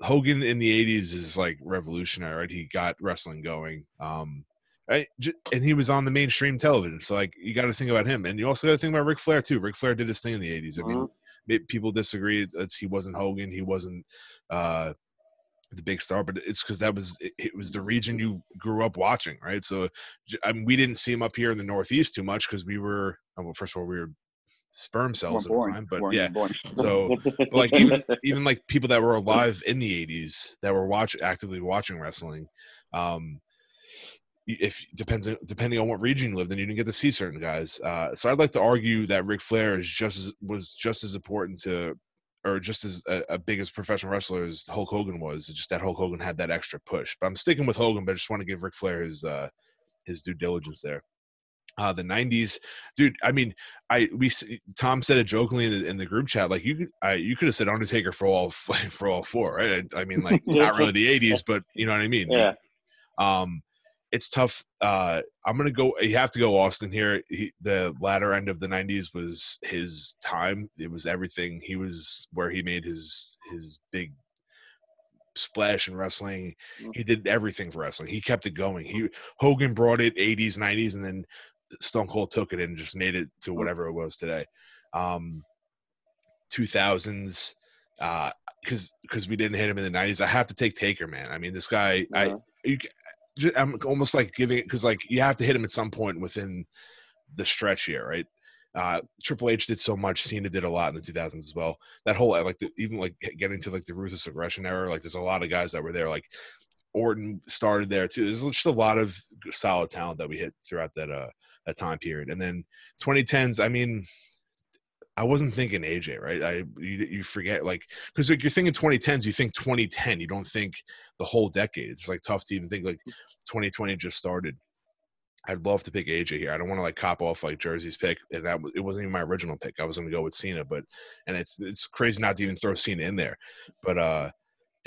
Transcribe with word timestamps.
Hogan 0.00 0.44
in 0.44 0.58
the 0.58 0.86
'80s 0.86 1.12
is 1.12 1.36
like 1.36 1.58
revolutionary, 1.60 2.36
right? 2.36 2.50
He 2.50 2.68
got 2.72 2.94
wrestling 3.00 3.42
going. 3.42 3.84
Um, 3.98 4.44
right? 4.88 5.06
And 5.52 5.62
he 5.62 5.74
was 5.74 5.90
on 5.90 6.04
the 6.04 6.10
mainstream 6.10 6.58
television, 6.58 7.00
so 7.00 7.14
like 7.14 7.34
you 7.40 7.54
got 7.54 7.62
to 7.62 7.72
think 7.72 7.90
about 7.90 8.06
him, 8.06 8.24
and 8.24 8.38
you 8.38 8.46
also 8.46 8.66
got 8.66 8.72
to 8.72 8.78
think 8.78 8.94
about 8.94 9.06
Ric 9.06 9.18
Flair 9.18 9.42
too. 9.42 9.60
Ric 9.60 9.76
Flair 9.76 9.94
did 9.94 10.08
his 10.08 10.20
thing 10.20 10.34
in 10.34 10.40
the 10.40 10.50
'80s. 10.50 10.82
I 10.82 10.86
mean, 10.86 11.08
may- 11.46 11.58
people 11.58 11.92
disagree. 11.92 12.42
It's, 12.42 12.54
it's 12.54 12.76
he 12.76 12.86
wasn't 12.86 13.16
Hogan. 13.16 13.50
He 13.50 13.62
wasn't 13.62 14.04
uh, 14.50 14.94
the 15.72 15.82
big 15.82 16.00
star, 16.00 16.24
but 16.24 16.38
it's 16.38 16.62
because 16.62 16.78
that 16.78 16.94
was 16.94 17.16
it, 17.20 17.32
it 17.38 17.56
was 17.56 17.70
the 17.70 17.80
region 17.80 18.18
you 18.18 18.42
grew 18.56 18.84
up 18.84 18.96
watching, 18.96 19.36
right? 19.42 19.62
So 19.62 19.88
I 20.44 20.52
mean, 20.52 20.64
we 20.64 20.76
didn't 20.76 20.96
see 20.96 21.12
him 21.12 21.22
up 21.22 21.36
here 21.36 21.50
in 21.50 21.58
the 21.58 21.64
Northeast 21.64 22.14
too 22.14 22.22
much 22.22 22.48
because 22.48 22.64
we 22.64 22.78
were 22.78 23.18
oh, 23.38 23.42
well, 23.42 23.54
first 23.54 23.76
of 23.76 23.80
all 23.80 23.86
we 23.86 23.98
were 23.98 24.10
sperm 24.70 25.14
cells 25.14 25.46
at 25.46 25.52
the 25.52 25.70
time, 25.72 25.86
but 25.90 26.00
weren't 26.00 26.14
yeah. 26.14 26.28
born. 26.28 26.54
So 26.76 27.16
but 27.38 27.52
like 27.52 27.74
even 27.74 28.02
even 28.24 28.44
like 28.44 28.66
people 28.66 28.88
that 28.88 29.02
were 29.02 29.16
alive 29.16 29.62
in 29.66 29.78
the 29.78 30.06
80s 30.06 30.56
that 30.62 30.72
were 30.72 30.86
watch 30.86 31.16
actively 31.22 31.60
watching 31.60 31.98
wrestling 31.98 32.46
um 32.92 33.40
if 34.48 34.84
depends 34.94 35.28
depending 35.44 35.78
on 35.78 35.86
what 35.86 36.00
region 36.00 36.30
you 36.30 36.36
lived 36.36 36.50
in 36.50 36.58
you 36.58 36.64
didn't 36.64 36.78
get 36.78 36.86
to 36.86 36.92
see 36.92 37.10
certain 37.10 37.40
guys 37.40 37.78
uh 37.80 38.14
so 38.14 38.30
i'd 38.30 38.38
like 38.38 38.50
to 38.50 38.60
argue 38.60 39.06
that 39.06 39.26
Ric 39.26 39.40
flair 39.40 39.78
is 39.78 39.86
just 39.86 40.18
as 40.18 40.32
was 40.40 40.72
just 40.72 41.04
as 41.04 41.14
important 41.14 41.60
to 41.60 41.94
or 42.44 42.58
just 42.58 42.84
as 42.84 43.02
a, 43.08 43.22
a 43.28 43.38
big 43.38 43.60
as 43.60 43.70
professional 43.70 44.10
wrestler 44.10 44.44
as 44.44 44.66
hulk 44.68 44.88
hogan 44.88 45.20
was 45.20 45.48
it's 45.48 45.58
just 45.58 45.70
that 45.70 45.82
hulk 45.82 45.98
hogan 45.98 46.18
had 46.18 46.38
that 46.38 46.50
extra 46.50 46.80
push 46.80 47.14
but 47.20 47.26
i'm 47.26 47.36
sticking 47.36 47.66
with 47.66 47.76
hogan 47.76 48.04
but 48.04 48.12
i 48.12 48.14
just 48.14 48.30
want 48.30 48.40
to 48.40 48.46
give 48.46 48.62
Ric 48.62 48.74
flair 48.74 49.02
his 49.02 49.22
uh 49.22 49.48
his 50.04 50.22
due 50.22 50.34
diligence 50.34 50.80
there 50.80 51.02
uh, 51.76 51.92
the 51.92 52.02
'90s, 52.02 52.58
dude. 52.96 53.14
I 53.22 53.30
mean, 53.30 53.54
I 53.88 54.08
we 54.16 54.30
Tom 54.76 55.00
said 55.00 55.16
it 55.16 55.24
jokingly 55.24 55.66
in 55.66 55.72
the, 55.72 55.86
in 55.86 55.96
the 55.96 56.06
group 56.06 56.26
chat, 56.26 56.50
like 56.50 56.64
you 56.64 56.74
could 56.74 56.88
I, 57.02 57.14
you 57.14 57.36
could 57.36 57.46
have 57.46 57.54
said 57.54 57.68
Undertaker 57.68 58.10
for 58.10 58.26
all 58.26 58.50
for 58.50 59.08
all 59.08 59.22
four, 59.22 59.54
right? 59.54 59.86
I, 59.94 60.00
I 60.00 60.04
mean, 60.04 60.22
like 60.22 60.42
not 60.46 60.76
really 60.76 60.90
the 60.90 61.20
'80s, 61.20 61.42
but 61.46 61.62
you 61.74 61.86
know 61.86 61.92
what 61.92 62.00
I 62.00 62.08
mean. 62.08 62.28
yeah. 62.30 62.54
Um, 63.18 63.62
it's 64.10 64.28
tough. 64.28 64.64
Uh, 64.80 65.22
I'm 65.44 65.56
gonna 65.56 65.70
go. 65.70 65.94
You 66.00 66.16
have 66.16 66.30
to 66.32 66.38
go 66.38 66.58
Austin 66.58 66.90
here. 66.90 67.22
He, 67.28 67.52
the 67.60 67.94
latter 68.00 68.32
end 68.32 68.48
of 68.48 68.60
the 68.60 68.68
'90s 68.68 69.14
was 69.14 69.58
his 69.62 70.16
time. 70.22 70.70
It 70.78 70.90
was 70.90 71.06
everything. 71.06 71.60
He 71.62 71.76
was 71.76 72.28
where 72.32 72.50
he 72.50 72.62
made 72.62 72.84
his 72.84 73.36
his 73.52 73.80
big 73.92 74.12
splash 75.36 75.88
in 75.88 75.96
wrestling. 75.96 76.54
He 76.94 77.04
did 77.04 77.26
everything 77.26 77.70
for 77.70 77.80
wrestling. 77.80 78.08
He 78.08 78.20
kept 78.20 78.46
it 78.46 78.54
going. 78.54 78.84
He 78.84 79.08
Hogan 79.38 79.74
brought 79.74 80.00
it 80.00 80.16
80s, 80.16 80.58
90s, 80.58 80.94
and 80.94 81.04
then 81.04 81.24
Stone 81.80 82.08
Cold 82.08 82.30
took 82.30 82.52
it 82.52 82.60
and 82.60 82.76
just 82.76 82.96
made 82.96 83.14
it 83.14 83.28
to 83.42 83.52
whatever 83.52 83.86
it 83.86 83.92
was 83.92 84.16
today. 84.16 84.44
Um, 84.94 85.44
2000s, 86.52 87.54
uh, 88.00 88.30
because 88.62 88.92
because 89.02 89.28
we 89.28 89.36
didn't 89.36 89.56
hit 89.56 89.68
him 89.68 89.78
in 89.78 89.90
the 89.90 89.98
90s. 89.98 90.20
I 90.20 90.26
have 90.26 90.46
to 90.48 90.54
take 90.54 90.74
Taker, 90.74 91.06
man. 91.06 91.30
I 91.30 91.38
mean, 91.38 91.52
this 91.52 91.68
guy, 91.68 92.06
I 92.14 92.34
you, 92.64 92.78
I'm 93.56 93.78
almost 93.84 94.14
like 94.14 94.34
giving 94.34 94.58
it 94.58 94.64
because 94.64 94.84
like 94.84 95.00
you 95.08 95.20
have 95.20 95.36
to 95.36 95.44
hit 95.44 95.56
him 95.56 95.64
at 95.64 95.70
some 95.70 95.90
point 95.90 96.20
within 96.20 96.66
the 97.34 97.44
stretch 97.44 97.84
here, 97.84 98.06
right? 98.08 98.26
Uh, 98.74 99.00
Triple 99.22 99.50
H 99.50 99.66
did 99.66 99.78
so 99.78 99.96
much. 99.96 100.22
Cena 100.22 100.48
did 100.48 100.64
a 100.64 100.68
lot 100.68 100.90
in 100.90 100.94
the 100.94 101.00
2000s 101.00 101.36
as 101.38 101.54
well. 101.54 101.76
That 102.04 102.16
whole 102.16 102.30
like 102.30 102.58
the, 102.58 102.70
even 102.78 102.98
like 102.98 103.14
getting 103.38 103.60
to 103.62 103.70
like 103.70 103.84
the 103.84 103.94
ruthless 103.94 104.26
aggression 104.26 104.66
era. 104.66 104.88
Like 104.88 105.02
there's 105.02 105.14
a 105.14 105.20
lot 105.20 105.42
of 105.42 105.50
guys 105.50 105.72
that 105.72 105.82
were 105.82 105.92
there. 105.92 106.08
Like 106.08 106.24
Orton 106.94 107.40
started 107.46 107.90
there 107.90 108.08
too. 108.08 108.26
There's 108.26 108.42
just 108.42 108.66
a 108.66 108.70
lot 108.70 108.98
of 108.98 109.16
solid 109.50 109.90
talent 109.90 110.18
that 110.18 110.28
we 110.28 110.38
hit 110.38 110.54
throughout 110.66 110.94
that 110.94 111.10
uh 111.10 111.28
that 111.66 111.76
time 111.76 111.98
period. 111.98 112.30
And 112.30 112.40
then 112.40 112.64
2010s. 113.02 113.62
I 113.62 113.68
mean, 113.68 114.04
I 115.18 115.24
wasn't 115.24 115.52
thinking 115.52 115.82
AJ, 115.82 116.20
right? 116.22 116.42
I 116.44 116.52
you, 116.78 117.08
you 117.10 117.22
forget 117.24 117.64
like 117.64 117.82
because 118.14 118.30
like 118.30 118.40
you're 118.40 118.50
thinking 118.50 118.72
2010s, 118.72 119.24
you 119.24 119.32
think 119.32 119.52
2010. 119.52 120.20
You 120.20 120.28
don't 120.28 120.46
think 120.46 120.74
the 121.18 121.24
whole 121.24 121.48
decade. 121.48 121.90
It's 121.90 122.08
like 122.08 122.22
tough 122.22 122.44
to 122.44 122.54
even 122.54 122.68
think 122.68 122.84
like 122.84 123.00
2020 123.50 123.96
just 123.96 124.16
started. 124.16 124.56
I'd 125.48 125.66
love 125.66 125.82
to 125.82 125.90
pick 125.90 126.06
AJ 126.06 126.38
here. 126.38 126.52
I 126.52 126.56
don't 126.56 126.68
want 126.68 126.78
to 126.78 126.84
like 126.84 126.94
cop 126.94 127.20
off 127.20 127.42
like 127.42 127.58
Jersey's 127.58 127.96
pick, 127.96 128.18
and 128.32 128.46
that 128.46 128.60
it 128.76 128.80
wasn't 128.80 129.02
even 129.02 129.12
my 129.12 129.22
original 129.22 129.56
pick. 129.56 129.74
I 129.80 129.84
was 129.84 129.96
going 129.96 130.08
to 130.08 130.16
go 130.16 130.22
with 130.22 130.34
Cena, 130.34 130.64
but 130.64 130.84
and 131.26 131.36
it's 131.36 131.56
it's 131.58 131.88
crazy 131.88 132.22
not 132.22 132.36
to 132.36 132.44
even 132.44 132.54
throw 132.54 132.74
Cena 132.74 133.02
in 133.02 133.16
there, 133.16 133.34
but 133.82 133.98
uh, 133.98 134.30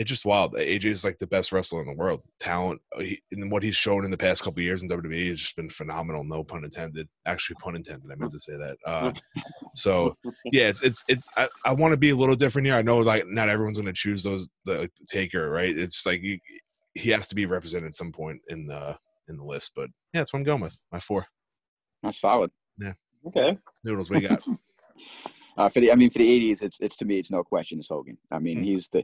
it's 0.02 0.10
just 0.10 0.26
wild. 0.26 0.54
AJ 0.56 0.86
is 0.86 1.06
like 1.06 1.20
the 1.20 1.28
best 1.28 1.52
wrestler 1.52 1.82
in 1.82 1.88
the 1.88 1.94
world. 1.94 2.22
Talent, 2.40 2.82
uh, 2.98 3.02
he, 3.02 3.22
and 3.32 3.52
what 3.52 3.62
he's 3.62 3.76
shown 3.76 4.04
in 4.04 4.10
the 4.10 4.18
past 4.18 4.44
couple 4.44 4.60
of 4.60 4.64
years 4.64 4.82
in 4.82 4.90
WWE 4.90 5.30
has 5.30 5.40
just 5.40 5.56
been 5.56 5.70
phenomenal. 5.70 6.24
No 6.24 6.44
pun 6.44 6.64
intended. 6.64 7.08
Actually, 7.28 7.58
pun 7.62 7.76
intended. 7.76 8.12
I 8.12 8.16
meant 8.16 8.32
to 8.32 8.40
say 8.40 8.54
that. 8.54 8.78
Uh, 8.86 9.12
so 9.76 10.18
yeah, 10.46 10.68
it's 10.70 10.82
it's 10.82 11.04
it's. 11.08 11.28
I, 11.38 11.48
I 11.66 11.74
want 11.74 11.92
to 11.92 11.98
be 11.98 12.10
a 12.10 12.16
little 12.16 12.36
different 12.36 12.66
here. 12.66 12.76
I 12.76 12.82
know 12.82 12.98
like 12.98 13.28
not 13.28 13.48
everyone's 13.48 13.78
going 13.78 13.86
to 13.86 13.94
choose 13.94 14.24
those 14.24 14.50
the, 14.66 14.80
like, 14.80 14.96
the 14.96 15.06
taker, 15.06 15.52
right? 15.52 15.78
It's 15.78 16.04
like 16.06 16.22
you, 16.24 16.40
he 16.96 17.12
has 17.12 17.28
to 17.28 17.36
be 17.36 17.46
represented 17.46 17.88
at 17.88 17.96
some 17.96 18.12
point 18.12 18.42
in 18.50 18.66
the 18.66 18.98
in 19.30 19.38
the 19.38 19.46
list. 19.46 19.72
But 19.76 19.90
yeah, 20.14 20.22
that's 20.22 20.34
what 20.34 20.40
I'm 20.40 20.46
going 20.46 20.62
with. 20.62 20.78
My 20.92 21.00
four 21.00 21.28
That's 22.02 22.20
solid. 22.20 22.50
Yeah. 22.80 22.94
Okay. 23.28 23.56
noodles. 23.84 24.10
What 24.10 24.24
you 24.24 24.30
got? 24.30 24.44
Uh, 25.58 25.68
for 25.68 25.82
the, 25.82 25.92
I 25.92 25.96
mean, 25.96 26.10
for 26.10 26.20
the 26.20 26.52
'80s, 26.54 26.64
it's 26.64 26.80
it's 26.80 26.96
to 26.96 27.06
me, 27.06 27.20
it's 27.20 27.30
no 27.30 27.44
question, 27.44 27.78
it's 27.78 27.90
Hogan. 27.90 28.18
I 28.32 28.40
mean, 28.40 28.60
Mm. 28.60 28.64
he's 28.64 28.88
the 28.88 29.04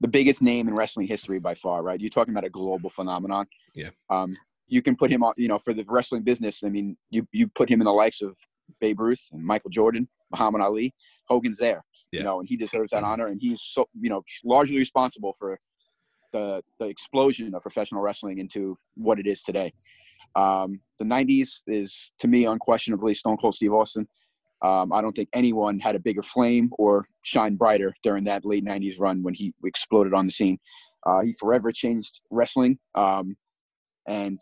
the 0.00 0.08
biggest 0.08 0.42
name 0.42 0.68
in 0.68 0.74
wrestling 0.74 1.06
history 1.06 1.38
by 1.38 1.54
far, 1.54 1.82
right? 1.82 2.00
You're 2.00 2.10
talking 2.10 2.34
about 2.34 2.44
a 2.44 2.50
global 2.50 2.90
phenomenon. 2.90 3.46
Yeah. 3.74 3.90
Um, 4.10 4.36
you 4.68 4.82
can 4.82 4.96
put 4.96 5.10
him 5.10 5.22
on, 5.22 5.32
you 5.36 5.48
know, 5.48 5.58
for 5.58 5.72
the 5.72 5.84
wrestling 5.88 6.22
business. 6.22 6.62
I 6.64 6.68
mean, 6.68 6.96
you 7.10 7.26
you 7.32 7.48
put 7.48 7.68
him 7.70 7.80
in 7.80 7.84
the 7.84 7.92
likes 7.92 8.20
of 8.20 8.36
Babe 8.80 9.00
Ruth 9.00 9.22
and 9.32 9.42
Michael 9.42 9.70
Jordan, 9.70 10.08
Muhammad 10.30 10.60
Ali. 10.60 10.94
Hogan's 11.28 11.58
there, 11.58 11.84
Yeah. 12.12 12.20
you 12.20 12.24
know, 12.24 12.40
and 12.40 12.48
he 12.48 12.56
deserves 12.56 12.90
that 12.90 13.04
honor. 13.04 13.26
And 13.28 13.40
he's 13.40 13.62
so, 13.62 13.88
you 14.00 14.10
know, 14.10 14.22
largely 14.44 14.76
responsible 14.76 15.34
for 15.38 15.58
the 16.32 16.62
the 16.78 16.86
explosion 16.86 17.54
of 17.54 17.62
professional 17.62 18.02
wrestling 18.02 18.38
into 18.38 18.76
what 18.96 19.18
it 19.18 19.26
is 19.26 19.42
today. 19.42 19.72
Um, 20.34 20.80
the 20.98 21.04
'90s 21.04 21.60
is, 21.66 22.10
to 22.20 22.28
me, 22.28 22.44
unquestionably 22.44 23.14
Stone 23.14 23.38
Cold 23.38 23.54
Steve 23.54 23.72
Austin. 23.72 24.06
Um, 24.62 24.92
I 24.92 25.02
don't 25.02 25.12
think 25.12 25.28
anyone 25.32 25.78
had 25.78 25.94
a 25.96 26.00
bigger 26.00 26.22
flame 26.22 26.70
or 26.78 27.06
shine 27.22 27.56
brighter 27.56 27.94
during 28.02 28.24
that 28.24 28.44
late 28.44 28.64
'90s 28.64 28.98
run 28.98 29.22
when 29.22 29.34
he 29.34 29.52
exploded 29.64 30.14
on 30.14 30.26
the 30.26 30.32
scene. 30.32 30.58
Uh, 31.04 31.20
he 31.20 31.34
forever 31.38 31.70
changed 31.72 32.20
wrestling, 32.30 32.78
um, 32.94 33.36
and 34.08 34.38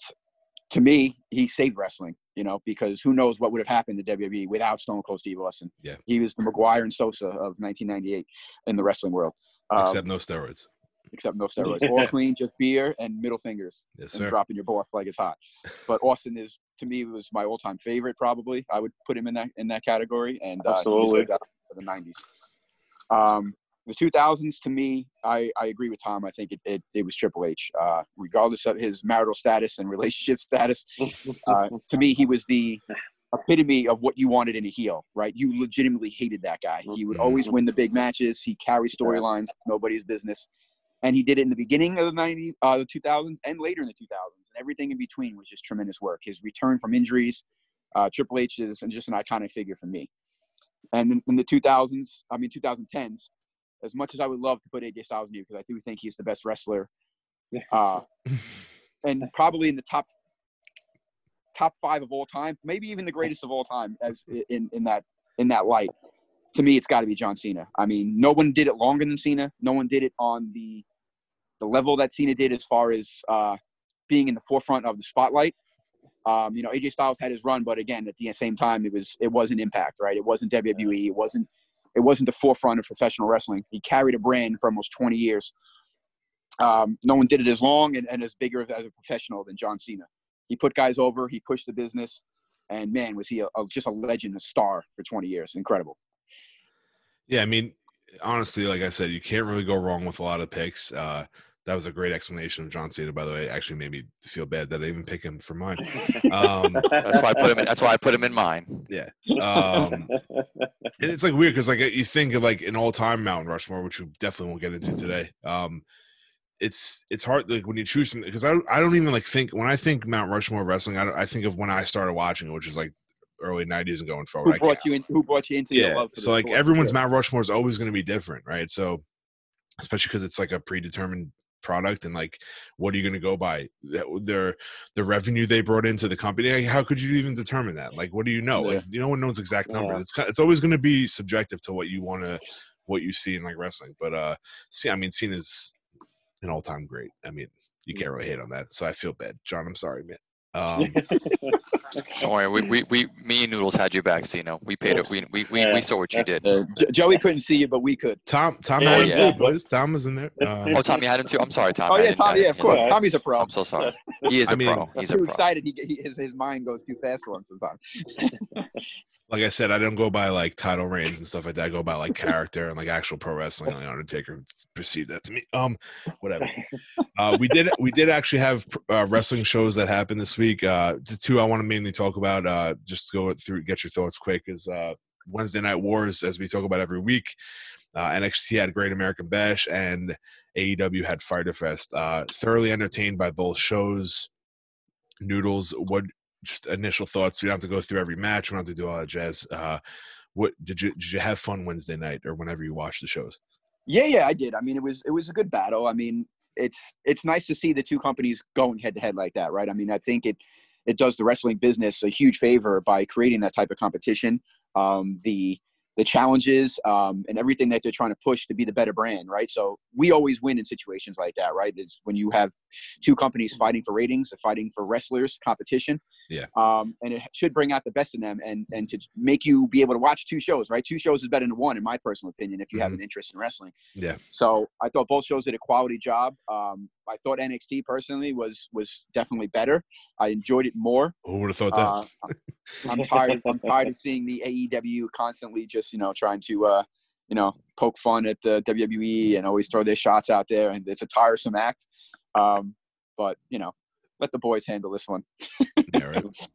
to 0.71 0.81
me, 0.81 1.17
he 1.31 1.47
saved 1.49 1.77
wrestling. 1.77 2.15
You 2.37 2.43
know, 2.43 2.61
because 2.67 3.01
who 3.01 3.13
knows 3.13 3.39
what 3.39 3.53
would 3.53 3.61
have 3.61 3.69
happened 3.69 4.05
to 4.05 4.17
WWE 4.17 4.49
without 4.49 4.81
Stone 4.81 5.03
Cold 5.07 5.21
Steve 5.21 5.39
Austin? 5.41 5.71
Yeah. 5.83 5.97
he 6.05 6.19
was 6.19 6.35
the 6.35 6.43
McGwire 6.43 6.83
and 6.83 6.93
Sosa 6.93 7.27
of 7.27 7.55
1998 7.59 8.27
in 8.67 8.75
the 8.75 8.83
wrestling 8.83 9.13
world. 9.13 9.35
Um, 9.71 9.85
Except 9.85 10.07
no 10.07 10.17
steroids. 10.17 10.65
Except 11.13 11.37
no 11.37 11.47
steroids, 11.59 11.89
all 11.91 12.07
clean, 12.07 12.35
just 12.37 12.53
beer 12.59 12.95
and 12.99 13.21
middle 13.21 13.39
fingers 13.39 13.85
Yes, 13.99 14.15
and 14.15 14.21
sir. 14.21 14.29
dropping 14.29 14.57
your 14.57 14.65
boss 14.65 14.91
like 14.93 15.07
it's 15.07 15.19
hot. 15.19 15.37
But 15.87 16.01
Austin 16.03 16.37
is 16.37 16.59
to 16.79 16.87
me 16.87 17.05
was 17.05 17.29
my 17.33 17.45
all-time 17.45 17.79
favorite. 17.79 18.17
Probably 18.17 18.65
I 18.71 18.81
would 18.81 18.93
put 19.07 19.17
him 19.17 19.27
in 19.27 19.35
that 19.35 19.49
in 19.57 19.69
that 19.69 19.85
category, 19.85 20.41
and 20.43 20.65
uh, 20.67 20.79
Absolutely. 20.79 21.21
deserves 21.21 21.39
for 21.69 21.75
the 21.75 21.83
'90s. 21.83 22.15
Um, 23.11 23.55
the 23.87 23.95
2000s 23.95 24.61
to 24.63 24.71
me, 24.71 25.07
I, 25.25 25.51
I 25.61 25.67
agree 25.67 25.91
with 25.91 26.03
Tom. 26.03 26.25
I 26.25 26.31
think 26.31 26.53
it, 26.53 26.61
it, 26.65 26.83
it 26.95 27.05
was 27.05 27.15
Triple 27.15 27.45
H, 27.45 27.71
uh, 27.79 28.03
regardless 28.17 28.65
of 28.65 28.79
his 28.79 29.05
marital 29.05 29.35
status 29.35 29.79
and 29.79 29.91
relationship 29.91 30.41
status. 30.41 30.87
Uh, 31.47 31.69
to 31.91 31.99
me, 31.99 32.15
he 32.15 32.25
was 32.25 32.45
the 32.49 32.81
epitome 33.35 33.87
of 33.89 34.01
what 34.01 34.17
you 34.17 34.29
wanted 34.29 34.57
in 34.57 34.65
a 34.65 34.71
heel, 34.71 35.05
right? 35.15 35.35
You 35.37 35.61
legitimately 35.61 36.15
hated 36.17 36.41
that 36.43 36.61
guy. 36.63 36.83
He 36.95 37.05
would 37.05 37.19
always 37.19 37.51
win 37.51 37.65
the 37.65 37.73
big 37.73 37.93
matches. 37.93 38.41
He 38.43 38.57
carried 38.57 38.93
storylines, 38.93 39.47
nobody's 39.67 40.05
business. 40.05 40.49
And 41.05 41.15
he 41.15 41.23
did 41.23 41.39
it 41.39 41.43
in 41.43 41.51
the 41.51 41.57
beginning 41.57 41.99
of 41.99 42.07
the 42.07 42.13
90s, 42.13 42.55
uh, 42.63 42.79
the 42.79 42.87
2000s, 42.87 43.37
and 43.45 43.61
later 43.61 43.83
in 43.83 43.89
the 43.89 43.93
2000s. 43.93 44.09
And 44.09 44.59
everything 44.59 44.91
in 44.91 44.97
between 44.97 45.37
was 45.37 45.47
just 45.47 45.63
tremendous 45.63 46.01
work. 46.01 46.23
His 46.25 46.43
return 46.43 46.79
from 46.79 46.95
injuries, 46.95 47.45
uh, 47.95 48.09
Triple 48.13 48.39
H 48.39 48.59
is 48.59 48.83
and 48.83 48.91
just 48.91 49.09
an 49.09 49.15
iconic 49.15 49.53
figure 49.53 49.77
for 49.77 49.87
me. 49.87 50.09
And 50.95 51.13
in, 51.13 51.23
in 51.29 51.37
the 51.37 51.45
2000s, 51.45 52.23
I 52.31 52.39
mean 52.39 52.51
2010s, 52.51 53.29
as 53.85 53.95
much 53.95 54.15
as 54.15 54.21
I 54.21 54.27
would 54.27 54.41
love 54.41 54.63
to 54.63 54.69
put 54.71 54.83
AJ 54.83 55.05
Styles 55.05 55.29
in 55.29 55.35
here 55.35 55.45
because 55.47 55.61
I 55.61 55.65
do 55.71 55.79
think 55.79 56.01
he's 56.01 56.17
the 56.17 56.23
best 56.25 56.47
wrestler, 56.47 56.89
uh, 57.71 58.01
and 59.05 59.25
probably 59.35 59.69
in 59.69 59.77
the 59.77 59.83
top 59.83 60.07
top 61.57 61.75
five 61.83 62.03
of 62.03 62.11
all 62.13 62.27
time, 62.27 62.59
maybe 62.65 62.89
even 62.89 63.05
the 63.05 63.13
greatest 63.13 63.45
of 63.45 63.51
all 63.51 63.65
time 63.65 63.97
as 64.03 64.25
in 64.49 64.71
in 64.73 64.85
that 64.85 65.05
in 65.37 65.49
that 65.49 65.67
light. 65.67 65.91
To 66.55 66.63
me, 66.63 66.77
it's 66.77 66.87
got 66.87 67.01
to 67.01 67.07
be 67.07 67.15
John 67.15 67.37
Cena. 67.37 67.67
I 67.77 67.85
mean, 67.85 68.19
no 68.19 68.33
one 68.33 68.53
did 68.53 68.69
it 68.69 68.77
longer 68.77 69.05
than 69.05 69.19
Cena. 69.19 69.53
No 69.61 69.73
one 69.73 69.89
did 69.89 70.05
it 70.05 70.13
on 70.19 70.51
the 70.55 70.85
the 71.61 71.67
level 71.67 71.97
that 71.97 72.13
Cena 72.13 72.35
did 72.35 72.53
as 72.53 72.65
far 72.65 72.91
as 72.91 73.21
uh, 73.29 73.57
being 74.09 74.29
in 74.29 74.35
the 74.35 74.41
forefront 74.41 74.87
of 74.87 74.97
the 74.97 75.03
spotlight. 75.03 75.55
Um, 76.27 76.57
you 76.57 76.63
know, 76.63 76.71
AJ 76.71 76.93
Styles 76.93 77.19
had 77.21 77.33
his 77.33 77.45
run, 77.45 77.65
but 77.65 77.79
again, 77.79 78.09
at 78.09 78.17
the 78.17 78.33
same 78.33 78.57
time, 78.57 78.87
it 78.87 78.93
was 78.93 79.17
it 79.21 79.31
wasn't 79.31 79.61
Impact, 79.61 79.99
right? 80.01 80.17
It 80.17 80.25
wasn't 80.25 80.53
WWE. 80.53 81.07
It 81.07 81.15
wasn't 81.15 81.47
it 81.95 82.01
wasn't 82.01 82.27
the 82.27 82.33
forefront 82.33 82.79
of 82.79 82.87
professional 82.87 83.29
wrestling. 83.29 83.65
He 83.71 83.81
carried 83.81 84.15
a 84.15 84.19
brand 84.19 84.57
for 84.61 84.69
almost 84.69 84.91
20 84.93 85.17
years. 85.17 85.53
Um, 86.59 86.99
no 87.05 87.15
one 87.15 87.27
did 87.27 87.41
it 87.41 87.47
as 87.47 87.61
long 87.61 87.97
and, 87.97 88.09
and 88.11 88.23
as 88.23 88.35
bigger 88.35 88.63
as 88.63 88.85
a 88.85 88.91
professional 88.91 89.45
than 89.45 89.57
John 89.57 89.79
Cena. 89.79 90.05
He 90.49 90.57
put 90.57 90.75
guys 90.75 90.99
over. 90.99 91.29
He 91.29 91.41
pushed 91.41 91.67
the 91.67 91.73
business, 91.73 92.23
and 92.69 92.93
man, 92.93 93.17
was 93.17 93.29
he 93.29 93.41
a, 93.41 93.47
a, 93.57 93.65
just 93.69 93.87
a 93.87 93.91
legend, 93.91 94.37
a 94.37 94.41
star 94.41 94.83
for 94.95 95.03
20 95.03 95.27
years. 95.27 95.53
Incredible. 95.57 95.97
Yeah, 97.27 97.43
I 97.43 97.47
mean, 97.47 97.73
honestly, 98.23 98.67
like 98.67 98.83
I 98.83 98.91
said, 98.91 99.11
you 99.11 99.21
can't 99.21 99.47
really 99.47 99.65
go 99.65 99.77
wrong 99.77 100.05
with 100.05 100.19
a 100.19 100.23
lot 100.23 100.41
of 100.41 100.51
picks. 100.51 100.93
Uh, 100.93 101.27
that 101.67 101.75
was 101.75 101.87
a 101.87 101.93
great 101.93 102.13
explanation 102.13 102.65
of 102.65 102.71
John 102.71 102.91
Cena, 102.91 103.13
by 103.13 103.25
the 103.25 103.33
way. 103.33 103.45
It 103.47 103.51
actually 103.51 103.77
made 103.77 103.91
me 103.91 104.03
feel 104.23 104.45
bad 104.45 104.69
that 104.71 104.83
I 104.83 104.87
even 104.87 105.03
pick 105.03 105.25
him 105.25 105.39
for 105.39 105.55
mine. 105.55 105.79
Um, 106.31 106.77
that's 106.91 107.23
why 107.23 107.31
I 107.31 107.35
put 107.35 107.51
him. 107.51 107.59
In, 107.59 107.65
that's 107.65 107.81
why 107.81 107.93
I 107.93 107.97
put 107.97 108.15
him 108.15 108.25
in 108.25 108.35
mine. 108.35 108.87
Yeah, 108.91 109.09
um, 109.41 110.09
and 110.31 111.11
it's 111.11 111.23
like 111.23 111.33
weird 111.33 111.55
because 111.55 111.69
like 111.69 111.79
you 111.79 112.05
think 112.05 112.35
of 112.35 112.43
like 112.43 112.61
an 112.61 112.77
all-time 112.77 113.25
Mount 113.25 113.49
Rushmore, 113.49 113.83
which 113.83 113.99
we 113.99 114.07
definitely 114.19 114.51
won't 114.51 114.61
get 114.61 114.75
into 114.75 114.95
today. 114.95 115.31
Um, 115.43 115.83
it's 116.61 117.05
it's 117.11 117.25
hard 117.25 117.49
like 117.49 117.67
when 117.67 117.77
you 117.77 117.85
choose 117.85 118.13
because 118.13 118.45
I 118.45 118.57
I 118.71 118.81
don't 118.81 118.95
even 118.95 119.13
like 119.13 119.25
think 119.25 119.53
when 119.53 119.67
I 119.67 119.77
think 119.77 120.07
Mount 120.07 120.31
Rushmore 120.31 120.65
wrestling, 120.65 120.99
I, 120.99 121.21
I 121.21 121.27
think 121.27 121.47
of 121.47 121.57
when 121.57 121.71
I 121.71 121.83
started 121.85 122.13
watching 122.13 122.49
it, 122.49 122.53
which 122.53 122.69
is 122.69 122.77
like 122.77 122.93
early 123.45 123.65
'90s 123.65 124.01
and 124.01 124.09
going 124.09 124.27
forward. 124.27 124.55
Who 124.55 124.59
brought 124.59 124.85
you 124.85 124.95
in? 124.95 125.05
Who 125.09 125.23
brought 125.23 125.51
you 125.51 125.59
into 125.59 125.75
yeah? 125.75 126.07
so 126.15 126.33
like 126.33 126.47
sport? 126.47 126.59
everyone's 126.59 126.93
Mount 126.93 127.13
Rushmore 127.13 127.41
is 127.41 127.51
always 127.51 127.79
going 127.79 127.87
to 127.87 127.93
be 127.93 128.03
different, 128.03 128.45
right? 128.47 128.69
So 128.71 129.03
especially 129.81 130.09
because 130.09 130.23
it's 130.23 130.39
like 130.39 130.53
a 130.53 130.61
predetermined 130.61 131.33
product 131.65 132.05
and 132.05 132.15
like 132.15 132.39
what 132.77 132.95
are 132.95 132.99
you 132.99 133.03
going 133.03 133.15
to 133.15 133.19
go 133.19 133.37
by 133.37 133.67
their 133.83 134.55
the 134.95 135.03
revenue 135.03 135.47
they 135.47 135.63
brought 135.63 135.87
into 135.87 136.07
the 136.07 136.17
company 136.17 136.53
like, 136.53 136.67
how 136.67 136.85
could 136.85 137.01
you 137.01 137.17
even 137.17 137.35
determine 137.35 137.75
that 137.75 137.95
like 137.95 138.13
what 138.13 138.27
do 138.27 138.31
you 138.31 138.43
know 138.43 138.61
yeah. 138.69 138.77
like 138.77 138.85
no 138.91 139.09
one 139.09 139.19
knows 139.19 139.39
exact 139.39 139.71
numbers 139.71 140.13
yeah. 140.17 140.25
it's 140.25 140.31
it's 140.31 140.39
always 140.39 140.61
going 140.61 140.71
to 140.71 140.79
be 140.79 141.09
subjective 141.09 141.61
to 141.63 141.73
what 141.73 141.89
you 141.89 142.03
want 142.03 142.23
to 142.23 142.39
what 142.85 143.01
you 143.01 143.11
see 143.13 143.35
in 143.35 143.43
like 143.43 143.57
wrestling 143.57 143.97
but 143.99 144.13
uh 144.13 144.37
see 144.71 144.91
i 144.91 144.95
mean 144.95 145.11
cena's 145.11 145.75
an 146.43 146.51
all-time 146.51 146.87
great 146.87 147.11
i 147.25 147.31
mean 147.31 147.49
you 147.87 147.95
can't 147.95 148.11
really 148.11 148.29
hate 148.29 148.41
on 148.41 148.51
that 148.51 148.71
so 148.71 148.85
i 148.87 148.93
feel 148.93 149.15
bad 149.15 149.37
john 149.45 149.67
i'm 149.67 149.75
sorry 149.75 150.05
man 150.05 150.19
um, 150.55 150.93
Don't 152.21 152.33
worry, 152.33 152.49
we, 152.49 152.63
we, 152.63 152.85
we, 152.91 153.09
me 153.23 153.43
and 153.43 153.53
Noodles 153.53 153.75
had 153.75 153.93
your 153.93 154.03
back, 154.03 154.27
Cena. 154.27 154.59
We 154.63 154.77
paid 154.77 154.97
it. 154.99 155.09
We, 155.11 155.25
we, 155.33 155.45
we, 155.51 155.73
we 155.73 155.81
saw 155.81 155.97
what 155.99 156.13
you 156.13 156.25
did. 156.25 156.47
Uh, 156.47 156.65
Joey 156.93 157.19
couldn't 157.19 157.41
see 157.41 157.57
you, 157.57 157.69
but 157.69 157.81
we 157.81 157.97
could. 157.97 158.19
Tom, 158.27 158.59
Tom 158.63 158.83
yeah, 158.83 158.99
had 158.99 159.09
yeah. 159.09 159.33
Too, 159.33 159.59
Tom 159.59 159.93
was 159.93 160.07
in 160.07 160.15
there. 160.15 160.31
Uh, 160.45 160.75
oh, 160.77 160.83
Tommy 160.83 161.07
had 161.07 161.21
him 161.21 161.27
too. 161.27 161.39
I'm 161.41 161.51
sorry, 161.51 161.73
Tom. 161.73 161.91
Oh 161.91 161.97
yeah, 161.97 162.13
Tommy. 162.13 162.43
Yeah, 162.43 162.51
of 162.51 162.59
course. 162.59 162.79
Tommy's 162.89 163.15
a 163.15 163.21
pro. 163.21 163.41
I'm 163.41 163.49
so 163.49 163.65
sorry. 163.65 163.95
He 164.29 164.41
is 164.41 164.51
a 164.51 164.53
I 164.53 164.55
mean, 164.57 164.75
pro. 164.75 164.91
He's 164.99 165.09
too 165.09 165.15
a 165.15 165.19
pro. 165.19 165.27
excited. 165.27 165.65
He, 165.65 165.75
he, 165.77 166.03
his, 166.03 166.19
his 166.19 166.35
mind 166.35 166.67
goes 166.67 166.85
too 166.85 166.97
fast 167.01 167.23
for 167.25 167.37
him 167.37 167.45
sometimes. 167.49 167.81
Like 169.31 169.43
I 169.43 169.49
said, 169.49 169.71
I 169.71 169.79
don't 169.79 169.95
go 169.95 170.11
by 170.11 170.29
like 170.29 170.55
title 170.55 170.87
reigns 170.87 171.19
and 171.19 171.27
stuff 171.27 171.47
like 171.47 171.55
that. 171.55 171.67
I 171.67 171.69
go 171.71 171.83
by 171.83 171.95
like 171.95 172.15
character 172.15 172.69
and 172.69 172.77
like 172.77 172.89
actual 172.89 173.17
pro 173.17 173.35
wrestling. 173.35 173.75
Like 173.75 173.89
Undertaker 173.89 174.45
perceived 174.75 175.09
that 175.11 175.25
to 175.25 175.33
me. 175.33 175.43
Um, 175.53 175.77
whatever. 176.21 176.49
Uh, 177.17 177.37
we 177.39 177.47
did 177.47 177.71
we 177.79 177.93
did 177.93 178.11
actually 178.11 178.41
have 178.41 178.67
uh, 178.91 179.07
wrestling 179.09 179.45
shows 179.45 179.77
that 179.77 179.89
happened 179.89 180.21
this 180.21 180.37
week. 180.37 180.65
Uh, 180.65 180.95
the 181.07 181.17
two 181.17 181.39
I 181.39 181.45
want 181.45 181.61
to 181.61 181.67
mainly 181.67 181.93
talk 181.93 182.17
about. 182.17 182.45
Uh, 182.45 182.75
just 182.85 183.13
go 183.13 183.33
through, 183.35 183.63
get 183.63 183.85
your 183.85 183.91
thoughts 183.91 184.19
quick. 184.19 184.43
Is 184.47 184.67
uh, 184.67 184.95
Wednesday 185.29 185.61
Night 185.61 185.77
Wars, 185.77 186.23
as 186.23 186.39
we 186.39 186.49
talk 186.49 186.65
about 186.65 186.81
every 186.81 186.99
week. 186.99 187.27
Uh, 187.95 188.11
NXT 188.11 188.59
had 188.59 188.75
Great 188.75 188.91
American 188.93 189.29
Bash 189.29 189.69
and 189.71 190.17
AEW 190.59 191.05
had 191.05 191.23
Fyter 191.23 191.53
Fest. 191.53 191.95
Uh, 191.95 192.25
thoroughly 192.33 192.73
entertained 192.73 193.19
by 193.19 193.31
both 193.31 193.57
shows. 193.57 194.29
Noodles, 195.21 195.73
what 195.79 196.05
just 196.45 196.67
initial 196.67 197.07
thoughts. 197.07 197.43
We 197.43 197.49
don't 197.49 197.55
have 197.55 197.61
to 197.63 197.69
go 197.69 197.81
through 197.81 198.01
every 198.01 198.17
match. 198.17 198.51
We 198.51 198.55
don't 198.55 198.67
have 198.67 198.75
to 198.75 198.81
do 198.81 198.89
all 198.89 198.99
that 198.99 199.09
jazz. 199.09 199.47
Uh, 199.51 199.79
what 200.35 200.53
did 200.63 200.81
you 200.81 200.93
did 200.93 201.13
you 201.13 201.21
have 201.21 201.39
fun 201.39 201.65
Wednesday 201.65 201.97
night 201.97 202.23
or 202.25 202.35
whenever 202.35 202.65
you 202.65 202.75
watch 202.75 203.01
the 203.01 203.07
shows? 203.07 203.39
Yeah, 203.87 204.05
yeah, 204.05 204.27
I 204.27 204.33
did. 204.33 204.55
I 204.55 204.61
mean, 204.61 204.77
it 204.77 204.83
was 204.83 205.03
it 205.07 205.11
was 205.11 205.29
a 205.29 205.33
good 205.33 205.51
battle. 205.51 205.87
I 205.87 205.93
mean, 205.93 206.27
it's 206.57 206.93
it's 207.05 207.25
nice 207.25 207.47
to 207.47 207.55
see 207.55 207.73
the 207.73 207.83
two 207.83 207.99
companies 207.99 208.43
going 208.55 208.79
head 208.79 208.95
to 208.95 209.01
head 209.01 209.15
like 209.15 209.35
that, 209.35 209.53
right? 209.53 209.69
I 209.69 209.73
mean, 209.73 209.91
I 209.91 209.99
think 209.99 210.27
it 210.27 210.37
it 210.87 210.99
does 210.99 211.17
the 211.17 211.25
wrestling 211.25 211.57
business 211.57 212.03
a 212.03 212.09
huge 212.09 212.39
favor 212.39 212.81
by 212.81 213.05
creating 213.05 213.41
that 213.41 213.55
type 213.55 213.71
of 213.71 213.79
competition. 213.79 214.41
Um, 214.75 215.21
the 215.25 215.59
the 215.97 216.05
challenges 216.05 216.81
um, 216.85 217.25
and 217.29 217.39
everything 217.39 217.69
that 217.69 217.83
they're 217.83 217.93
trying 217.93 218.11
to 218.11 218.17
push 218.25 218.47
to 218.47 218.55
be 218.55 218.65
the 218.65 218.73
better 218.73 218.93
brand, 218.93 219.29
right? 219.29 219.49
So 219.49 219.79
we 219.97 220.11
always 220.11 220.43
win 220.43 220.59
in 220.59 220.65
situations 220.65 221.17
like 221.19 221.35
that, 221.37 221.55
right? 221.55 221.73
Is 221.77 222.01
when 222.03 222.17
you 222.17 222.31
have 222.31 222.51
two 223.03 223.15
companies 223.15 223.55
fighting 223.57 223.83
for 223.85 223.95
ratings, 223.95 224.33
fighting 224.43 224.71
for 224.75 224.85
wrestlers 224.87 225.39
competition. 225.45 226.01
Yeah. 226.31 226.47
Um, 226.57 226.95
and 227.03 227.15
it 227.15 227.23
should 227.33 227.53
bring 227.53 227.73
out 227.73 227.85
the 227.85 227.91
best 227.91 228.15
in 228.15 228.21
them 228.21 228.39
and 228.45 228.67
and 228.73 228.89
to 228.89 228.99
make 229.17 229.45
you 229.45 229.69
be 229.69 229.81
able 229.81 229.95
to 229.95 229.99
watch 229.99 230.27
two 230.27 230.41
shows, 230.41 230.71
right? 230.71 230.85
Two 230.85 230.99
shows 230.99 231.23
is 231.23 231.29
better 231.29 231.47
than 231.47 231.57
one, 231.57 231.77
in 231.77 231.83
my 231.83 231.99
personal 231.99 232.31
opinion, 232.31 232.61
if 232.61 232.73
you 232.73 232.79
mm-hmm. 232.79 232.85
have 232.85 232.93
an 232.93 233.03
interest 233.03 233.35
in 233.35 233.41
wrestling. 233.41 233.73
Yeah. 233.95 234.17
So 234.31 234.69
I 234.83 234.89
thought 234.89 235.09
both 235.09 235.25
shows 235.25 235.45
did 235.45 235.55
a 235.55 235.59
quality 235.59 235.99
job. 235.99 236.35
Um, 236.51 236.89
I 237.09 237.17
thought 237.23 237.39
NXT 237.39 237.85
personally 237.85 238.33
was 238.33 238.69
was 238.73 239.05
definitely 239.15 239.49
better. 239.49 239.83
I 240.19 240.29
enjoyed 240.29 240.67
it 240.67 240.75
more. 240.75 241.15
Who 241.25 241.39
would 241.41 241.51
have 241.51 241.57
thought 241.57 241.75
that? 241.75 242.31
Uh, 242.31 242.35
I'm 242.91 243.05
tired. 243.05 243.43
I'm 243.47 243.59
tired 243.59 243.89
of 243.89 243.97
seeing 243.97 244.27
the 244.27 244.43
AEW 244.47 245.07
constantly 245.17 245.67
just 245.67 245.93
you 245.93 245.99
know 245.99 246.13
trying 246.17 246.41
to 246.47 246.67
uh, 246.67 246.83
you 247.29 247.35
know 247.35 247.55
poke 247.79 247.99
fun 247.99 248.27
at 248.27 248.39
the 248.43 248.63
WWE 248.67 249.37
and 249.37 249.47
always 249.47 249.69
throw 249.69 249.83
their 249.83 249.97
shots 249.97 250.31
out 250.31 250.47
there, 250.49 250.71
and 250.71 250.87
it's 250.89 251.03
a 251.03 251.07
tiresome 251.07 251.55
act. 251.55 251.87
Um, 252.35 252.75
but 253.17 253.39
you 253.49 253.59
know, 253.59 253.73
let 254.21 254.33
the 254.33 254.39
boys 254.39 254.67
handle 254.67 254.91
this 254.91 255.07
one. 255.07 255.25
yeah, 255.95 256.05
right. 256.05 256.25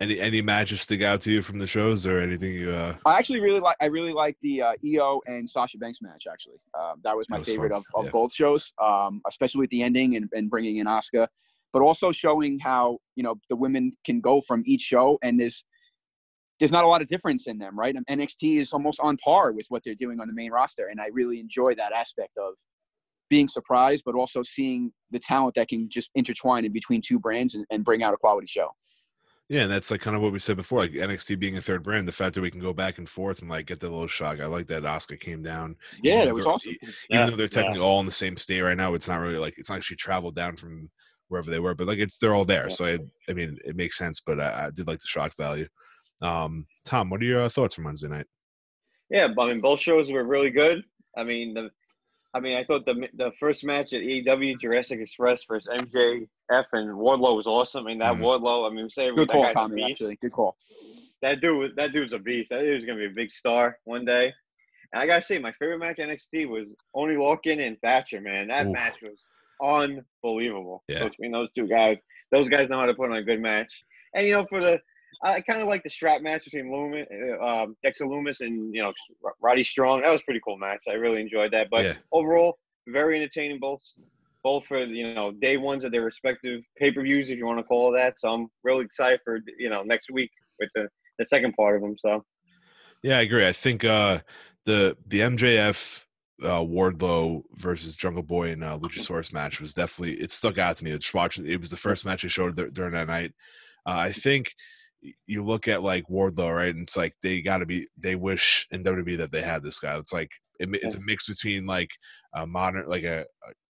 Any 0.00 0.18
any 0.18 0.42
matches 0.42 0.80
stick 0.80 1.02
out 1.02 1.20
to 1.20 1.30
you 1.30 1.40
from 1.40 1.60
the 1.60 1.68
shows 1.68 2.04
or 2.04 2.18
anything 2.18 2.52
you? 2.52 2.70
Uh... 2.70 2.96
I 3.06 3.16
actually 3.16 3.40
really 3.40 3.60
like. 3.60 3.76
I 3.80 3.86
really 3.86 4.12
like 4.12 4.36
the 4.42 4.60
uh, 4.60 4.72
Io 4.84 5.20
and 5.26 5.48
Sasha 5.48 5.78
Banks 5.78 6.00
match. 6.02 6.26
Actually, 6.30 6.58
um, 6.76 7.00
that 7.04 7.16
was 7.16 7.26
my 7.30 7.36
that 7.36 7.42
was 7.42 7.48
favorite 7.48 7.70
of, 7.70 7.84
of 7.94 8.06
yeah. 8.06 8.10
both 8.10 8.34
shows, 8.34 8.72
um, 8.82 9.22
especially 9.28 9.62
at 9.62 9.70
the 9.70 9.84
ending 9.84 10.16
and, 10.16 10.28
and 10.32 10.50
bringing 10.50 10.78
in 10.78 10.88
Asuka, 10.88 11.28
but 11.72 11.80
also 11.80 12.10
showing 12.10 12.58
how 12.58 12.98
you 13.14 13.22
know 13.22 13.36
the 13.48 13.54
women 13.54 13.92
can 14.04 14.20
go 14.20 14.40
from 14.40 14.64
each 14.66 14.82
show 14.82 15.16
and 15.22 15.38
there's 15.38 15.64
there's 16.58 16.72
not 16.72 16.82
a 16.84 16.88
lot 16.88 17.00
of 17.00 17.06
difference 17.06 17.46
in 17.46 17.58
them, 17.58 17.78
right? 17.78 17.94
NXT 18.10 18.58
is 18.58 18.72
almost 18.72 18.98
on 19.00 19.16
par 19.18 19.52
with 19.52 19.66
what 19.68 19.82
they're 19.84 19.94
doing 19.94 20.20
on 20.20 20.26
the 20.26 20.34
main 20.34 20.50
roster, 20.50 20.88
and 20.88 21.00
I 21.00 21.06
really 21.12 21.38
enjoy 21.38 21.76
that 21.76 21.92
aspect 21.92 22.36
of 22.36 22.54
being 23.30 23.48
surprised, 23.48 24.02
but 24.04 24.14
also 24.14 24.42
seeing 24.42 24.92
the 25.10 25.18
talent 25.18 25.54
that 25.54 25.68
can 25.68 25.88
just 25.88 26.10
intertwine 26.14 26.64
in 26.64 26.72
between 26.72 27.00
two 27.00 27.18
brands 27.18 27.54
and, 27.54 27.64
and 27.70 27.84
bring 27.84 28.02
out 28.02 28.14
a 28.14 28.16
quality 28.16 28.46
show. 28.46 28.68
Yeah, 29.48 29.62
and 29.62 29.72
that's 29.72 29.90
like 29.90 30.00
kind 30.00 30.16
of 30.16 30.22
what 30.22 30.32
we 30.32 30.38
said 30.38 30.56
before, 30.56 30.80
like 30.80 30.92
NXT 30.92 31.38
being 31.38 31.58
a 31.58 31.60
third 31.60 31.82
brand. 31.82 32.08
The 32.08 32.12
fact 32.12 32.34
that 32.34 32.40
we 32.40 32.50
can 32.50 32.60
go 32.60 32.72
back 32.72 32.96
and 32.96 33.08
forth 33.08 33.42
and 33.42 33.50
like 33.50 33.66
get 33.66 33.78
the 33.78 33.90
little 33.90 34.06
shock. 34.06 34.40
I 34.40 34.46
like 34.46 34.66
that 34.68 34.84
Asuka 34.84 35.20
came 35.20 35.42
down. 35.42 35.76
Yeah, 36.02 36.22
it 36.22 36.34
was 36.34 36.46
awesome. 36.46 36.72
Even 36.80 36.94
yeah, 37.10 37.28
though 37.28 37.36
they're 37.36 37.48
technically 37.48 37.80
yeah. 37.80 37.84
all 37.84 38.00
in 38.00 38.06
the 38.06 38.12
same 38.12 38.38
state 38.38 38.62
right 38.62 38.76
now, 38.76 38.94
it's 38.94 39.06
not 39.06 39.20
really 39.20 39.36
like 39.36 39.54
it's 39.58 39.68
not 39.68 39.76
actually 39.76 39.98
traveled 39.98 40.34
down 40.34 40.56
from 40.56 40.88
wherever 41.28 41.50
they 41.50 41.60
were, 41.60 41.74
but 41.74 41.86
like 41.86 41.98
it's 41.98 42.16
they're 42.16 42.34
all 42.34 42.46
there. 42.46 42.68
Yeah. 42.68 42.74
So 42.74 42.86
I, 42.86 42.98
I 43.28 43.34
mean, 43.34 43.58
it 43.66 43.76
makes 43.76 43.98
sense. 43.98 44.22
But 44.24 44.40
I, 44.40 44.66
I, 44.66 44.70
did 44.74 44.86
like 44.86 45.00
the 45.00 45.08
shock 45.08 45.34
value. 45.36 45.68
Um, 46.22 46.66
Tom, 46.86 47.10
what 47.10 47.20
are 47.20 47.26
your 47.26 47.40
uh, 47.40 47.48
thoughts 47.50 47.74
from 47.74 47.84
Wednesday 47.84 48.08
night? 48.08 48.26
Yeah, 49.10 49.28
I 49.38 49.46
mean, 49.46 49.60
both 49.60 49.80
shows 49.80 50.10
were 50.10 50.24
really 50.24 50.50
good. 50.50 50.82
I 51.18 51.24
mean, 51.24 51.52
the 51.52 51.70
I 52.34 52.40
mean, 52.40 52.56
I 52.56 52.64
thought 52.64 52.84
the 52.84 53.08
the 53.14 53.30
first 53.38 53.64
match 53.64 53.92
at 53.92 54.00
AEW 54.00 54.60
Jurassic 54.60 54.98
Express 55.00 55.44
versus 55.44 55.68
MJF 55.72 56.26
and 56.72 56.90
Wardlow 56.90 57.36
was 57.36 57.46
awesome. 57.46 57.84
I 57.84 57.90
mean, 57.90 57.98
that 58.00 58.14
mm. 58.14 58.20
Wardlow, 58.20 58.68
I 58.68 58.74
mean, 58.74 58.90
say 58.90 59.14
good 59.14 59.28
call, 59.28 59.52
Tommy. 59.52 59.88
Actually, 59.88 60.16
good 60.20 60.32
call. 60.32 60.56
That 61.22 61.40
dude, 61.40 61.76
that 61.76 61.92
dude's 61.92 62.12
a 62.12 62.18
beast. 62.18 62.50
That 62.50 62.62
dude's 62.62 62.84
gonna 62.84 62.98
be 62.98 63.06
a 63.06 63.10
big 63.10 63.30
star 63.30 63.78
one 63.84 64.04
day. 64.04 64.32
And 64.92 65.00
I 65.00 65.06
gotta 65.06 65.22
say, 65.22 65.38
my 65.38 65.52
favorite 65.60 65.78
match 65.78 65.98
NXT 65.98 66.48
was 66.48 66.66
Oney 66.92 67.14
Lorcan 67.14 67.64
and 67.64 67.80
Thatcher. 67.80 68.20
Man, 68.20 68.48
that 68.48 68.66
Oof. 68.66 68.72
match 68.72 68.96
was 69.00 70.02
unbelievable. 70.24 70.82
Yeah. 70.88 71.04
Between 71.04 71.30
those 71.30 71.52
two 71.52 71.68
guys, 71.68 71.98
those 72.32 72.48
guys 72.48 72.68
know 72.68 72.80
how 72.80 72.86
to 72.86 72.94
put 72.94 73.10
on 73.10 73.16
a 73.16 73.22
good 73.22 73.40
match. 73.40 73.72
And 74.12 74.26
you 74.26 74.32
know, 74.32 74.46
for 74.48 74.60
the 74.60 74.80
I 75.22 75.40
kind 75.40 75.62
of 75.62 75.68
like 75.68 75.82
the 75.82 75.90
strap 75.90 76.22
match 76.22 76.44
between 76.44 76.66
Lumis, 76.66 77.06
uh, 77.10 77.44
um, 77.44 77.76
Dexter 77.82 78.04
Lumis 78.04 78.40
and 78.40 78.74
you 78.74 78.82
know 78.82 78.92
Roddy 79.40 79.64
Strong. 79.64 80.02
That 80.02 80.10
was 80.10 80.22
pretty 80.22 80.40
cool 80.44 80.58
match. 80.58 80.80
I 80.88 80.94
really 80.94 81.20
enjoyed 81.20 81.52
that. 81.52 81.68
But 81.70 81.84
yeah. 81.84 81.94
overall, 82.12 82.58
very 82.88 83.16
entertaining. 83.16 83.58
Both 83.60 83.80
both 84.42 84.66
for 84.66 84.84
you 84.84 85.14
know 85.14 85.32
day 85.32 85.56
ones 85.56 85.84
of 85.84 85.92
their 85.92 86.02
respective 86.02 86.62
pay 86.78 86.90
per 86.90 87.02
views, 87.02 87.30
if 87.30 87.38
you 87.38 87.46
want 87.46 87.58
to 87.58 87.64
call 87.64 87.90
that. 87.92 88.20
So 88.20 88.28
I'm 88.28 88.48
really 88.62 88.84
excited 88.84 89.20
for 89.24 89.40
you 89.58 89.70
know 89.70 89.82
next 89.82 90.10
week 90.10 90.30
with 90.58 90.70
the 90.74 90.88
the 91.18 91.26
second 91.26 91.54
part 91.54 91.76
of 91.76 91.82
them. 91.82 91.96
So 91.98 92.22
yeah, 93.02 93.18
I 93.18 93.22
agree. 93.22 93.46
I 93.46 93.52
think 93.52 93.84
uh, 93.84 94.20
the 94.64 94.96
the 95.06 95.20
MJF 95.20 96.04
uh, 96.42 96.60
Wardlow 96.60 97.42
versus 97.54 97.96
Jungle 97.96 98.22
Boy 98.22 98.50
and 98.50 98.64
uh, 98.64 98.78
Luchasaurus 98.78 99.32
match 99.32 99.60
was 99.60 99.74
definitely 99.74 100.16
it 100.16 100.30
stuck 100.30 100.58
out 100.58 100.76
to 100.76 100.84
me. 100.84 100.92
Just 100.92 101.14
watching 101.14 101.46
it 101.46 101.60
was 101.60 101.70
the 101.70 101.76
first 101.76 102.04
match 102.04 102.24
I 102.24 102.28
showed 102.28 102.56
during 102.74 102.92
that 102.92 103.08
night. 103.08 103.32
Uh, 103.86 103.96
I 103.96 104.12
think 104.12 104.54
you 105.26 105.44
look 105.44 105.68
at 105.68 105.82
like 105.82 106.06
Wardlow, 106.08 106.54
right? 106.54 106.74
And 106.74 106.82
it's 106.82 106.96
like 106.96 107.14
they 107.22 107.40
got 107.40 107.58
to 107.58 107.66
be. 107.66 107.86
They 107.98 108.14
wish 108.14 108.66
in 108.70 108.82
WWE 108.82 109.16
that 109.18 109.32
they 109.32 109.42
had 109.42 109.62
this 109.62 109.78
guy. 109.78 109.96
It's 109.98 110.12
like 110.12 110.30
it, 110.58 110.68
it's 110.72 110.94
a 110.96 111.00
mix 111.00 111.28
between 111.28 111.66
like 111.66 111.90
a 112.34 112.46
modern, 112.46 112.86
like 112.86 113.04
a, 113.04 113.24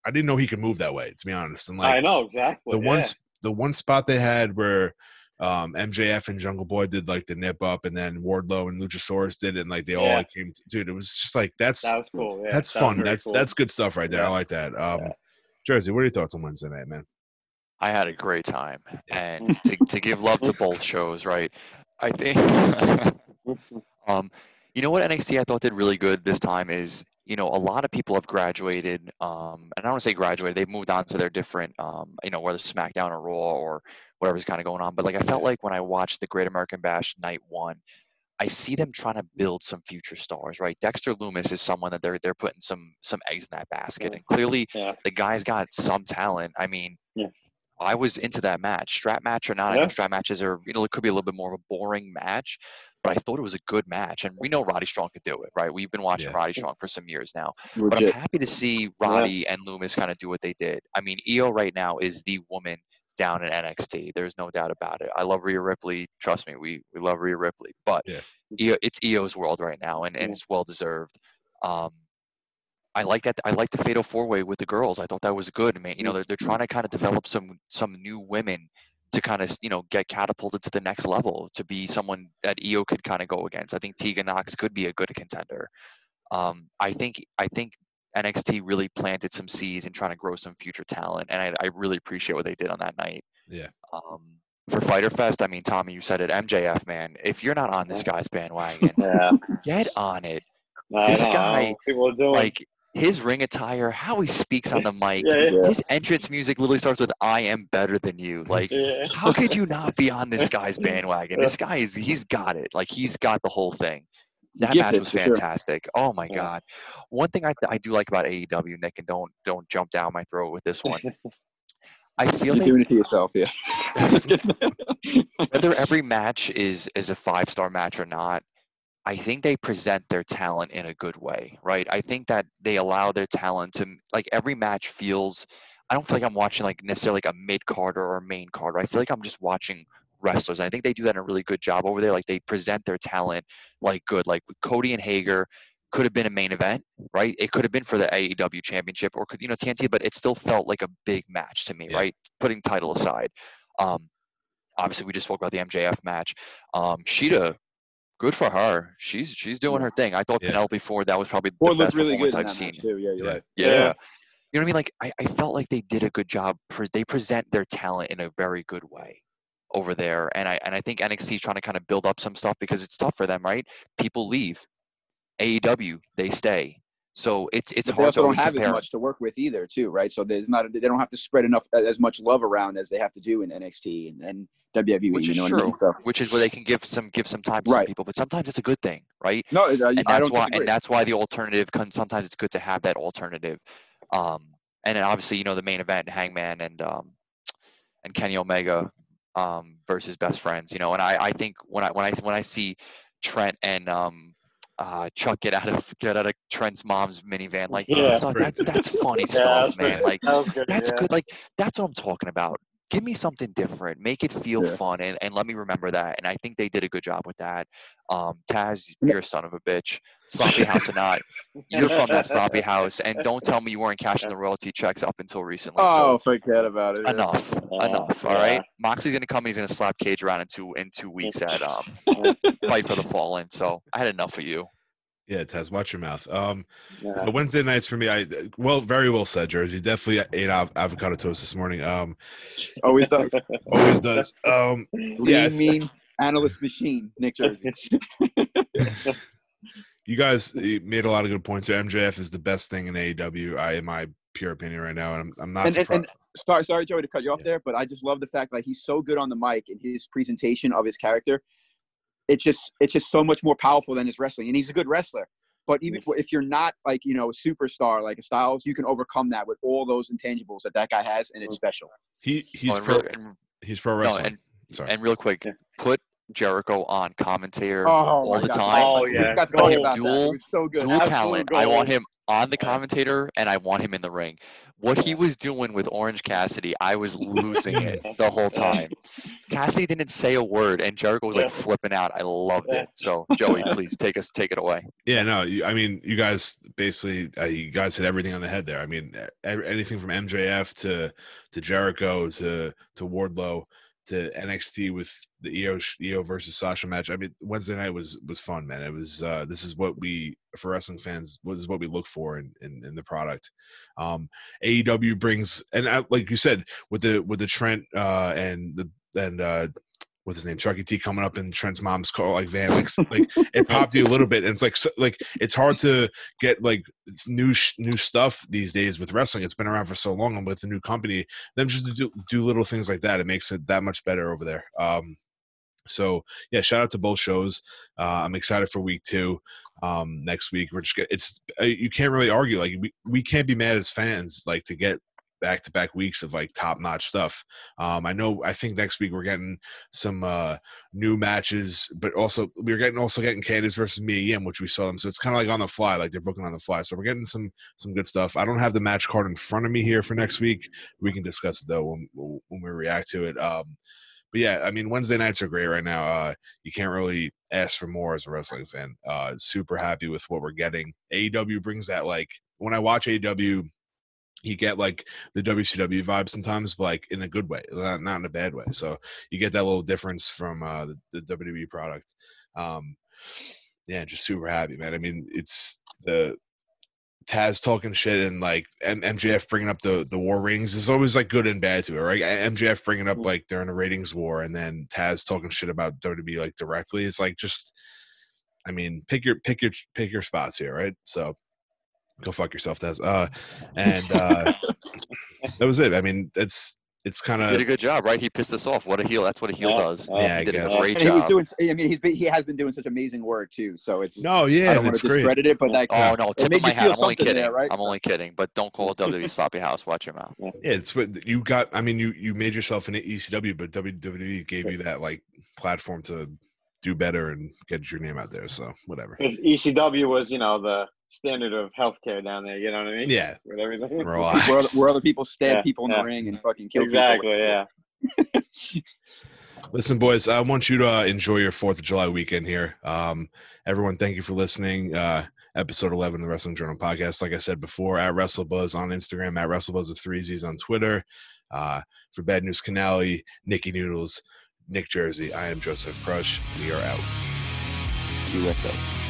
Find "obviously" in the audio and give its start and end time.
154.78-155.06, 195.04-195.38